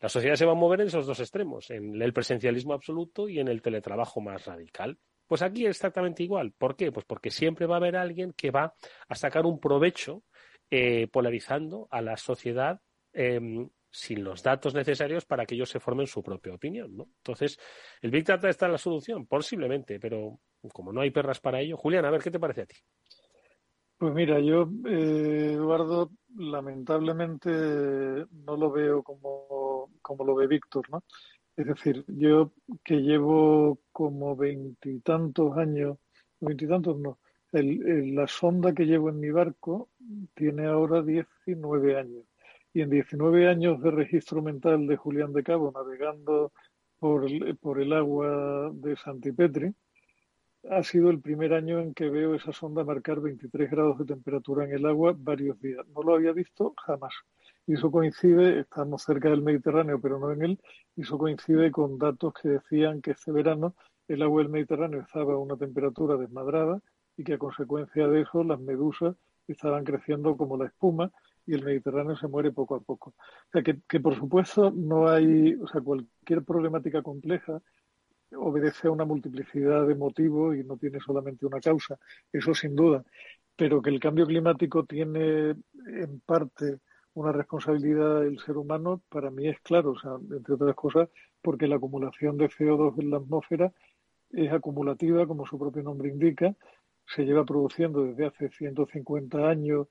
la 0.00 0.08
sociedad 0.08 0.36
se 0.36 0.46
va 0.46 0.52
a 0.52 0.54
mover 0.54 0.80
en 0.80 0.86
esos 0.86 1.06
dos 1.06 1.20
extremos, 1.20 1.68
en 1.70 2.00
el 2.00 2.14
presencialismo 2.14 2.72
absoluto 2.72 3.28
y 3.28 3.38
en 3.38 3.48
el 3.48 3.60
teletrabajo 3.60 4.22
más 4.22 4.46
radical. 4.46 4.98
Pues 5.26 5.42
aquí 5.42 5.64
es 5.64 5.70
exactamente 5.70 6.22
igual. 6.22 6.52
¿Por 6.52 6.76
qué? 6.76 6.92
Pues 6.92 7.04
porque 7.04 7.30
siempre 7.30 7.66
va 7.66 7.74
a 7.74 7.78
haber 7.78 7.94
alguien 7.94 8.32
que 8.32 8.50
va 8.50 8.74
a 9.06 9.14
sacar 9.16 9.44
un 9.44 9.60
provecho 9.60 10.22
eh, 10.70 11.08
polarizando 11.08 11.88
a 11.90 12.00
la 12.00 12.16
sociedad 12.16 12.80
em, 13.12 13.68
sin 13.90 14.22
los 14.24 14.42
datos 14.42 14.74
necesarios 14.74 15.24
para 15.24 15.46
que 15.46 15.54
ellos 15.54 15.70
se 15.70 15.80
formen 15.80 16.06
su 16.06 16.22
propia 16.22 16.54
opinión, 16.54 16.96
¿no? 16.96 17.08
Entonces, 17.18 17.58
el 18.00 18.10
Big 18.10 18.24
Data 18.24 18.48
está 18.48 18.66
en 18.66 18.72
la 18.72 18.78
solución, 18.78 19.26
posiblemente, 19.26 19.98
pero 19.98 20.40
como 20.72 20.92
no 20.92 21.00
hay 21.00 21.10
perras 21.10 21.40
para 21.40 21.60
ello, 21.60 21.76
Julián, 21.76 22.04
a 22.04 22.10
ver, 22.10 22.22
¿qué 22.22 22.30
te 22.30 22.40
parece 22.40 22.62
a 22.62 22.66
ti? 22.66 22.76
Pues 23.98 24.12
mira, 24.12 24.38
yo, 24.40 24.68
eh, 24.86 25.52
Eduardo, 25.54 26.10
lamentablemente 26.36 27.48
no 27.50 28.56
lo 28.56 28.70
veo 28.70 29.02
como, 29.02 29.90
como 30.02 30.24
lo 30.24 30.34
ve 30.34 30.46
Víctor, 30.46 30.90
¿no? 30.90 31.02
Es 31.56 31.66
decir, 31.66 32.04
yo 32.06 32.52
que 32.84 32.96
llevo 32.96 33.80
como 33.92 34.36
veintitantos 34.36 35.56
años, 35.56 35.96
veintitantos 36.38 36.98
no, 36.98 37.18
el, 37.52 38.14
la 38.14 38.26
sonda 38.26 38.74
que 38.74 38.84
llevo 38.84 39.08
en 39.08 39.20
mi 39.20 39.30
barco 39.30 39.88
tiene 40.34 40.66
ahora 40.66 41.02
19 41.02 41.96
años 41.96 42.24
y 42.76 42.82
en 42.82 42.90
19 42.90 43.48
años 43.48 43.80
de 43.80 43.90
registro 43.90 44.42
mental 44.42 44.86
de 44.86 44.98
Julián 44.98 45.32
de 45.32 45.42
Cabo 45.42 45.72
navegando 45.74 46.52
por, 46.98 47.24
por 47.56 47.80
el 47.80 47.94
agua 47.94 48.70
de 48.70 48.94
Santipetri, 48.96 49.74
ha 50.68 50.82
sido 50.82 51.08
el 51.08 51.22
primer 51.22 51.54
año 51.54 51.80
en 51.80 51.94
que 51.94 52.10
veo 52.10 52.34
esa 52.34 52.52
sonda 52.52 52.84
marcar 52.84 53.20
23 53.20 53.70
grados 53.70 53.98
de 53.98 54.04
temperatura 54.04 54.66
en 54.66 54.72
el 54.72 54.84
agua 54.84 55.14
varios 55.16 55.58
días. 55.58 55.86
No 55.94 56.02
lo 56.02 56.16
había 56.16 56.32
visto 56.32 56.74
jamás. 56.76 57.14
Y 57.66 57.72
eso 57.72 57.90
coincide, 57.90 58.60
estamos 58.60 59.02
cerca 59.04 59.30
del 59.30 59.40
Mediterráneo, 59.40 59.98
pero 59.98 60.18
no 60.18 60.30
en 60.32 60.42
él, 60.42 60.60
y 60.96 61.00
eso 61.00 61.16
coincide 61.16 61.70
con 61.70 61.96
datos 61.96 62.34
que 62.34 62.50
decían 62.50 63.00
que 63.00 63.12
este 63.12 63.32
verano 63.32 63.74
el 64.06 64.20
agua 64.20 64.42
del 64.42 64.50
Mediterráneo 64.50 65.00
estaba 65.00 65.32
a 65.32 65.38
una 65.38 65.56
temperatura 65.56 66.18
desmadrada 66.18 66.82
y 67.16 67.24
que 67.24 67.32
a 67.32 67.38
consecuencia 67.38 68.06
de 68.06 68.20
eso 68.20 68.44
las 68.44 68.60
medusas 68.60 69.16
estaban 69.48 69.82
creciendo 69.82 70.36
como 70.36 70.58
la 70.58 70.66
espuma 70.66 71.10
y 71.46 71.54
el 71.54 71.64
Mediterráneo 71.64 72.16
se 72.16 72.28
muere 72.28 72.52
poco 72.52 72.74
a 72.74 72.80
poco. 72.80 73.10
O 73.10 73.50
sea, 73.52 73.62
que, 73.62 73.80
que 73.88 74.00
por 74.00 74.16
supuesto 74.16 74.70
no 74.70 75.08
hay, 75.08 75.54
o 75.54 75.66
sea, 75.68 75.80
cualquier 75.80 76.44
problemática 76.44 77.02
compleja 77.02 77.60
obedece 78.34 78.88
a 78.88 78.90
una 78.90 79.04
multiplicidad 79.04 79.86
de 79.86 79.94
motivos 79.94 80.56
y 80.56 80.64
no 80.64 80.76
tiene 80.76 80.98
solamente 81.00 81.46
una 81.46 81.60
causa, 81.60 81.98
eso 82.32 82.54
sin 82.54 82.74
duda, 82.74 83.04
pero 83.54 83.80
que 83.80 83.90
el 83.90 84.00
cambio 84.00 84.26
climático 84.26 84.84
tiene 84.84 85.50
en 85.86 86.20
parte 86.24 86.80
una 87.14 87.32
responsabilidad 87.32 88.20
del 88.20 88.38
ser 88.40 88.58
humano, 88.58 89.00
para 89.08 89.30
mí 89.30 89.48
es 89.48 89.58
claro, 89.60 89.92
o 89.92 89.98
sea, 89.98 90.12
entre 90.30 90.54
otras 90.54 90.74
cosas, 90.74 91.08
porque 91.40 91.66
la 91.66 91.76
acumulación 91.76 92.36
de 92.36 92.50
CO2 92.50 93.00
en 93.00 93.10
la 93.10 93.16
atmósfera 93.16 93.72
es 94.30 94.52
acumulativa, 94.52 95.26
como 95.26 95.46
su 95.46 95.58
propio 95.58 95.82
nombre 95.82 96.10
indica, 96.10 96.54
se 97.06 97.24
lleva 97.24 97.44
produciendo 97.44 98.04
desde 98.04 98.26
hace 98.26 98.50
150 98.50 99.48
años 99.48 99.86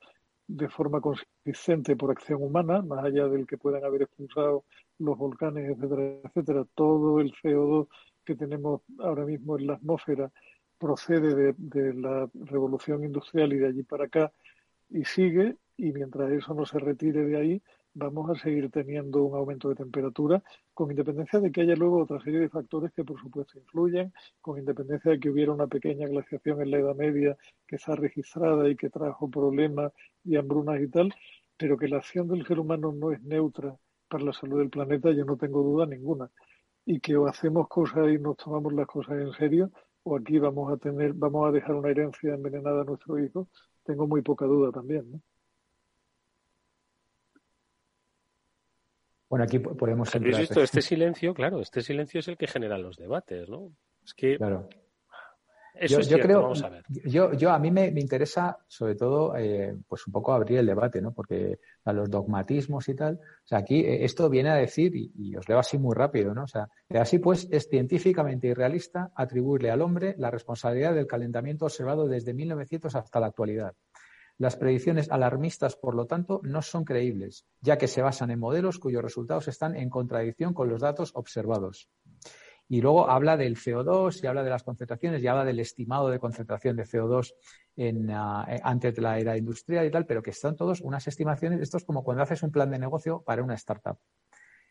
de 0.47 0.69
forma 0.69 1.01
consistente 1.01 1.95
por 1.95 2.11
acción 2.11 2.41
humana, 2.43 2.81
más 2.81 3.03
allá 3.03 3.27
del 3.27 3.47
que 3.47 3.57
puedan 3.57 3.83
haber 3.83 4.03
expulsado 4.03 4.65
los 4.99 5.17
volcanes, 5.17 5.69
etcétera, 5.69 6.19
etcétera. 6.23 6.65
Todo 6.75 7.19
el 7.19 7.33
CO2 7.33 7.87
que 8.23 8.35
tenemos 8.35 8.81
ahora 8.99 9.25
mismo 9.25 9.57
en 9.57 9.67
la 9.67 9.73
atmósfera 9.73 10.31
procede 10.77 11.53
de, 11.57 11.93
la 11.93 12.29
revolución 12.33 13.03
industrial 13.03 13.53
y 13.53 13.57
de 13.57 13.67
allí 13.67 13.83
para 13.83 14.05
acá 14.05 14.31
y 14.89 15.03
sigue, 15.05 15.55
y 15.77 15.91
mientras 15.91 16.31
eso 16.31 16.53
no 16.53 16.65
se 16.65 16.79
retire 16.79 17.23
de 17.23 17.37
ahí, 17.37 17.61
vamos 17.95 18.29
a 18.29 18.35
seguir 18.41 18.69
teniendo 18.69 19.23
un 19.23 19.35
aumento 19.35 19.69
de 19.69 19.75
temperatura, 19.75 20.43
con 20.73 20.91
independencia 20.91 21.39
de 21.39 21.51
que 21.51 21.61
haya 21.61 21.75
luego 21.75 22.03
otra 22.03 22.19
serie 22.21 22.41
de 22.41 22.49
factores 22.49 22.91
que 22.93 23.03
por 23.05 23.19
supuesto 23.19 23.57
influyen, 23.57 24.13
con 24.41 24.59
independencia 24.59 25.11
de 25.11 25.19
que 25.19 25.29
hubiera 25.29 25.53
una 25.53 25.67
pequeña 25.67 26.07
glaciación 26.07 26.61
en 26.61 26.71
la 26.71 26.79
Edad 26.79 26.95
Media 26.95 27.37
que 27.65 27.77
está 27.77 27.95
registrada 27.95 28.69
y 28.69 28.75
que 28.75 28.89
trajo 28.89 29.29
problemas 29.29 29.93
y 30.23 30.35
hambrunas 30.35 30.81
y 30.81 30.89
tal, 30.89 31.13
pero 31.57 31.77
que 31.77 31.87
la 31.87 31.97
acción 31.97 32.27
del 32.27 32.45
ser 32.45 32.59
humano 32.59 32.91
no 32.91 33.11
es 33.11 33.21
neutra 33.23 33.75
para 34.09 34.25
la 34.25 34.33
salud 34.33 34.59
del 34.59 34.69
planeta, 34.69 35.11
yo 35.11 35.25
no 35.25 35.37
tengo 35.37 35.63
duda 35.63 35.85
ninguna. 35.85 36.29
Y 36.85 36.99
que 36.99 37.15
o 37.17 37.27
hacemos 37.27 37.67
cosas 37.67 38.09
y 38.09 38.19
nos 38.19 38.37
tomamos 38.37 38.73
las 38.73 38.87
cosas 38.87 39.19
en 39.21 39.31
serio, 39.33 39.71
o 40.03 40.17
aquí 40.17 40.37
vamos 40.37 40.71
a 40.71 40.77
tener, 40.77 41.13
vamos 41.13 41.47
a 41.47 41.51
dejar 41.51 41.75
una 41.75 41.89
herencia 41.89 42.33
envenenada 42.33 42.81
a 42.81 42.85
nuestro 42.85 43.17
hijo, 43.19 43.47
tengo 43.83 44.05
muy 44.07 44.21
poca 44.21 44.45
duda 44.45 44.71
también, 44.71 45.11
¿no? 45.11 45.21
Bueno, 49.29 49.43
aquí 49.43 49.59
podemos 49.59 50.13
entrar. 50.13 50.39
visto 50.39 50.61
este 50.61 50.81
silencio? 50.81 51.33
Claro, 51.33 51.59
este 51.59 51.81
silencio 51.81 52.19
es 52.19 52.27
el 52.27 52.37
que 52.37 52.47
genera 52.47 52.77
los 52.77 52.97
debates, 52.97 53.49
¿no? 53.49 53.71
Es 54.03 54.13
que. 54.13 54.37
Claro. 54.37 54.69
Eso 55.77 55.99
yo, 55.99 56.19
creo, 56.19 56.41
vamos 56.41 56.63
a 56.63 56.69
ver. 56.69 56.83
Yo, 56.87 57.33
yo 57.33 57.51
a 57.51 57.59
mí 57.59 57.69
me, 57.69 57.87
interesa, 57.87 58.57
sobre 58.67 58.95
todo, 58.95 59.35
eh, 59.35 59.75
pues 59.87 60.07
un 60.07 60.13
poco 60.13 60.31
abrir 60.31 60.59
el 60.59 60.65
debate, 60.65 61.01
¿no? 61.01 61.11
Porque 61.11 61.59
a 61.83 61.91
los 61.91 62.09
dogmatismos 62.09 62.87
y 62.87 62.95
tal, 62.95 63.15
o 63.15 63.47
sea, 63.47 63.57
aquí 63.57 63.81
eh, 63.81 64.05
esto 64.05 64.29
viene 64.29 64.51
a 64.51 64.55
decir, 64.55 64.95
y, 64.95 65.11
y, 65.17 65.35
os 65.35 65.49
leo 65.49 65.59
así 65.59 65.77
muy 65.77 65.93
rápido, 65.93 66.33
¿no? 66.33 66.43
O 66.43 66.47
sea, 66.47 66.69
así 66.91 67.19
pues 67.19 67.49
es 67.51 67.67
científicamente 67.67 68.47
irrealista 68.47 69.11
atribuirle 69.15 69.69
al 69.69 69.81
hombre 69.81 70.15
la 70.17 70.31
responsabilidad 70.31 70.95
del 70.95 71.07
calentamiento 71.07 71.65
observado 71.65 72.07
desde 72.07 72.33
1900 72.33 72.95
hasta 72.95 73.19
la 73.19 73.27
actualidad. 73.27 73.73
Las 74.37 74.57
predicciones 74.57 75.09
alarmistas, 75.09 75.77
por 75.77 75.95
lo 75.95 76.07
tanto, 76.07 76.41
no 76.43 76.61
son 76.61 76.83
creíbles, 76.83 77.45
ya 77.61 77.77
que 77.77 77.87
se 77.87 78.01
basan 78.01 78.31
en 78.31 78.39
modelos 78.39 78.79
cuyos 78.79 79.01
resultados 79.01 79.47
están 79.47 79.75
en 79.75 79.89
contradicción 79.89 80.53
con 80.53 80.67
los 80.67 80.81
datos 80.81 81.11
observados. 81.15 81.89
Y 82.67 82.81
luego 82.81 83.09
habla 83.09 83.37
del 83.37 83.55
CO2 83.55 84.23
y 84.23 84.27
habla 84.27 84.43
de 84.43 84.49
las 84.49 84.63
concentraciones 84.63 85.21
y 85.21 85.27
habla 85.27 85.45
del 85.45 85.59
estimado 85.59 86.09
de 86.09 86.19
concentración 86.19 86.75
de 86.75 86.83
CO2 86.83 87.33
en, 87.75 88.09
ah, 88.09 88.45
eh, 88.49 88.59
antes 88.63 88.95
de 88.95 89.01
la 89.01 89.19
era 89.19 89.37
industrial 89.37 89.85
y 89.85 89.91
tal, 89.91 90.05
pero 90.05 90.23
que 90.23 90.31
están 90.31 90.55
todos 90.55 90.81
unas 90.81 91.07
estimaciones. 91.07 91.61
Esto 91.61 91.77
es 91.77 91.85
como 91.85 92.03
cuando 92.03 92.23
haces 92.23 92.41
un 92.43 92.51
plan 92.51 92.71
de 92.71 92.79
negocio 92.79 93.21
para 93.21 93.43
una 93.43 93.53
startup. 93.53 93.97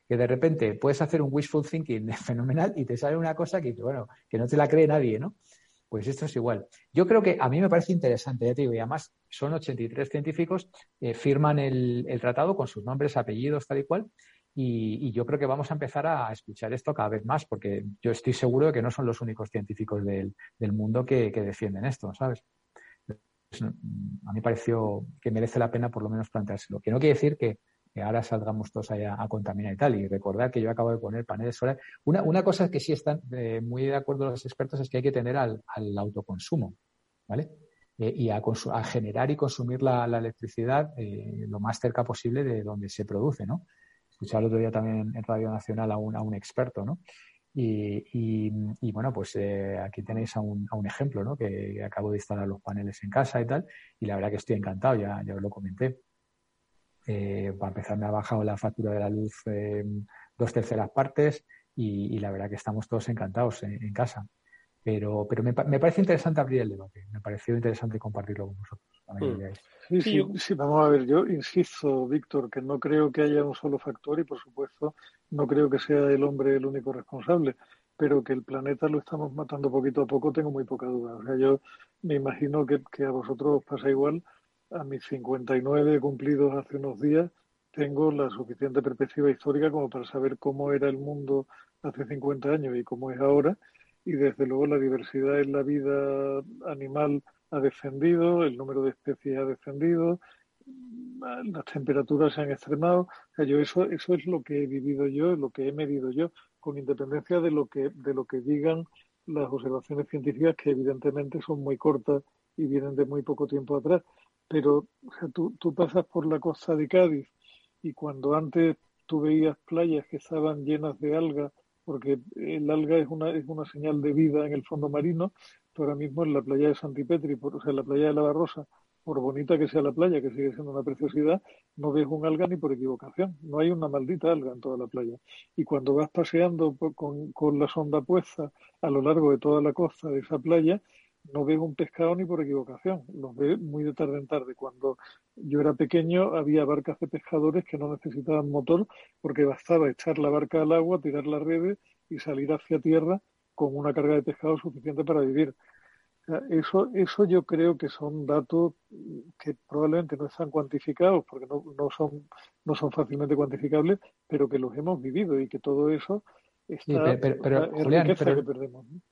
Que 0.08 0.16
de 0.16 0.26
repente 0.26 0.74
puedes 0.74 1.00
hacer 1.00 1.22
un 1.22 1.28
wishful 1.32 1.66
thinking 1.66 2.08
fenomenal 2.12 2.74
y 2.76 2.84
te 2.84 2.96
sale 2.96 3.16
una 3.16 3.34
cosa 3.34 3.60
que, 3.60 3.72
bueno, 3.74 4.08
que 4.28 4.38
no 4.38 4.46
te 4.46 4.56
la 4.56 4.68
cree 4.68 4.88
nadie, 4.88 5.18
¿no? 5.20 5.36
Pues 5.94 6.08
esto 6.08 6.24
es 6.24 6.34
igual. 6.34 6.66
Yo 6.92 7.06
creo 7.06 7.22
que 7.22 7.38
a 7.40 7.48
mí 7.48 7.60
me 7.60 7.68
parece 7.68 7.92
interesante, 7.92 8.46
ya 8.46 8.52
te 8.52 8.62
digo, 8.62 8.74
y 8.74 8.78
además 8.78 9.14
son 9.28 9.52
83 9.52 10.08
científicos, 10.08 10.68
eh, 11.00 11.14
firman 11.14 11.60
el, 11.60 12.04
tratado 12.20 12.56
con 12.56 12.66
sus 12.66 12.82
nombres, 12.82 13.16
apellidos, 13.16 13.64
tal 13.68 13.78
y 13.78 13.84
cual, 13.84 14.10
y, 14.56 15.12
yo 15.12 15.24
creo 15.24 15.38
que 15.38 15.46
vamos 15.46 15.70
a 15.70 15.74
empezar 15.74 16.04
a 16.08 16.32
escuchar 16.32 16.72
esto 16.72 16.92
cada 16.92 17.10
vez 17.10 17.24
más, 17.24 17.46
porque 17.46 17.84
yo 18.02 18.10
estoy 18.10 18.32
seguro 18.32 18.66
de 18.66 18.72
que 18.72 18.82
no 18.82 18.90
son 18.90 19.06
los 19.06 19.20
únicos 19.20 19.50
científicos 19.50 20.04
del, 20.04 20.34
mundo 20.72 21.06
que, 21.06 21.30
defienden 21.30 21.84
esto, 21.84 22.12
¿sabes? 22.12 22.42
a 23.62 24.32
mí 24.32 24.40
pareció 24.40 25.06
que 25.20 25.30
merece 25.30 25.60
la 25.60 25.70
pena 25.70 25.92
por 25.92 26.02
lo 26.02 26.10
menos 26.10 26.28
planteárselo. 26.28 26.80
Que 26.80 26.90
no 26.90 26.98
quiere 26.98 27.14
decir 27.14 27.36
que, 27.36 27.60
que 27.94 28.02
ahora 28.02 28.24
salgamos 28.24 28.72
todos 28.72 28.90
allá 28.90 29.14
a 29.16 29.28
contaminar 29.28 29.72
y 29.72 29.76
tal. 29.76 29.94
Y 29.94 30.08
recordar 30.08 30.50
que 30.50 30.60
yo 30.60 30.68
acabo 30.68 30.90
de 30.90 30.98
poner 30.98 31.24
paneles 31.24 31.56
solares. 31.56 31.80
Una, 32.04 32.22
una 32.22 32.42
cosa 32.42 32.68
que 32.68 32.80
sí 32.80 32.92
están 32.92 33.22
eh, 33.32 33.60
muy 33.62 33.86
de 33.86 33.94
acuerdo 33.94 34.28
los 34.30 34.44
expertos 34.44 34.80
es 34.80 34.90
que 34.90 34.96
hay 34.96 35.02
que 35.02 35.12
tener 35.12 35.36
al, 35.36 35.62
autoconsumo, 35.96 36.74
¿vale? 37.28 37.50
Eh, 37.96 38.12
y 38.16 38.30
a, 38.30 38.42
generar 38.82 39.30
y 39.30 39.36
consumir 39.36 39.80
la, 39.80 40.04
electricidad 40.06 40.92
eh, 40.96 41.46
lo 41.48 41.60
más 41.60 41.78
cerca 41.78 42.02
posible 42.02 42.42
de 42.42 42.64
donde 42.64 42.88
se 42.88 43.04
produce, 43.04 43.46
¿no? 43.46 43.64
Escuchaba 44.10 44.40
el 44.40 44.46
otro 44.46 44.58
día 44.58 44.72
también 44.72 45.12
en 45.14 45.22
Radio 45.22 45.50
Nacional 45.50 45.92
a 45.92 45.96
un, 45.96 46.16
a 46.16 46.22
un 46.22 46.34
experto, 46.34 46.84
¿no? 46.84 46.98
Y, 47.56 48.90
bueno, 48.90 49.12
pues 49.12 49.38
aquí 49.80 50.02
tenéis 50.02 50.36
a 50.36 50.40
un, 50.40 50.66
a 50.68 50.74
un 50.74 50.86
ejemplo, 50.86 51.22
¿no? 51.22 51.36
Que, 51.36 51.84
acabo 51.84 52.10
de 52.10 52.16
instalar 52.16 52.48
los 52.48 52.60
paneles 52.60 53.00
en 53.04 53.10
casa 53.10 53.40
y 53.40 53.46
tal, 53.46 53.64
y 54.00 54.06
la 54.06 54.16
verdad 54.16 54.30
que 54.30 54.36
estoy 54.36 54.56
encantado, 54.56 54.96
ya, 54.96 55.22
ya 55.24 55.36
os 55.36 55.40
lo 55.40 55.50
comenté. 55.50 56.00
Eh, 57.06 57.52
para 57.58 57.70
empezar, 57.70 57.98
me 57.98 58.06
ha 58.06 58.10
bajado 58.10 58.42
la 58.44 58.56
factura 58.56 58.92
de 58.92 59.00
la 59.00 59.10
luz 59.10 59.42
dos 60.36 60.52
terceras 60.52 60.90
partes 60.90 61.44
y, 61.76 62.18
la 62.18 62.30
verdad 62.30 62.48
que 62.48 62.56
estamos 62.56 62.88
todos 62.88 63.08
encantados 63.08 63.62
en, 63.62 63.92
casa. 63.92 64.26
Pero, 64.82 65.26
pero 65.28 65.42
me, 65.42 65.52
me, 65.52 65.80
parece 65.80 66.02
interesante 66.02 66.40
abrir 66.40 66.60
el 66.60 66.70
debate. 66.70 67.06
Me 67.10 67.20
pareció 67.20 67.54
interesante 67.54 67.98
compartirlo 67.98 68.48
con 68.48 68.58
vosotros. 68.58 69.02
Mm. 69.08 69.54
Sí, 69.88 70.00
sí, 70.00 70.22
sí, 70.36 70.54
vamos 70.54 70.84
a 70.84 70.88
ver. 70.88 71.06
Yo 71.06 71.26
insisto, 71.26 72.06
Víctor, 72.06 72.50
que 72.50 72.60
no 72.60 72.78
creo 72.78 73.10
que 73.10 73.22
haya 73.22 73.44
un 73.44 73.54
solo 73.54 73.78
factor 73.78 74.20
y, 74.20 74.24
por 74.24 74.38
supuesto, 74.38 74.94
no 75.30 75.46
creo 75.46 75.70
que 75.70 75.78
sea 75.78 76.10
el 76.10 76.22
hombre 76.22 76.56
el 76.56 76.66
único 76.66 76.92
responsable 76.92 77.56
pero 77.96 78.24
que 78.24 78.32
el 78.32 78.42
planeta 78.42 78.88
lo 78.88 78.98
estamos 78.98 79.32
matando 79.32 79.70
poquito 79.70 80.02
a 80.02 80.06
poco, 80.06 80.32
tengo 80.32 80.50
muy 80.50 80.64
poca 80.64 80.86
duda. 80.86 81.16
O 81.16 81.22
sea, 81.24 81.36
yo 81.36 81.60
me 82.02 82.14
imagino 82.16 82.66
que, 82.66 82.82
que 82.90 83.04
a 83.04 83.10
vosotros 83.10 83.58
os 83.58 83.64
pasa 83.64 83.88
igual 83.88 84.22
a 84.74 84.84
mis 84.84 85.04
59 85.04 86.00
cumplidos 86.00 86.52
hace 86.56 86.76
unos 86.76 87.00
días, 87.00 87.30
tengo 87.72 88.10
la 88.10 88.28
suficiente 88.30 88.82
perspectiva 88.82 89.30
histórica 89.30 89.70
como 89.70 89.88
para 89.88 90.04
saber 90.04 90.36
cómo 90.38 90.72
era 90.72 90.88
el 90.88 90.98
mundo 90.98 91.46
hace 91.82 92.04
50 92.04 92.50
años 92.50 92.76
y 92.76 92.82
cómo 92.82 93.10
es 93.10 93.20
ahora. 93.20 93.56
Y 94.04 94.12
desde 94.12 94.46
luego 94.46 94.66
la 94.66 94.78
diversidad 94.78 95.40
en 95.40 95.52
la 95.52 95.62
vida 95.62 96.42
animal 96.66 97.22
ha 97.50 97.60
descendido, 97.60 98.44
el 98.44 98.56
número 98.56 98.82
de 98.82 98.90
especies 98.90 99.38
ha 99.38 99.44
descendido, 99.44 100.20
las 101.44 101.64
temperaturas 101.66 102.34
se 102.34 102.42
han 102.42 102.50
extremado. 102.50 103.08
yo 103.38 103.58
eso, 103.58 103.84
eso 103.84 104.14
es 104.14 104.26
lo 104.26 104.42
que 104.42 104.64
he 104.64 104.66
vivido 104.66 105.06
yo, 105.06 105.36
lo 105.36 105.50
que 105.50 105.68
he 105.68 105.72
medido 105.72 106.10
yo, 106.10 106.32
con 106.58 106.78
independencia 106.78 107.40
de 107.40 107.50
lo 107.50 107.66
que, 107.66 107.90
de 107.94 108.14
lo 108.14 108.24
que 108.24 108.40
digan 108.40 108.84
las 109.26 109.48
observaciones 109.50 110.08
científicas, 110.08 110.56
que 110.56 110.70
evidentemente 110.70 111.40
son 111.40 111.60
muy 111.62 111.76
cortas 111.76 112.22
y 112.56 112.66
vienen 112.66 112.94
de 112.94 113.04
muy 113.04 113.22
poco 113.22 113.46
tiempo 113.46 113.76
atrás 113.76 114.02
pero 114.54 114.86
tú, 115.34 115.56
tú 115.58 115.74
pasas 115.74 116.06
por 116.06 116.26
la 116.26 116.38
costa 116.38 116.76
de 116.76 116.86
Cádiz 116.86 117.26
y 117.82 117.92
cuando 117.92 118.36
antes 118.36 118.76
tú 119.04 119.22
veías 119.22 119.56
playas 119.66 120.06
que 120.06 120.18
estaban 120.18 120.64
llenas 120.64 120.96
de 121.00 121.16
algas, 121.16 121.52
porque 121.84 122.20
el 122.36 122.70
alga 122.70 122.98
es 122.98 123.08
una, 123.08 123.30
es 123.30 123.44
una 123.48 123.64
señal 123.64 124.00
de 124.00 124.12
vida 124.12 124.46
en 124.46 124.52
el 124.52 124.64
fondo 124.64 124.88
marino, 124.88 125.32
pero 125.72 125.88
ahora 125.88 125.96
mismo 125.96 126.22
en 126.22 126.34
la 126.34 126.40
playa 126.40 126.68
de 126.68 126.76
Santipetri, 126.76 127.34
por, 127.34 127.56
o 127.56 127.60
sea, 127.60 127.70
en 127.70 127.76
la 127.78 127.82
playa 127.82 128.06
de 128.06 128.12
la 128.12 128.22
Barrosa, 128.22 128.64
por 129.02 129.18
bonita 129.18 129.58
que 129.58 129.66
sea 129.66 129.82
la 129.82 129.90
playa, 129.90 130.22
que 130.22 130.30
sigue 130.30 130.52
siendo 130.52 130.70
una 130.70 130.84
preciosidad, 130.84 131.42
no 131.74 131.90
ves 131.90 132.06
un 132.06 132.24
alga 132.24 132.46
ni 132.46 132.56
por 132.56 132.72
equivocación. 132.72 133.36
No 133.42 133.58
hay 133.58 133.72
una 133.72 133.88
maldita 133.88 134.30
alga 134.30 134.52
en 134.52 134.60
toda 134.60 134.78
la 134.78 134.86
playa. 134.86 135.16
Y 135.56 135.64
cuando 135.64 135.94
vas 135.94 136.10
paseando 136.10 136.76
con, 136.94 137.32
con 137.32 137.58
la 137.58 137.66
sonda 137.66 138.02
puesta 138.02 138.52
a 138.80 138.88
lo 138.88 139.02
largo 139.02 139.32
de 139.32 139.38
toda 139.38 139.60
la 139.60 139.72
costa 139.72 140.10
de 140.10 140.20
esa 140.20 140.38
playa, 140.38 140.80
no 141.32 141.44
veo 141.44 141.62
un 141.62 141.74
pescado 141.74 142.14
ni 142.14 142.24
por 142.24 142.42
equivocación, 142.42 143.04
los 143.14 143.34
ve 143.34 143.56
muy 143.56 143.84
de 143.84 143.94
tarde 143.94 144.18
en 144.18 144.26
tarde. 144.26 144.54
Cuando 144.54 144.98
yo 145.36 145.60
era 145.60 145.74
pequeño 145.74 146.34
había 146.36 146.64
barcas 146.64 146.98
de 147.00 147.08
pescadores 147.08 147.64
que 147.64 147.78
no 147.78 147.92
necesitaban 147.92 148.50
motor 148.50 148.86
porque 149.20 149.44
bastaba 149.44 149.90
echar 149.90 150.18
la 150.18 150.28
barca 150.28 150.62
al 150.62 150.72
agua, 150.72 151.00
tirar 151.00 151.26
las 151.26 151.42
redes 151.42 151.78
y 152.08 152.18
salir 152.18 152.52
hacia 152.52 152.78
tierra 152.78 153.20
con 153.54 153.74
una 153.76 153.94
carga 153.94 154.14
de 154.14 154.22
pescado 154.22 154.58
suficiente 154.58 155.04
para 155.04 155.20
vivir. 155.20 155.54
eso, 156.50 156.90
eso 156.94 157.24
yo 157.24 157.42
creo 157.44 157.76
que 157.76 157.88
son 157.88 158.26
datos 158.26 158.74
que 159.38 159.56
probablemente 159.68 160.16
no 160.16 160.26
están 160.26 160.50
cuantificados 160.50 161.24
porque 161.28 161.46
no, 161.46 161.64
no, 161.78 161.88
son, 161.90 162.28
no 162.64 162.74
son 162.74 162.90
fácilmente 162.92 163.36
cuantificables, 163.36 163.98
pero 164.28 164.48
que 164.48 164.58
los 164.58 164.76
hemos 164.76 165.00
vivido 165.00 165.40
y 165.40 165.48
que 165.48 165.58
todo 165.58 165.90
eso 165.90 166.24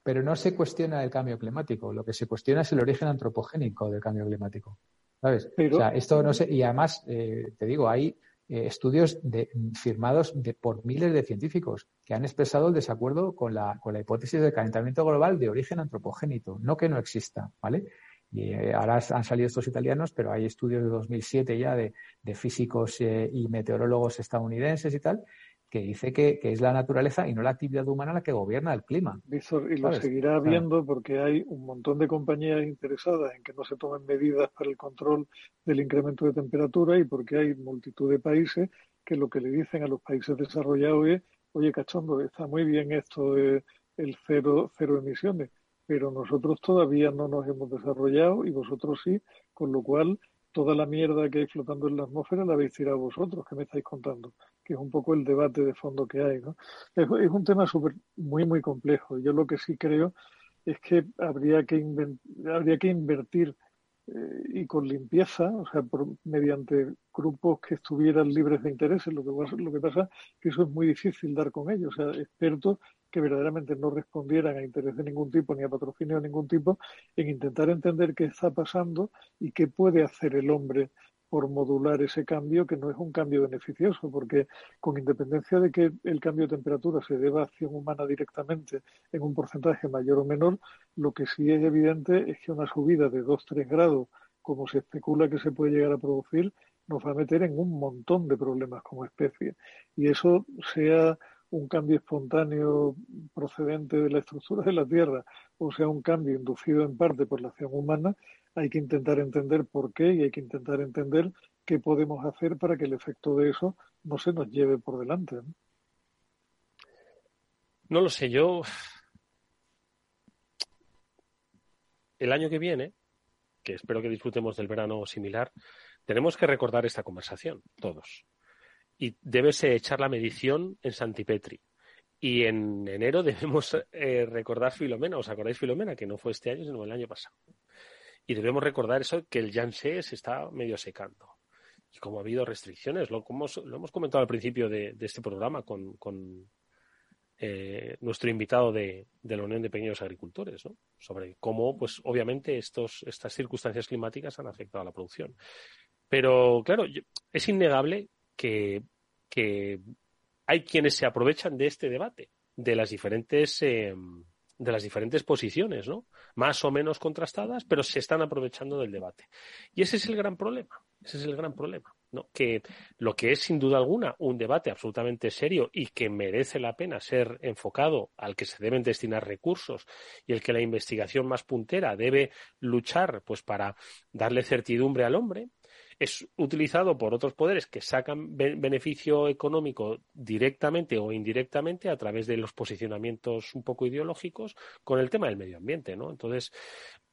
pero, 0.03 0.23
¿no? 0.23 0.37
se 0.37 0.55
cuestiona 0.55 1.05
el 1.05 1.11
cambio 1.11 1.39
climático, 1.39 1.93
lo 1.93 2.05
que 2.05 2.13
se 2.13 2.27
cuestiona 2.27 2.63
es 2.63 2.73
el 2.73 2.81
origen 2.81 3.09
antropogénico 3.09 3.91
del 3.91 4.01
cambio 4.01 4.27
climático. 4.27 4.79
¿Sabes? 5.21 5.49
esto 5.57 6.23
no 6.23 6.35
sé, 6.35 6.53
y 6.53 6.63
además, 6.63 7.05
eh, 7.07 7.53
te 7.57 7.65
digo, 7.65 7.89
hay 7.89 8.09
eh, 8.49 8.67
estudios 8.67 9.21
de, 9.23 9.51
firmados 9.81 10.33
de, 10.35 10.55
por 10.55 10.85
miles 10.85 11.13
de 11.13 11.23
científicos 11.23 11.87
que 12.05 12.15
han 12.15 12.25
expresado 12.25 12.69
el 12.69 12.75
desacuerdo 12.75 13.37
con 13.37 13.55
la, 13.55 13.79
con 13.81 13.95
la 13.95 14.01
hipótesis 14.01 14.41
del 14.41 14.53
calentamiento 14.53 15.05
global 15.05 15.39
de 15.39 15.49
origen 15.49 15.79
antropogénico, 15.79 16.59
no 16.61 16.77
que 16.77 16.89
no 16.89 16.99
exista, 16.99 17.53
¿vale? 17.61 17.85
Y 18.33 18.53
eh, 18.53 18.75
ahora 18.75 18.99
han 19.11 19.25
salido 19.25 19.47
estos 19.47 19.69
italianos, 19.69 20.11
pero 20.11 20.33
hay 20.33 20.47
estudios 20.47 20.83
de 20.83 20.89
2007 20.89 21.57
ya 21.57 21.77
de, 21.77 21.93
de 22.23 22.35
físicos 22.35 23.01
y 23.01 23.47
meteorólogos 23.49 24.19
estadounidenses 24.19 24.93
y 24.93 25.01
tal, 25.01 25.23
que 25.73 25.81
dice 25.81 26.13
que, 26.13 26.39
es 26.43 26.61
la 26.61 26.75
naturaleza 26.75 27.27
y 27.27 27.33
no 27.33 27.41
la 27.41 27.49
actividad 27.49 27.89
humana 27.89 28.13
la 28.13 28.23
que 28.23 28.31
gobierna 28.31 28.75
el 28.75 28.85
clima. 28.85 29.19
y 29.27 29.77
lo 29.79 29.91
seguirá 29.95 30.37
habiendo 30.37 30.85
porque 30.85 31.19
hay 31.19 31.43
un 31.47 31.65
montón 31.65 31.99
de 31.99 32.07
compañías 32.09 32.63
interesadas 32.63 33.35
en 33.35 33.43
que 33.43 33.55
no 33.55 33.65
se 33.65 33.79
tomen 33.79 34.05
medidas 34.05 34.51
para 34.51 34.69
el 34.69 34.77
control 34.77 35.27
del 35.65 35.81
incremento 35.81 36.27
de 36.27 36.35
temperatura 36.35 36.99
y 36.99 37.05
porque 37.05 37.39
hay 37.39 37.55
multitud 37.55 38.11
de 38.11 38.19
países 38.19 38.69
que 39.03 39.17
lo 39.17 39.31
que 39.31 39.41
le 39.41 39.49
dicen 39.49 39.83
a 39.83 39.87
los 39.87 40.03
países 40.03 40.37
desarrollados 40.37 41.09
es, 41.09 41.23
oye, 41.53 41.73
cachondo, 41.73 42.21
está 42.21 42.47
muy 42.47 42.65
bien 42.65 42.93
esto 42.93 43.33
de 43.33 43.65
el 43.97 44.19
cero, 44.27 44.71
cero 44.77 44.99
emisiones, 44.99 45.53
pero 45.87 46.11
nosotros 46.11 46.61
todavía 46.61 47.11
no 47.11 47.29
nos 47.29 47.49
hemos 47.49 47.71
desarrollado 47.71 48.45
y 48.45 48.51
vosotros 48.51 49.01
sí, 49.03 49.23
con 49.55 49.73
lo 49.73 49.83
cual 49.83 50.21
toda 50.53 50.75
la 50.75 50.87
mierda 50.87 51.29
que 51.29 51.41
hay 51.41 51.47
flotando 51.47 51.89
en 51.89 51.97
la 51.97 52.05
atmósfera 52.05 52.45
la 52.45 52.55
habéis 52.55 52.73
tirado 52.73 52.99
vosotros, 52.99 53.45
que 53.49 53.57
me 53.57 53.65
estáis 53.65 53.85
contando, 53.85 54.35
que 54.65 54.75
es 54.75 54.79
un 54.79 54.91
poco 54.91 55.15
el 55.15 55.25
debate 55.25 55.63
de 55.63 55.75
fondo 55.75 56.07
que 56.07 56.23
hay. 56.23 56.41
¿no? 56.41 56.57
Es, 56.95 57.09
un 57.09 57.45
tema 57.45 57.67
super, 57.67 57.95
muy, 58.17 58.45
muy 58.45 58.61
complejo. 58.61 59.19
Yo 59.19 59.33
lo 59.33 59.47
que 59.47 59.59
sí 59.59 59.77
creo 59.77 60.15
es 60.65 60.79
que 60.81 61.05
habría 61.19 61.65
que, 61.65 61.85
habría 62.47 62.79
que 62.79 62.89
invertir 62.89 63.57
eh, 64.07 64.43
y 64.49 64.67
con 64.67 64.87
limpieza, 64.87 65.49
o 65.49 65.67
sea, 65.67 65.83
por, 65.83 66.07
mediante 66.25 66.95
grupos 67.13 67.61
que 67.61 67.77
estuvieran 67.77 68.29
libres 68.29 68.63
de 68.63 68.71
intereses. 68.71 69.13
Lo 69.13 69.25
que, 69.25 69.63
lo 69.63 69.73
que 69.73 69.81
pasa 69.81 70.03
es 70.03 70.41
que 70.41 70.49
eso 70.51 70.63
es 70.63 70.69
muy 70.69 70.87
difícil 70.89 71.35
dar 71.35 71.51
con 71.51 71.71
ellos, 71.71 71.99
o 71.99 72.13
sea, 72.13 72.21
expertos 72.21 72.79
que 73.13 73.21
verdaderamente 73.21 73.77
no 73.77 73.91
respondieran 73.91 74.57
a 74.57 74.65
interés 74.65 74.97
de 74.97 75.05
ningún 75.05 75.31
tipo 75.31 75.55
ni 75.55 75.63
a 75.63 75.69
patrocinio 75.69 76.17
de 76.17 76.23
ningún 76.23 76.49
tipo, 76.49 76.79
en 77.15 77.29
intentar 77.29 77.71
entender 77.71 78.15
qué 78.15 78.25
está 78.25 78.51
pasando 78.51 79.11
y 79.39 79.53
qué 79.53 79.69
puede 79.69 80.03
hacer 80.03 80.35
el 80.35 80.51
hombre 80.51 80.91
por 81.29 81.49
modular 81.49 82.03
ese 82.03 82.27
cambio, 82.27 82.67
que 82.67 82.77
no 82.77 82.91
es 82.91 82.97
un 82.99 83.11
cambio 83.11 83.43
beneficioso, 83.43 84.11
porque 84.11 84.49
con 84.81 84.99
independencia 84.99 85.61
de 85.61 85.71
que 85.71 85.91
el 86.05 86.21
cambio 86.21 86.47
de 86.47 86.57
temperatura 86.57 87.01
se 87.07 87.17
deba 87.17 87.41
a 87.41 87.45
acción 87.45 87.75
humana 87.75 88.07
directamente 88.07 88.83
en 89.13 89.23
un 89.23 89.33
porcentaje 89.33 89.89
mayor 89.89 90.19
o 90.19 90.25
menor, 90.27 90.59
lo 90.97 91.13
que 91.13 91.25
sí 91.27 91.51
es 91.51 91.63
evidente 91.63 92.31
es 92.31 92.39
que 92.41 92.53
una 92.53 92.67
subida 92.67 93.09
de 93.09 93.23
2-3 93.25 93.67
grados, 93.67 94.09
como 94.43 94.67
se 94.67 94.79
especula 94.79 95.31
que 95.31 95.39
se 95.39 95.53
puede 95.53 95.73
llegar 95.73 95.93
a 95.93 95.99
producir, 95.99 96.53
nos 96.87 97.03
va 97.03 97.13
a 97.13 97.15
meter 97.15 97.43
en 97.43 97.59
un 97.59 97.79
montón 97.79 98.29
de 98.29 98.37
problemas 98.37 98.83
como 98.83 99.07
especie. 99.07 99.55
Y 99.97 100.09
eso 100.09 100.45
sea 100.75 101.19
un 101.53 101.69
cambio 101.69 101.97
espontáneo 101.97 102.97
procedente 103.35 103.99
de 103.99 104.11
la 104.11 104.21
estructura 104.21 104.63
de 104.65 104.73
la 104.73 104.87
Tierra, 104.87 105.25
o 105.59 105.71
sea, 105.71 105.87
un 105.87 106.01
cambio 106.01 106.35
inducido 106.35 106.83
en 106.83 106.97
parte 106.97 107.27
por 107.27 107.41
la 107.41 107.49
acción 107.49 107.71
humana, 107.73 108.17
hay 108.55 108.71
que 108.71 108.79
intentar 108.79 109.19
entender 109.19 109.67
por 109.67 109.93
qué 109.93 110.15
y 110.15 110.23
hay 110.23 110.31
que 110.31 110.41
intentar 110.41 110.81
entender 110.81 111.31
qué 111.67 111.79
podemos 111.79 112.25
hacer 112.25 112.57
para 112.57 112.77
que 112.77 112.85
el 112.85 112.95
efecto 112.95 113.37
de 113.37 113.51
eso 113.51 113.77
no 114.03 114.17
se 114.17 114.33
nos 114.33 114.51
lleve 114.51 114.79
por 114.79 114.99
delante. 114.99 115.37
No, 117.91 118.01
lo 118.01 118.09
sé, 118.09 118.31
yo 118.31 118.63
el 122.19 122.33
año 122.33 122.49
que 122.49 122.59
viene, 122.59 122.95
que 123.63 123.75
espero 123.75 124.01
que 124.01 124.09
disfrutemos 124.09 124.57
del 124.57 124.69
verano 124.69 125.05
similar, 125.05 125.53
tenemos 126.07 126.39
que 126.39 126.47
recordar 126.47 126.87
esta 126.87 127.03
conversación, 127.03 127.63
todos. 127.77 128.25
Y 129.03 129.17
debese 129.21 129.75
echar 129.75 129.99
la 129.99 130.09
medición 130.09 130.79
en 130.81 130.93
Santipetri. 130.93 131.61
Y 132.21 132.45
en 132.45 132.87
enero 132.87 133.23
debemos 133.25 133.77
eh, 133.91 134.25
recordar 134.27 134.71
Filomena. 134.71 135.19
¿Os 135.19 135.29
acordáis 135.29 135.59
Filomena? 135.59 135.97
Que 135.97 136.07
no 136.07 136.17
fue 136.17 136.31
este 136.31 136.51
año, 136.51 136.63
sino 136.63 136.85
el 136.85 136.93
año 136.93 137.09
pasado. 137.09 137.35
Y 138.29 138.35
debemos 138.35 138.63
recordar 138.63 139.01
eso, 139.01 139.27
que 139.29 139.41
el 139.41 139.53
Janssen 139.53 140.05
se 140.05 140.15
está 140.15 140.49
medio 140.53 140.77
secando. 140.77 141.31
Y 141.93 141.99
como 141.99 142.19
ha 142.19 142.21
habido 142.21 142.45
restricciones, 142.45 143.11
lo, 143.11 143.25
como, 143.25 143.47
lo 143.65 143.77
hemos 143.77 143.91
comentado 143.91 144.23
al 144.23 144.29
principio 144.29 144.69
de, 144.69 144.95
este 145.01 145.21
programa 145.21 145.63
con, 145.63 145.97
con 145.97 146.49
eh, 147.39 147.97
nuestro 148.03 148.31
invitado 148.31 148.71
de, 148.71 149.09
de, 149.21 149.37
la 149.37 149.43
Unión 149.43 149.63
de 149.63 149.71
Pequeños 149.71 150.01
Agricultores, 150.01 150.65
¿no? 150.65 150.77
sobre 150.97 151.35
cómo, 151.41 151.77
pues 151.77 152.01
obviamente, 152.05 152.57
estos, 152.57 153.03
estas 153.03 153.35
circunstancias 153.35 153.89
climáticas 153.89 154.39
han 154.39 154.47
afectado 154.47 154.83
a 154.83 154.85
la 154.85 154.93
producción. 154.93 155.35
Pero, 156.09 156.63
claro, 156.65 156.85
es 157.33 157.49
innegable 157.49 158.09
que, 158.37 158.83
que 159.33 159.81
hay 160.47 160.63
quienes 160.65 160.95
se 160.95 161.07
aprovechan 161.07 161.57
de 161.57 161.67
este 161.67 161.89
debate, 161.89 162.31
de 162.55 162.77
las 162.77 162.91
diferentes 162.91 163.63
eh, 163.63 163.95
de 164.59 164.71
las 164.71 164.83
diferentes 164.83 165.25
posiciones, 165.25 165.89
¿no? 165.89 166.07
Más 166.37 166.65
o 166.65 166.71
menos 166.71 166.99
contrastadas, 166.99 167.65
pero 167.65 167.83
se 167.83 167.99
están 167.99 168.23
aprovechando 168.23 168.79
del 168.79 168.93
debate. 168.93 169.29
Y 169.75 169.83
ese 169.83 169.97
es 169.97 170.07
el 170.07 170.15
gran 170.15 170.37
problema. 170.37 170.79
Ese 171.03 171.17
es 171.17 171.25
el 171.25 171.35
gran 171.35 171.55
problema, 171.55 171.93
¿no? 172.13 172.29
Que 172.33 172.63
lo 172.99 173.17
que 173.17 173.33
es 173.33 173.41
sin 173.41 173.59
duda 173.59 173.79
alguna 173.79 174.15
un 174.19 174.39
debate 174.39 174.71
absolutamente 174.71 175.33
serio 175.33 175.69
y 175.73 175.87
que 175.87 176.09
merece 176.09 176.61
la 176.61 176.77
pena 176.77 177.01
ser 177.01 177.39
enfocado 177.43 178.11
al 178.17 178.37
que 178.37 178.45
se 178.45 178.63
deben 178.63 178.85
destinar 178.85 179.27
recursos 179.27 179.85
y 180.27 180.33
el 180.33 180.41
que 180.41 180.53
la 180.53 180.61
investigación 180.61 181.27
más 181.27 181.43
puntera 181.43 181.97
debe 181.97 182.31
luchar, 182.61 183.23
pues, 183.25 183.43
para 183.43 183.75
darle 184.13 184.45
certidumbre 184.45 185.05
al 185.05 185.17
hombre, 185.17 185.49
es 186.03 186.27
utilizado 186.37 186.99
por 186.99 187.15
otros 187.15 187.35
poderes 187.35 187.67
que 187.67 187.81
sacan 187.81 188.37
beneficio 188.37 189.29
económico 189.29 189.99
directamente 190.13 190.99
o 190.99 191.13
indirectamente 191.13 191.89
a 191.89 191.97
través 191.97 192.27
de 192.27 192.37
los 192.37 192.53
posicionamientos 192.53 193.55
un 193.55 193.63
poco 193.63 193.87
ideológicos 193.87 194.57
con 194.83 194.99
el 194.99 195.11
tema 195.11 195.29
del 195.29 195.37
medio 195.37 195.59
ambiente, 195.59 195.97
¿no? 195.97 196.11
Entonces, 196.11 196.53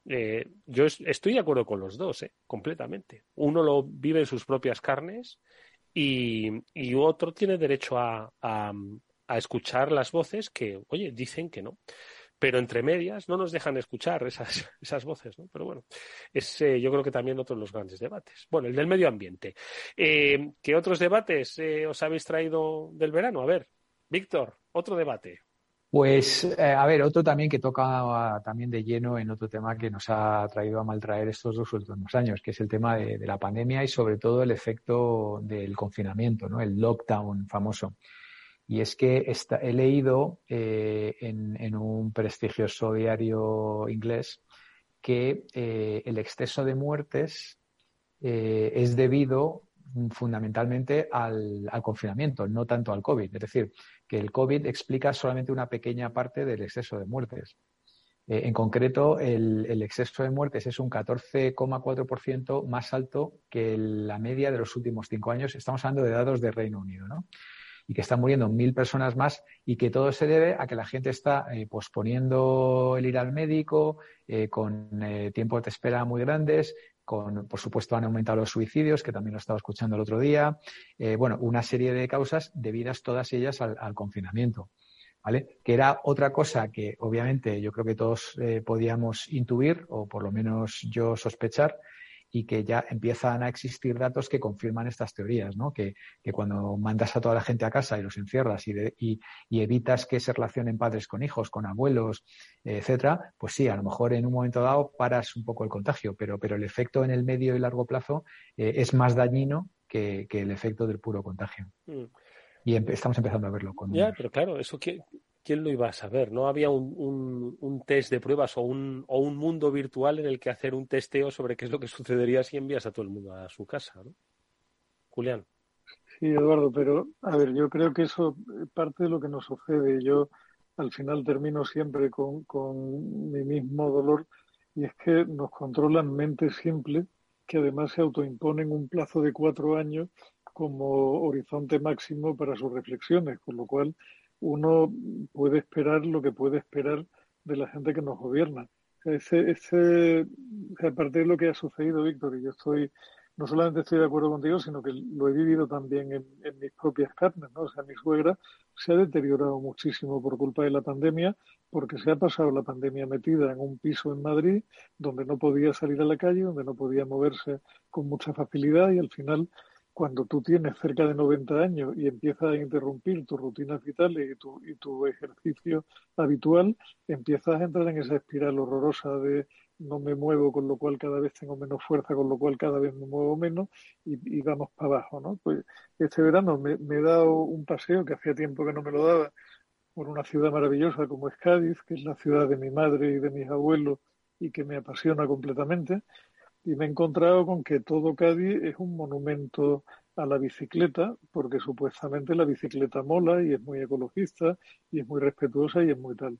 eh, 0.07 0.47
yo 0.65 0.85
estoy 0.85 1.33
de 1.33 1.39
acuerdo 1.39 1.65
con 1.65 1.79
los 1.79 1.97
dos, 1.97 2.23
¿eh? 2.23 2.31
completamente. 2.47 3.23
Uno 3.35 3.61
lo 3.61 3.83
vive 3.83 4.21
en 4.21 4.25
sus 4.25 4.45
propias 4.45 4.81
carnes 4.81 5.39
y, 5.93 6.49
y 6.73 6.95
otro 6.95 7.31
tiene 7.31 7.57
derecho 7.57 7.97
a, 7.97 8.33
a, 8.41 8.73
a 9.27 9.37
escuchar 9.37 9.91
las 9.91 10.11
voces 10.11 10.49
que, 10.49 10.81
oye, 10.87 11.11
dicen 11.11 11.49
que 11.49 11.61
no 11.61 11.77
pero 12.39 12.57
entre 12.57 12.81
medias 12.81 13.27
no 13.27 13.37
nos 13.37 13.51
dejan 13.51 13.77
escuchar 13.77 14.25
esas, 14.25 14.67
esas 14.81 15.05
voces, 15.05 15.37
¿no? 15.37 15.47
Pero 15.51 15.65
bueno, 15.65 15.83
es 16.33 16.61
eh, 16.61 16.79
yo 16.79 16.89
creo 16.89 17.03
que 17.03 17.11
también 17.11 17.37
otro 17.37 17.55
de 17.55 17.59
los 17.59 17.71
grandes 17.71 17.99
debates. 17.99 18.47
Bueno, 18.49 18.69
el 18.69 18.75
del 18.75 18.87
medio 18.87 19.07
ambiente. 19.07 19.53
Eh, 19.95 20.53
¿Qué 20.61 20.75
otros 20.75 20.97
debates 20.97 21.59
eh, 21.59 21.85
os 21.85 22.01
habéis 22.01 22.23
traído 22.23 22.89
del 22.93 23.11
verano? 23.11 23.41
A 23.41 23.45
ver, 23.45 23.67
Víctor, 24.09 24.57
otro 24.71 24.95
debate. 24.95 25.41
Pues, 25.91 26.45
a 26.59 26.85
ver, 26.85 27.01
otro 27.01 27.23
también 27.23 27.49
que 27.49 27.57
toca 27.57 28.39
también 28.45 28.69
de 28.69 28.83
lleno 28.83 29.17
en 29.17 29.31
otro 29.31 29.49
tema 29.49 29.75
que 29.75 29.89
nos 29.89 30.07
ha 30.09 30.47
traído 30.47 30.79
a 30.79 30.83
maltraer 30.83 31.29
estos 31.29 31.55
dos 31.55 31.73
últimos 31.73 32.13
años, 32.13 32.43
que 32.43 32.51
es 32.51 32.59
el 32.59 32.67
tema 32.67 32.95
de, 32.95 33.17
de 33.17 33.25
la 33.25 33.39
pandemia 33.39 33.83
y 33.83 33.87
sobre 33.87 34.19
todo 34.19 34.43
el 34.43 34.51
efecto 34.51 35.39
del 35.41 35.75
confinamiento, 35.75 36.47
¿no? 36.47 36.61
El 36.61 36.79
lockdown 36.79 37.47
famoso. 37.47 37.95
Y 38.69 38.81
es 38.81 38.95
que 38.95 39.33
he 39.61 39.73
leído 39.73 40.41
eh, 40.47 41.17
en, 41.21 41.75
un 41.75 42.13
prestigioso 42.13 42.93
diario 42.93 43.89
inglés 43.89 44.43
que 45.01 45.47
eh, 45.55 46.03
el 46.05 46.19
exceso 46.19 46.63
de 46.63 46.75
muertes 46.75 47.57
eh, 48.21 48.71
es 48.75 48.95
debido 48.95 49.63
fundamentalmente 50.11 51.09
al, 51.11 51.67
confinamiento, 51.81 52.47
no 52.47 52.67
tanto 52.67 52.93
al 52.93 53.01
COVID. 53.01 53.33
Es 53.33 53.41
decir, 53.41 53.71
que 54.07 54.19
el 54.19 54.31
COVID 54.31 54.67
explica 54.67 55.13
solamente 55.13 55.51
una 55.51 55.67
pequeña 55.67 56.13
parte 56.13 56.45
del 56.45 56.61
exceso 56.61 56.99
de 56.99 57.07
muertes. 57.07 57.57
en 58.27 58.53
concreto, 58.53 59.19
el, 59.19 59.65
el, 59.67 59.81
exceso 59.81 60.21
de 60.21 60.29
muertes 60.29 60.67
es 60.67 60.79
un 60.79 60.91
14,4% 60.91 62.67
más 62.67 62.93
alto 62.93 63.33
que 63.49 63.75
la 63.79 64.19
media 64.19 64.51
de 64.51 64.59
los 64.59 64.75
últimos 64.75 65.07
cinco 65.09 65.31
años. 65.31 65.55
Estamos 65.55 65.83
hablando 65.83 66.03
de 66.03 66.11
datos 66.11 66.39
de 66.39 66.51
Reino 66.51 66.77
Unido, 66.77 67.07
¿no? 67.07 67.25
Y 67.89 67.93
que 67.95 68.01
están 68.01 68.21
muriendo 68.21 68.47
mil 68.49 68.75
personas 68.75 69.15
más 69.15 69.43
y 69.65 69.75
que 69.75 69.89
todo 69.89 70.11
se 70.11 70.27
debe 70.27 70.55
a 70.59 70.67
que 70.67 70.75
la 70.75 70.85
gente 70.85 71.09
está 71.09 71.47
eh, 71.51 71.65
posponiendo 71.65 72.95
el 72.99 73.07
ir 73.07 73.17
al 73.17 73.33
médico, 73.33 73.97
eh, 74.27 74.47
con 74.47 75.01
eh, 75.01 75.31
tiempos 75.33 75.63
de 75.63 75.71
espera 75.71 76.05
muy 76.05 76.21
grandes, 76.21 76.75
con, 77.03 77.47
por 77.47 77.59
supuesto, 77.59 77.95
han 77.95 78.03
aumentado 78.03 78.37
los 78.37 78.51
suicidios, 78.51 79.01
que 79.01 79.11
también 79.11 79.33
lo 79.33 79.39
estaba 79.39 79.57
escuchando 79.57 79.95
el 79.95 80.03
otro 80.03 80.19
día. 80.19 80.59
bueno, 81.17 81.39
una 81.41 81.63
serie 81.63 81.91
de 81.91 82.07
causas 82.07 82.51
debidas 82.53 83.01
todas 83.01 83.33
ellas 83.33 83.59
al, 83.61 83.75
al, 83.79 83.95
confinamiento. 83.95 84.69
¿Vale? 85.23 85.57
Que 85.63 85.73
era 85.73 85.99
otra 86.03 86.31
cosa 86.31 86.71
que, 86.71 86.95
obviamente, 86.99 87.59
yo 87.59 87.71
creo 87.71 87.85
que 87.85 87.95
todos 87.95 88.39
podíamos 88.63 89.27
intuir, 89.33 89.85
o 89.89 90.07
por 90.07 90.21
lo 90.21 90.31
menos 90.31 90.81
yo 90.87 91.15
sospechar, 91.15 91.75
y 92.31 92.45
que 92.45 92.63
ya 92.63 92.85
empiezan 92.89 93.43
a 93.43 93.49
existir 93.49 93.97
datos 93.97 94.29
que 94.29 94.39
confirman 94.39 94.87
estas 94.87 95.13
teorías, 95.13 95.57
¿no? 95.57 95.73
Que, 95.73 95.95
que 96.21 96.31
cuando 96.31 96.77
mandas 96.77 97.15
a 97.15 97.21
toda 97.21 97.35
la 97.35 97.41
gente 97.41 97.65
a 97.65 97.71
casa 97.71 97.97
y 97.97 98.03
los 98.03 98.17
encierras 98.17 98.67
y, 98.67 98.73
y, 98.97 99.19
y, 99.49 99.61
evitas 99.61 100.05
que 100.05 100.19
se 100.19 100.33
relacionen 100.33 100.77
padres 100.77 101.07
con 101.07 101.23
hijos, 101.23 101.49
con 101.49 101.65
abuelos, 101.65 102.23
etcétera, 102.63 103.33
pues 103.37 103.53
sí, 103.53 103.67
a 103.67 103.75
lo 103.75 103.83
mejor 103.83 104.13
en 104.13 104.25
un 104.25 104.33
momento 104.33 104.61
dado 104.61 104.91
paras 104.97 105.35
un 105.35 105.43
poco 105.43 105.63
el 105.63 105.69
contagio, 105.69 106.15
pero, 106.15 106.37
pero 106.37 106.55
el 106.55 106.63
efecto 106.63 107.03
en 107.03 107.11
el 107.11 107.23
medio 107.23 107.55
y 107.55 107.59
largo 107.59 107.85
plazo 107.85 108.23
eh, 108.57 108.73
es 108.75 108.93
más 108.93 109.15
dañino 109.15 109.69
que, 109.87 110.27
que, 110.29 110.41
el 110.41 110.51
efecto 110.51 110.85
del 110.85 110.99
puro 110.99 111.23
contagio. 111.23 111.65
Mm. 111.87 112.05
Y 112.65 112.75
estamos 112.75 113.17
empezando 113.17 113.47
a 113.47 113.51
verlo 113.51 113.73
con. 113.73 113.91
Ya, 113.93 114.13
pero 114.15 114.29
claro, 114.29 114.59
eso 114.59 114.77
que 114.77 114.99
¿quién 115.43 115.63
lo 115.63 115.69
iba 115.69 115.89
a 115.89 115.93
saber? 115.93 116.31
No 116.31 116.47
había 116.47 116.69
un, 116.69 117.83
test 117.85 118.11
de 118.11 118.19
pruebas 118.19 118.57
o 118.57 118.61
un, 118.61 119.03
o 119.07 119.19
un, 119.19 119.35
mundo 119.35 119.71
virtual 119.71 120.19
en 120.19 120.25
el 120.25 120.39
que 120.39 120.49
hacer 120.49 120.75
un 120.75 120.87
testeo 120.87 121.31
sobre 121.31 121.55
qué 121.55 121.65
es 121.65 121.71
lo 121.71 121.79
que 121.79 121.87
sucedería 121.87 122.43
si 122.43 122.57
envías 122.57 122.85
a 122.85 122.91
todo 122.91 123.03
el 123.03 123.09
mundo 123.09 123.33
a 123.33 123.49
su 123.49 123.65
casa, 123.65 124.01
¿no? 124.03 124.13
Julián. 125.09 125.45
Sí, 126.19 126.27
Eduardo, 126.27 126.71
pero 126.71 127.07
a 127.21 127.35
ver, 127.37 127.53
yo 127.53 127.69
creo 127.69 127.93
que 127.93 128.03
eso 128.03 128.35
parte 128.73 129.03
de 129.03 129.09
lo 129.09 129.19
que 129.19 129.27
nos 129.27 129.45
sucede. 129.45 130.03
Yo 130.03 130.29
al 130.77 130.91
final 130.91 131.23
termino 131.23 131.65
siempre 131.65 132.09
con, 132.09 132.43
con 132.43 133.31
mi 133.31 133.43
mismo 133.43 133.89
dolor 133.89 134.27
y 134.75 134.85
es 134.85 134.93
que 134.95 135.25
nos 135.25 135.49
controlan 135.49 136.13
mentes 136.13 136.55
simples 136.57 137.05
que 137.47 137.57
además 137.57 137.91
se 137.91 138.01
autoimponen 138.01 138.71
un 138.71 138.87
plazo 138.87 139.21
de 139.21 139.33
cuatro 139.33 139.75
años 139.75 140.09
como 140.53 141.21
horizonte 141.21 141.79
máximo 141.79 142.37
para 142.37 142.55
sus 142.55 142.71
reflexiones, 142.71 143.39
con 143.39 143.57
lo 143.57 143.65
cual 143.65 143.95
uno 144.39 144.91
puede 145.31 145.59
esperar 145.59 146.05
lo 146.05 146.21
que 146.21 146.31
puede 146.31 146.57
esperar 146.57 147.05
de 147.43 147.55
la 147.55 147.67
gente 147.67 147.93
que 147.93 148.01
nos 148.01 148.17
gobierna. 148.17 148.67
Ese, 149.05 150.25
aparte 150.83 151.19
de 151.19 151.25
lo 151.25 151.37
que 151.37 151.49
ha 151.49 151.53
sucedido, 151.53 152.03
Víctor, 152.03 152.35
y 152.37 152.43
yo 152.43 152.49
estoy, 152.51 152.91
no 153.37 153.47
solamente 153.47 153.81
estoy 153.81 153.99
de 153.99 154.05
acuerdo 154.05 154.29
contigo, 154.29 154.59
sino 154.59 154.81
que 154.81 154.91
lo 154.91 155.29
he 155.29 155.33
vivido 155.33 155.67
también 155.67 156.11
en, 156.11 156.25
en 156.43 156.59
mis 156.59 156.71
propias 156.73 157.13
carnes, 157.13 157.49
¿no? 157.55 157.61
O 157.61 157.69
sea, 157.69 157.83
mi 157.83 157.95
suegra 157.95 158.37
se 158.75 158.93
ha 158.93 158.97
deteriorado 158.97 159.59
muchísimo 159.59 160.21
por 160.21 160.37
culpa 160.37 160.63
de 160.63 160.71
la 160.71 160.81
pandemia, 160.81 161.35
porque 161.69 161.97
se 161.97 162.11
ha 162.11 162.15
pasado 162.15 162.51
la 162.51 162.63
pandemia 162.63 163.05
metida 163.05 163.51
en 163.51 163.59
un 163.59 163.77
piso 163.77 164.11
en 164.13 164.21
Madrid, 164.21 164.63
donde 164.97 165.25
no 165.25 165.37
podía 165.37 165.73
salir 165.73 166.01
a 166.01 166.05
la 166.05 166.17
calle, 166.17 166.41
donde 166.41 166.63
no 166.63 166.75
podía 166.75 167.05
moverse 167.05 167.61
con 167.89 168.07
mucha 168.07 168.33
facilidad 168.33 168.91
y 168.91 168.99
al 168.99 169.09
final 169.09 169.49
cuando 169.93 170.25
tú 170.25 170.41
tienes 170.41 170.77
cerca 170.79 171.05
de 171.05 171.13
90 171.13 171.55
años 171.55 171.93
y 171.97 172.07
empiezas 172.07 172.51
a 172.51 172.55
interrumpir 172.55 173.25
tus 173.25 173.39
rutinas 173.39 173.83
vitales 173.83 174.31
y 174.31 174.35
tu, 174.35 174.61
y 174.65 174.75
tu 174.75 175.05
ejercicio 175.07 175.85
habitual, 176.17 176.77
empiezas 177.07 177.59
a 177.61 177.63
entrar 177.65 177.87
en 177.89 177.97
esa 177.97 178.15
espiral 178.15 178.59
horrorosa 178.59 179.17
de 179.17 179.47
no 179.79 179.99
me 179.99 180.15
muevo, 180.15 180.51
con 180.51 180.67
lo 180.67 180.77
cual 180.77 180.97
cada 180.97 181.19
vez 181.19 181.33
tengo 181.33 181.55
menos 181.55 181.81
fuerza, 181.83 182.13
con 182.13 182.29
lo 182.29 182.37
cual 182.37 182.57
cada 182.57 182.79
vez 182.79 182.93
me 182.93 183.05
muevo 183.05 183.37
menos 183.37 183.69
y, 184.05 184.41
vamos 184.41 184.69
para 184.75 184.87
abajo, 184.87 185.21
¿no? 185.21 185.39
Pues 185.41 185.65
este 185.97 186.21
verano 186.21 186.57
me, 186.57 186.77
me, 186.77 186.97
he 186.97 187.01
dado 187.01 187.33
un 187.43 187.65
paseo 187.65 188.03
que 188.05 188.13
hacía 188.13 188.35
tiempo 188.35 188.65
que 188.65 188.73
no 188.73 188.81
me 188.81 188.91
lo 188.91 189.05
daba 189.05 189.31
por 189.93 190.09
una 190.09 190.23
ciudad 190.23 190.51
maravillosa 190.51 191.07
como 191.07 191.29
es 191.29 191.35
Cádiz, 191.37 191.77
que 191.87 191.95
es 191.95 192.03
la 192.03 192.15
ciudad 192.15 192.47
de 192.47 192.57
mi 192.57 192.69
madre 192.69 193.11
y 193.11 193.19
de 193.19 193.29
mis 193.29 193.49
abuelos 193.49 193.99
y 194.39 194.51
que 194.51 194.63
me 194.63 194.77
apasiona 194.77 195.27
completamente 195.27 196.01
y 196.63 196.75
me 196.75 196.85
he 196.85 196.89
encontrado 196.89 197.45
con 197.45 197.63
que 197.63 197.79
todo 197.79 198.15
Cádiz 198.15 198.63
es 198.63 198.75
un 198.77 198.95
monumento 198.95 199.83
a 200.15 200.25
la 200.25 200.37
bicicleta, 200.37 201.15
porque 201.31 201.59
supuestamente 201.59 202.35
la 202.35 202.45
bicicleta 202.45 203.03
mola 203.03 203.41
y 203.41 203.53
es 203.53 203.61
muy 203.61 203.79
ecologista 203.79 204.57
y 204.91 204.99
es 204.99 205.07
muy 205.07 205.21
respetuosa 205.21 205.83
y 205.83 205.91
es 205.91 205.97
muy 205.97 206.15
tal. 206.15 206.37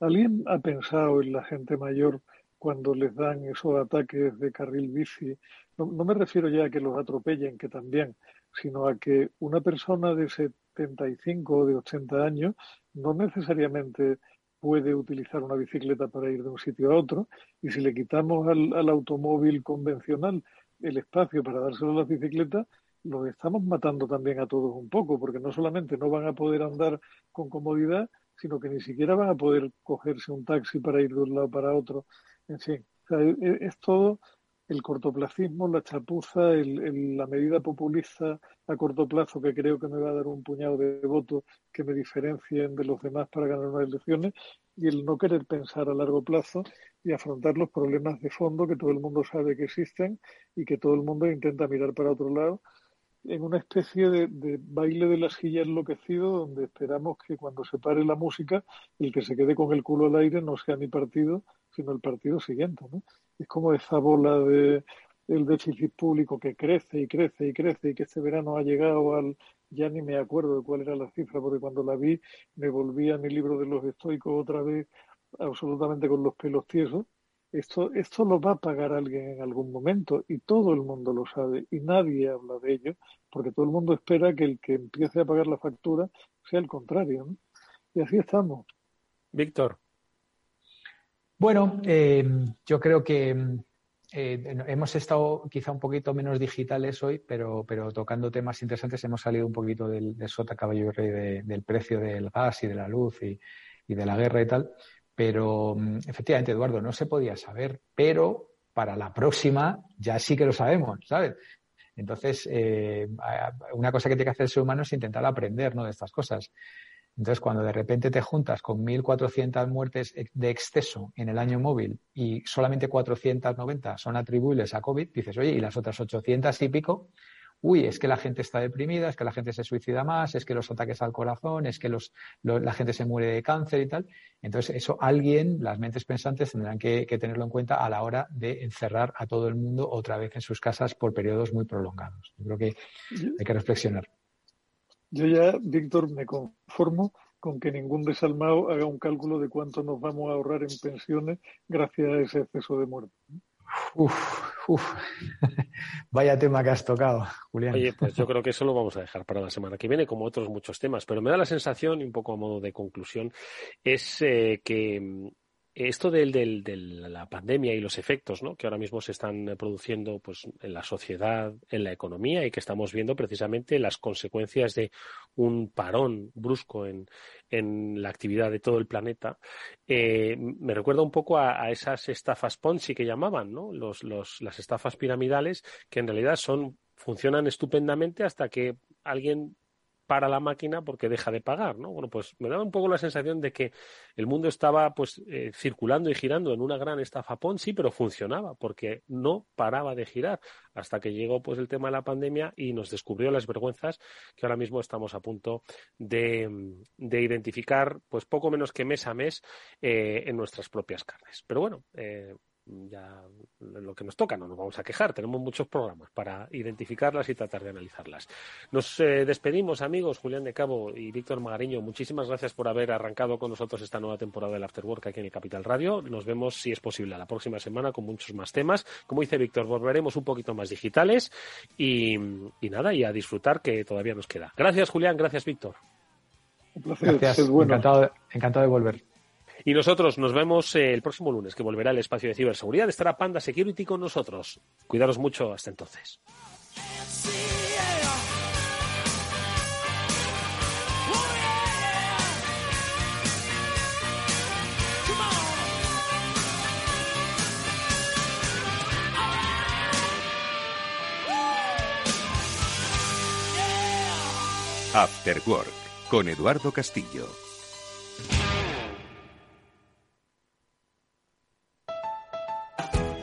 ¿Alguien 0.00 0.42
ha 0.46 0.58
pensado 0.58 1.22
en 1.22 1.32
la 1.32 1.44
gente 1.44 1.76
mayor 1.76 2.20
cuando 2.62 2.94
les 2.94 3.12
dan 3.16 3.44
esos 3.44 3.74
ataques 3.74 4.38
de 4.38 4.52
carril 4.52 4.88
bici. 4.88 5.36
No, 5.76 5.86
no 5.86 6.04
me 6.04 6.14
refiero 6.14 6.48
ya 6.48 6.66
a 6.66 6.70
que 6.70 6.78
los 6.78 6.96
atropellen, 6.96 7.58
que 7.58 7.68
también, 7.68 8.14
sino 8.54 8.86
a 8.86 8.96
que 8.96 9.30
una 9.40 9.60
persona 9.60 10.14
de 10.14 10.28
75 10.28 11.56
o 11.56 11.66
de 11.66 11.74
80 11.74 12.24
años 12.24 12.54
no 12.94 13.14
necesariamente 13.14 14.18
puede 14.62 14.94
utilizar 14.94 15.42
una 15.42 15.56
bicicleta 15.56 16.06
para 16.06 16.30
ir 16.30 16.44
de 16.44 16.48
un 16.48 16.58
sitio 16.58 16.92
a 16.92 16.96
otro 16.96 17.28
y 17.60 17.72
si 17.72 17.80
le 17.80 17.92
quitamos 17.92 18.46
al, 18.46 18.72
al 18.74 18.88
automóvil 18.90 19.60
convencional 19.64 20.44
el 20.80 20.98
espacio 20.98 21.42
para 21.42 21.58
dárselo 21.58 21.90
a 21.90 21.94
las 21.96 22.08
bicicletas, 22.08 22.68
los 23.02 23.26
estamos 23.26 23.64
matando 23.64 24.06
también 24.06 24.38
a 24.38 24.46
todos 24.46 24.72
un 24.76 24.88
poco, 24.88 25.18
porque 25.18 25.40
no 25.40 25.50
solamente 25.50 25.96
no 25.96 26.10
van 26.10 26.26
a 26.26 26.32
poder 26.32 26.62
andar 26.62 27.00
con 27.32 27.48
comodidad, 27.48 28.08
sino 28.36 28.60
que 28.60 28.68
ni 28.68 28.80
siquiera 28.80 29.16
van 29.16 29.30
a 29.30 29.34
poder 29.34 29.72
cogerse 29.82 30.30
un 30.30 30.44
taxi 30.44 30.78
para 30.78 31.02
ir 31.02 31.12
de 31.12 31.22
un 31.22 31.34
lado 31.34 31.50
para 31.50 31.74
otro. 31.74 32.06
En 32.46 32.60
fin, 32.60 32.86
es, 33.40 33.78
todo 33.78 34.20
el 34.72 34.82
cortoplacismo, 34.82 35.68
la 35.68 35.82
chapuza, 35.82 36.52
el, 36.52 37.16
la 37.16 37.26
medida 37.26 37.60
populista 37.60 38.40
a 38.66 38.76
corto 38.76 39.06
plazo 39.06 39.40
que 39.40 39.54
creo 39.54 39.78
que 39.78 39.88
me 39.88 40.00
va 40.00 40.10
a 40.10 40.14
dar 40.14 40.26
un 40.26 40.42
puñado 40.42 40.76
de 40.78 41.00
votos 41.06 41.44
que 41.72 41.84
me 41.84 41.92
diferencien 41.92 42.74
de 42.74 42.84
los 42.84 43.00
demás 43.00 43.28
para 43.28 43.46
ganar 43.46 43.66
unas 43.66 43.88
elecciones 43.88 44.32
y 44.76 44.88
el 44.88 45.04
no 45.04 45.18
querer 45.18 45.44
pensar 45.44 45.88
a 45.88 45.94
largo 45.94 46.22
plazo 46.22 46.64
y 47.04 47.12
afrontar 47.12 47.58
los 47.58 47.70
problemas 47.70 48.20
de 48.20 48.30
fondo 48.30 48.66
que 48.66 48.76
todo 48.76 48.90
el 48.90 49.00
mundo 49.00 49.22
sabe 49.24 49.56
que 49.56 49.64
existen 49.64 50.18
y 50.56 50.64
que 50.64 50.78
todo 50.78 50.94
el 50.94 51.02
mundo 51.02 51.30
intenta 51.30 51.68
mirar 51.68 51.92
para 51.92 52.12
otro 52.12 52.30
lado 52.30 52.62
en 53.24 53.42
una 53.42 53.58
especie 53.58 54.10
de, 54.10 54.58
baile 54.60 55.06
de 55.06 55.16
la 55.16 55.30
silla 55.30 55.62
enloquecido 55.62 56.38
donde 56.38 56.64
esperamos 56.64 57.18
que 57.24 57.36
cuando 57.36 57.64
se 57.64 57.78
pare 57.78 58.04
la 58.04 58.16
música 58.16 58.64
el 58.98 59.12
que 59.12 59.22
se 59.22 59.36
quede 59.36 59.54
con 59.54 59.72
el 59.72 59.82
culo 59.82 60.06
al 60.06 60.16
aire 60.16 60.40
no 60.40 60.56
sea 60.56 60.76
mi 60.76 60.88
partido 60.88 61.44
sino 61.70 61.92
el 61.92 62.00
partido 62.00 62.40
siguiente 62.40 62.84
¿no? 62.90 63.02
Es 63.42 63.48
como 63.48 63.74
esa 63.74 63.98
bola 63.98 64.38
de 64.40 64.84
el 65.28 65.46
déficit 65.46 65.92
público 65.94 66.38
que 66.38 66.56
crece 66.56 67.00
y 67.00 67.06
crece 67.06 67.48
y 67.48 67.52
crece 67.52 67.90
y 67.90 67.94
que 67.94 68.04
este 68.04 68.20
verano 68.20 68.56
ha 68.56 68.62
llegado 68.62 69.14
al 69.14 69.36
ya 69.70 69.88
ni 69.88 70.02
me 70.02 70.16
acuerdo 70.16 70.56
de 70.56 70.64
cuál 70.64 70.82
era 70.82 70.96
la 70.96 71.10
cifra 71.10 71.40
porque 71.40 71.60
cuando 71.60 71.82
la 71.82 71.96
vi 71.96 72.20
me 72.56 72.68
volví 72.68 73.10
a 73.10 73.18
mi 73.18 73.28
libro 73.30 73.58
de 73.58 73.66
los 73.66 73.84
estoicos 73.84 74.32
otra 74.42 74.62
vez 74.62 74.88
absolutamente 75.38 76.08
con 76.08 76.22
los 76.22 76.34
pelos 76.34 76.66
tiesos 76.66 77.06
esto, 77.52 77.92
esto 77.92 78.24
lo 78.24 78.40
va 78.40 78.52
a 78.52 78.56
pagar 78.56 78.92
alguien 78.92 79.32
en 79.32 79.42
algún 79.42 79.70
momento 79.70 80.24
y 80.26 80.38
todo 80.38 80.72
el 80.72 80.80
mundo 80.80 81.12
lo 81.12 81.24
sabe 81.26 81.66
y 81.70 81.80
nadie 81.80 82.28
habla 82.30 82.58
de 82.58 82.72
ello 82.72 82.94
porque 83.30 83.52
todo 83.52 83.64
el 83.64 83.70
mundo 83.70 83.92
espera 83.92 84.34
que 84.34 84.44
el 84.44 84.58
que 84.58 84.74
empiece 84.74 85.20
a 85.20 85.24
pagar 85.24 85.46
la 85.46 85.58
factura 85.58 86.08
sea 86.48 86.60
el 86.60 86.66
contrario. 86.66 87.28
Y 87.94 88.00
así 88.00 88.16
estamos. 88.16 88.66
Víctor. 89.32 89.78
Bueno, 91.42 91.80
eh, 91.82 92.24
yo 92.64 92.78
creo 92.78 93.02
que 93.02 93.30
eh, 94.12 94.56
hemos 94.68 94.94
estado 94.94 95.48
quizá 95.50 95.72
un 95.72 95.80
poquito 95.80 96.14
menos 96.14 96.38
digitales 96.38 97.02
hoy, 97.02 97.18
pero, 97.18 97.66
tocando 97.92 98.30
temas 98.30 98.62
interesantes 98.62 99.02
hemos 99.02 99.22
salido 99.22 99.48
un 99.48 99.52
poquito 99.52 99.88
del, 99.88 100.14
sota 100.28 100.54
caballo 100.54 100.86
y 100.86 100.90
rey 100.90 101.42
del 101.42 101.64
precio 101.64 101.98
del 101.98 102.30
gas 102.30 102.62
y 102.62 102.68
de 102.68 102.76
la 102.76 102.86
luz 102.86 103.20
y, 103.24 103.40
y 103.88 103.94
de 103.96 104.06
la 104.06 104.16
guerra 104.16 104.40
y 104.40 104.46
tal. 104.46 104.70
Pero 105.16 105.74
mm, 105.76 105.96
efectivamente, 106.06 106.52
Eduardo, 106.52 106.80
no 106.80 106.92
se 106.92 107.06
podía 107.06 107.34
saber, 107.34 107.80
pero 107.92 108.50
para 108.72 108.94
la 108.94 109.12
próxima 109.12 109.80
ya 109.98 110.20
sí 110.20 110.36
que 110.36 110.46
lo 110.46 110.52
sabemos, 110.52 111.00
¿sabes? 111.08 111.34
Entonces, 111.96 112.48
eh, 112.52 113.08
una 113.74 113.90
cosa 113.90 114.08
que 114.08 114.14
tiene 114.14 114.26
que 114.26 114.30
hacer 114.30 114.44
el 114.44 114.48
ser 114.48 114.62
humano 114.62 114.82
es 114.82 114.92
intentar 114.92 115.24
aprender 115.26 115.74
¿no? 115.74 115.82
de 115.82 115.90
estas 115.90 116.12
cosas. 116.12 116.52
Entonces, 117.16 117.40
cuando 117.40 117.62
de 117.62 117.72
repente 117.72 118.10
te 118.10 118.20
juntas 118.20 118.62
con 118.62 118.84
1.400 118.84 119.68
muertes 119.68 120.14
de 120.32 120.50
exceso 120.50 121.12
en 121.16 121.28
el 121.28 121.38
año 121.38 121.60
móvil 121.60 121.98
y 122.14 122.42
solamente 122.46 122.88
490 122.88 123.98
son 123.98 124.16
atribuibles 124.16 124.74
a 124.74 124.80
COVID, 124.80 125.10
dices, 125.12 125.36
oye, 125.36 125.50
¿y 125.50 125.60
las 125.60 125.76
otras 125.76 126.00
800 126.00 126.62
y 126.62 126.68
pico? 126.68 127.10
uy, 127.62 127.86
es 127.86 127.98
que 127.98 128.08
la 128.08 128.16
gente 128.16 128.42
está 128.42 128.60
deprimida, 128.60 129.08
es 129.08 129.16
que 129.16 129.24
la 129.24 129.32
gente 129.32 129.52
se 129.52 129.64
suicida 129.64 130.04
más, 130.04 130.34
es 130.34 130.44
que 130.44 130.52
los 130.52 130.70
ataques 130.70 131.00
al 131.00 131.12
corazón, 131.12 131.66
es 131.66 131.78
que 131.78 131.88
los, 131.88 132.12
la 132.42 132.72
gente 132.72 132.92
se 132.92 133.06
muere 133.06 133.32
de 133.32 133.42
cáncer 133.42 133.80
y 133.80 133.88
tal. 133.88 134.06
Entonces, 134.42 134.76
eso 134.76 134.98
alguien, 135.00 135.58
las 135.60 135.78
mentes 135.78 136.04
pensantes, 136.04 136.52
tendrán 136.52 136.78
que, 136.78 137.06
tenerlo 137.06 137.44
en 137.44 137.50
cuenta 137.50 137.76
a 137.76 137.88
la 137.88 138.02
hora 138.02 138.26
de 138.30 138.64
encerrar 138.64 139.14
a 139.16 139.26
todo 139.26 139.46
el 139.48 139.54
mundo 139.54 139.88
otra 139.88 140.18
vez 140.18 140.34
en 140.34 140.42
sus 140.42 140.60
casas 140.60 140.94
por 140.94 141.14
periodos 141.14 141.52
muy 141.52 141.64
prolongados. 141.64 142.34
Yo 142.36 142.44
creo 142.44 142.58
que 142.58 142.76
hay 143.38 143.44
que 143.44 143.52
reflexionar. 143.52 144.08
Yo 145.12 145.26
ya, 145.26 145.58
Víctor, 145.60 146.10
me 146.10 146.24
conformo 146.24 147.12
con 147.38 147.60
que 147.60 147.70
ningún 147.70 148.02
desalmado 148.02 148.70
haga 148.70 148.86
un 148.86 148.98
cálculo 148.98 149.38
de 149.38 149.50
cuánto 149.50 149.82
nos 149.82 150.00
vamos 150.00 150.30
a 150.30 150.32
ahorrar 150.32 150.62
en 150.62 150.70
pensiones 150.80 151.38
gracias 151.68 152.08
a 152.08 152.20
ese 152.20 152.38
exceso 152.40 152.78
de 152.78 152.86
muerte. 152.86 153.12
Uf, 153.94 154.14
uf. 154.68 154.94
Vaya 156.10 156.38
tema 156.38 156.62
que 156.62 156.70
has 156.70 156.84
tocado, 156.84 157.26
Julián. 157.50 157.74
Oye, 157.74 157.92
pues 157.92 158.14
yo 158.14 158.26
creo 158.26 158.42
que 158.42 158.50
eso 158.50 158.64
lo 158.64 158.72
vamos 158.72 158.96
a 158.96 159.02
dejar 159.02 159.26
para 159.26 159.42
la 159.42 159.50
semana 159.50 159.76
que 159.76 159.86
viene, 159.86 160.06
como 160.06 160.24
otros 160.24 160.48
muchos 160.48 160.78
temas. 160.78 161.04
Pero 161.04 161.20
me 161.20 161.30
da 161.30 161.36
la 161.36 161.44
sensación, 161.44 162.00
y 162.00 162.04
un 162.04 162.12
poco 162.12 162.32
a 162.32 162.36
modo 162.36 162.58
de 162.58 162.72
conclusión, 162.72 163.32
es 163.84 164.22
eh, 164.22 164.62
que 164.64 165.30
esto 165.74 166.10
de 166.10 166.26
la 167.08 167.26
pandemia 167.26 167.72
y 167.74 167.80
los 167.80 167.98
efectos 167.98 168.42
que 168.58 168.66
ahora 168.66 168.78
mismo 168.78 169.00
se 169.00 169.12
están 169.12 169.54
produciendo 169.58 170.18
pues, 170.18 170.46
en 170.60 170.74
la 170.74 170.82
sociedad, 170.82 171.54
en 171.70 171.84
la 171.84 171.92
economía 171.92 172.44
y 172.44 172.50
que 172.50 172.60
estamos 172.60 172.92
viendo 172.92 173.16
precisamente 173.16 173.78
las 173.78 173.96
consecuencias 173.96 174.74
de 174.74 174.90
un 175.36 175.70
parón 175.70 176.30
brusco 176.34 176.86
en, 176.86 177.06
la 177.50 178.08
actividad 178.08 178.50
de 178.50 178.60
todo 178.60 178.78
el 178.78 178.86
planeta, 178.86 179.38
eh, 179.86 180.36
me 180.38 180.72
recuerda 180.72 181.02
un 181.02 181.10
poco 181.10 181.36
a, 181.36 181.70
esas 181.70 182.08
estafas 182.08 182.56
Ponzi 182.56 182.94
que 182.94 183.04
llamaban, 183.04 183.52
¿no? 183.52 183.70
Las 183.72 184.58
estafas 184.58 184.96
piramidales 184.96 185.62
que 185.90 186.00
en 186.00 186.06
realidad 186.06 186.36
son 186.36 186.78
funcionan 186.96 187.46
estupendamente 187.46 188.24
hasta 188.24 188.48
que 188.48 188.76
alguien 189.04 189.56
para 190.12 190.28
la 190.28 190.40
máquina 190.40 190.82
porque 190.82 191.08
deja 191.08 191.30
de 191.30 191.40
pagar, 191.40 191.78
¿no? 191.78 191.88
Bueno, 191.88 192.10
pues 192.10 192.36
me 192.38 192.50
daba 192.50 192.62
un 192.62 192.70
poco 192.70 192.86
la 192.86 192.98
sensación 192.98 193.40
de 193.40 193.50
que 193.50 193.72
el 194.14 194.26
mundo 194.26 194.46
estaba 194.46 194.92
pues 194.92 195.22
eh, 195.26 195.52
circulando 195.54 196.10
y 196.10 196.14
girando 196.14 196.52
en 196.52 196.60
una 196.60 196.76
gran 196.76 197.00
estafa 197.00 197.36
Ponzi, 197.36 197.72
pero 197.72 197.90
funcionaba 197.90 198.54
porque 198.54 199.04
no 199.08 199.46
paraba 199.54 199.94
de 199.94 200.04
girar 200.04 200.38
hasta 200.74 201.00
que 201.00 201.14
llegó 201.14 201.40
pues 201.42 201.58
el 201.58 201.66
tema 201.66 201.88
de 201.88 201.92
la 201.92 202.02
pandemia 202.02 202.52
y 202.58 202.74
nos 202.74 202.90
descubrió 202.90 203.30
las 203.30 203.46
vergüenzas 203.46 203.98
que 204.36 204.44
ahora 204.44 204.58
mismo 204.58 204.80
estamos 204.80 205.14
a 205.14 205.20
punto 205.20 205.62
de, 205.96 206.76
de 206.98 207.22
identificar 207.22 207.98
pues 208.10 208.26
poco 208.26 208.50
menos 208.50 208.70
que 208.70 208.84
mes 208.84 209.06
a 209.06 209.14
mes 209.14 209.40
eh, 209.80 210.24
en 210.26 210.36
nuestras 210.36 210.68
propias 210.68 211.04
carnes. 211.04 211.42
Pero 211.46 211.62
bueno, 211.62 211.84
eh, 211.94 212.34
ya 212.66 213.22
lo 213.60 213.94
que 213.94 214.04
nos 214.04 214.16
toca, 214.16 214.36
no 214.36 214.46
nos 214.46 214.56
vamos 214.56 214.78
a 214.78 214.84
quejar, 214.84 215.12
tenemos 215.12 215.40
muchos 215.40 215.66
programas 215.66 216.10
para 216.10 216.48
identificarlas 216.52 217.28
y 217.28 217.34
tratar 217.34 217.62
de 217.62 217.70
analizarlas. 217.70 218.28
Nos 218.70 219.00
eh, 219.00 219.24
despedimos, 219.24 219.82
amigos, 219.82 220.18
Julián 220.18 220.44
de 220.44 220.52
Cabo 220.52 220.96
y 220.96 221.10
Víctor 221.10 221.40
Magariño. 221.40 221.80
Muchísimas 221.80 222.28
gracias 222.28 222.54
por 222.54 222.68
haber 222.68 222.92
arrancado 222.92 223.38
con 223.38 223.50
nosotros 223.50 223.82
esta 223.82 224.00
nueva 224.00 224.16
temporada 224.16 224.54
del 224.54 224.64
Afterwork 224.64 225.06
aquí 225.06 225.20
en 225.20 225.26
el 225.26 225.32
Capital 225.32 225.64
Radio. 225.64 226.02
Nos 226.02 226.24
vemos, 226.24 226.54
si 226.54 226.72
es 226.72 226.80
posible, 226.80 227.18
la 227.18 227.26
próxima 227.26 227.58
semana 227.58 227.92
con 227.92 228.04
muchos 228.04 228.34
más 228.34 228.52
temas. 228.52 228.86
Como 229.06 229.20
dice 229.20 229.38
Víctor, 229.38 229.66
volveremos 229.66 230.16
un 230.16 230.24
poquito 230.24 230.54
más 230.54 230.70
digitales 230.70 231.32
y, 231.76 232.16
nada, 232.62 232.94
y 232.94 233.04
a 233.04 233.12
disfrutar 233.12 233.60
que 233.60 233.84
todavía 233.84 234.14
nos 234.14 234.26
queda. 234.26 234.52
Gracias, 234.56 234.90
Julián, 234.90 235.16
gracias, 235.16 235.44
Víctor. 235.44 235.74
Un 236.74 236.82
placer, 236.82 237.18
gracias, 237.18 237.48
encantado, 237.48 238.10
encantado 238.30 238.64
de 238.64 238.70
volver. 238.70 239.11
Y 239.64 239.74
nosotros 239.74 240.18
nos 240.18 240.32
vemos 240.32 240.74
eh, 240.74 240.92
el 240.92 241.02
próximo 241.02 241.30
lunes, 241.30 241.54
que 241.54 241.62
volverá 241.62 241.90
el 241.90 241.98
espacio 241.98 242.28
de 242.28 242.34
ciberseguridad. 242.34 242.88
Estará 242.88 243.16
Panda 243.16 243.40
Security 243.40 243.84
con 243.84 244.00
nosotros. 244.00 244.60
Cuidaros 244.86 245.18
mucho 245.18 245.52
hasta 245.52 245.70
entonces. 245.70 246.20
After 264.94 265.40
Work 265.46 265.72
con 266.10 266.28
Eduardo 266.28 266.70
Castillo. 266.70 267.51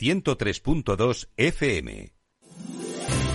103.2 0.00 1.26
FM. 1.36 2.19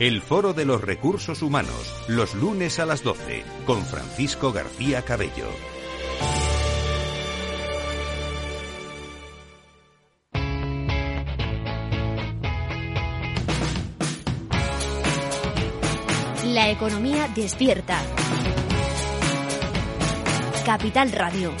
El 0.00 0.22
Foro 0.22 0.54
de 0.54 0.64
los 0.64 0.80
Recursos 0.80 1.42
Humanos, 1.42 1.94
los 2.08 2.34
lunes 2.34 2.78
a 2.78 2.86
las 2.86 3.02
12, 3.02 3.44
con 3.66 3.84
Francisco 3.84 4.50
García 4.50 5.02
Cabello. 5.02 5.46
La 16.46 16.70
economía 16.70 17.28
despierta. 17.34 18.00
Capital 20.64 21.12
Radio. 21.12 21.52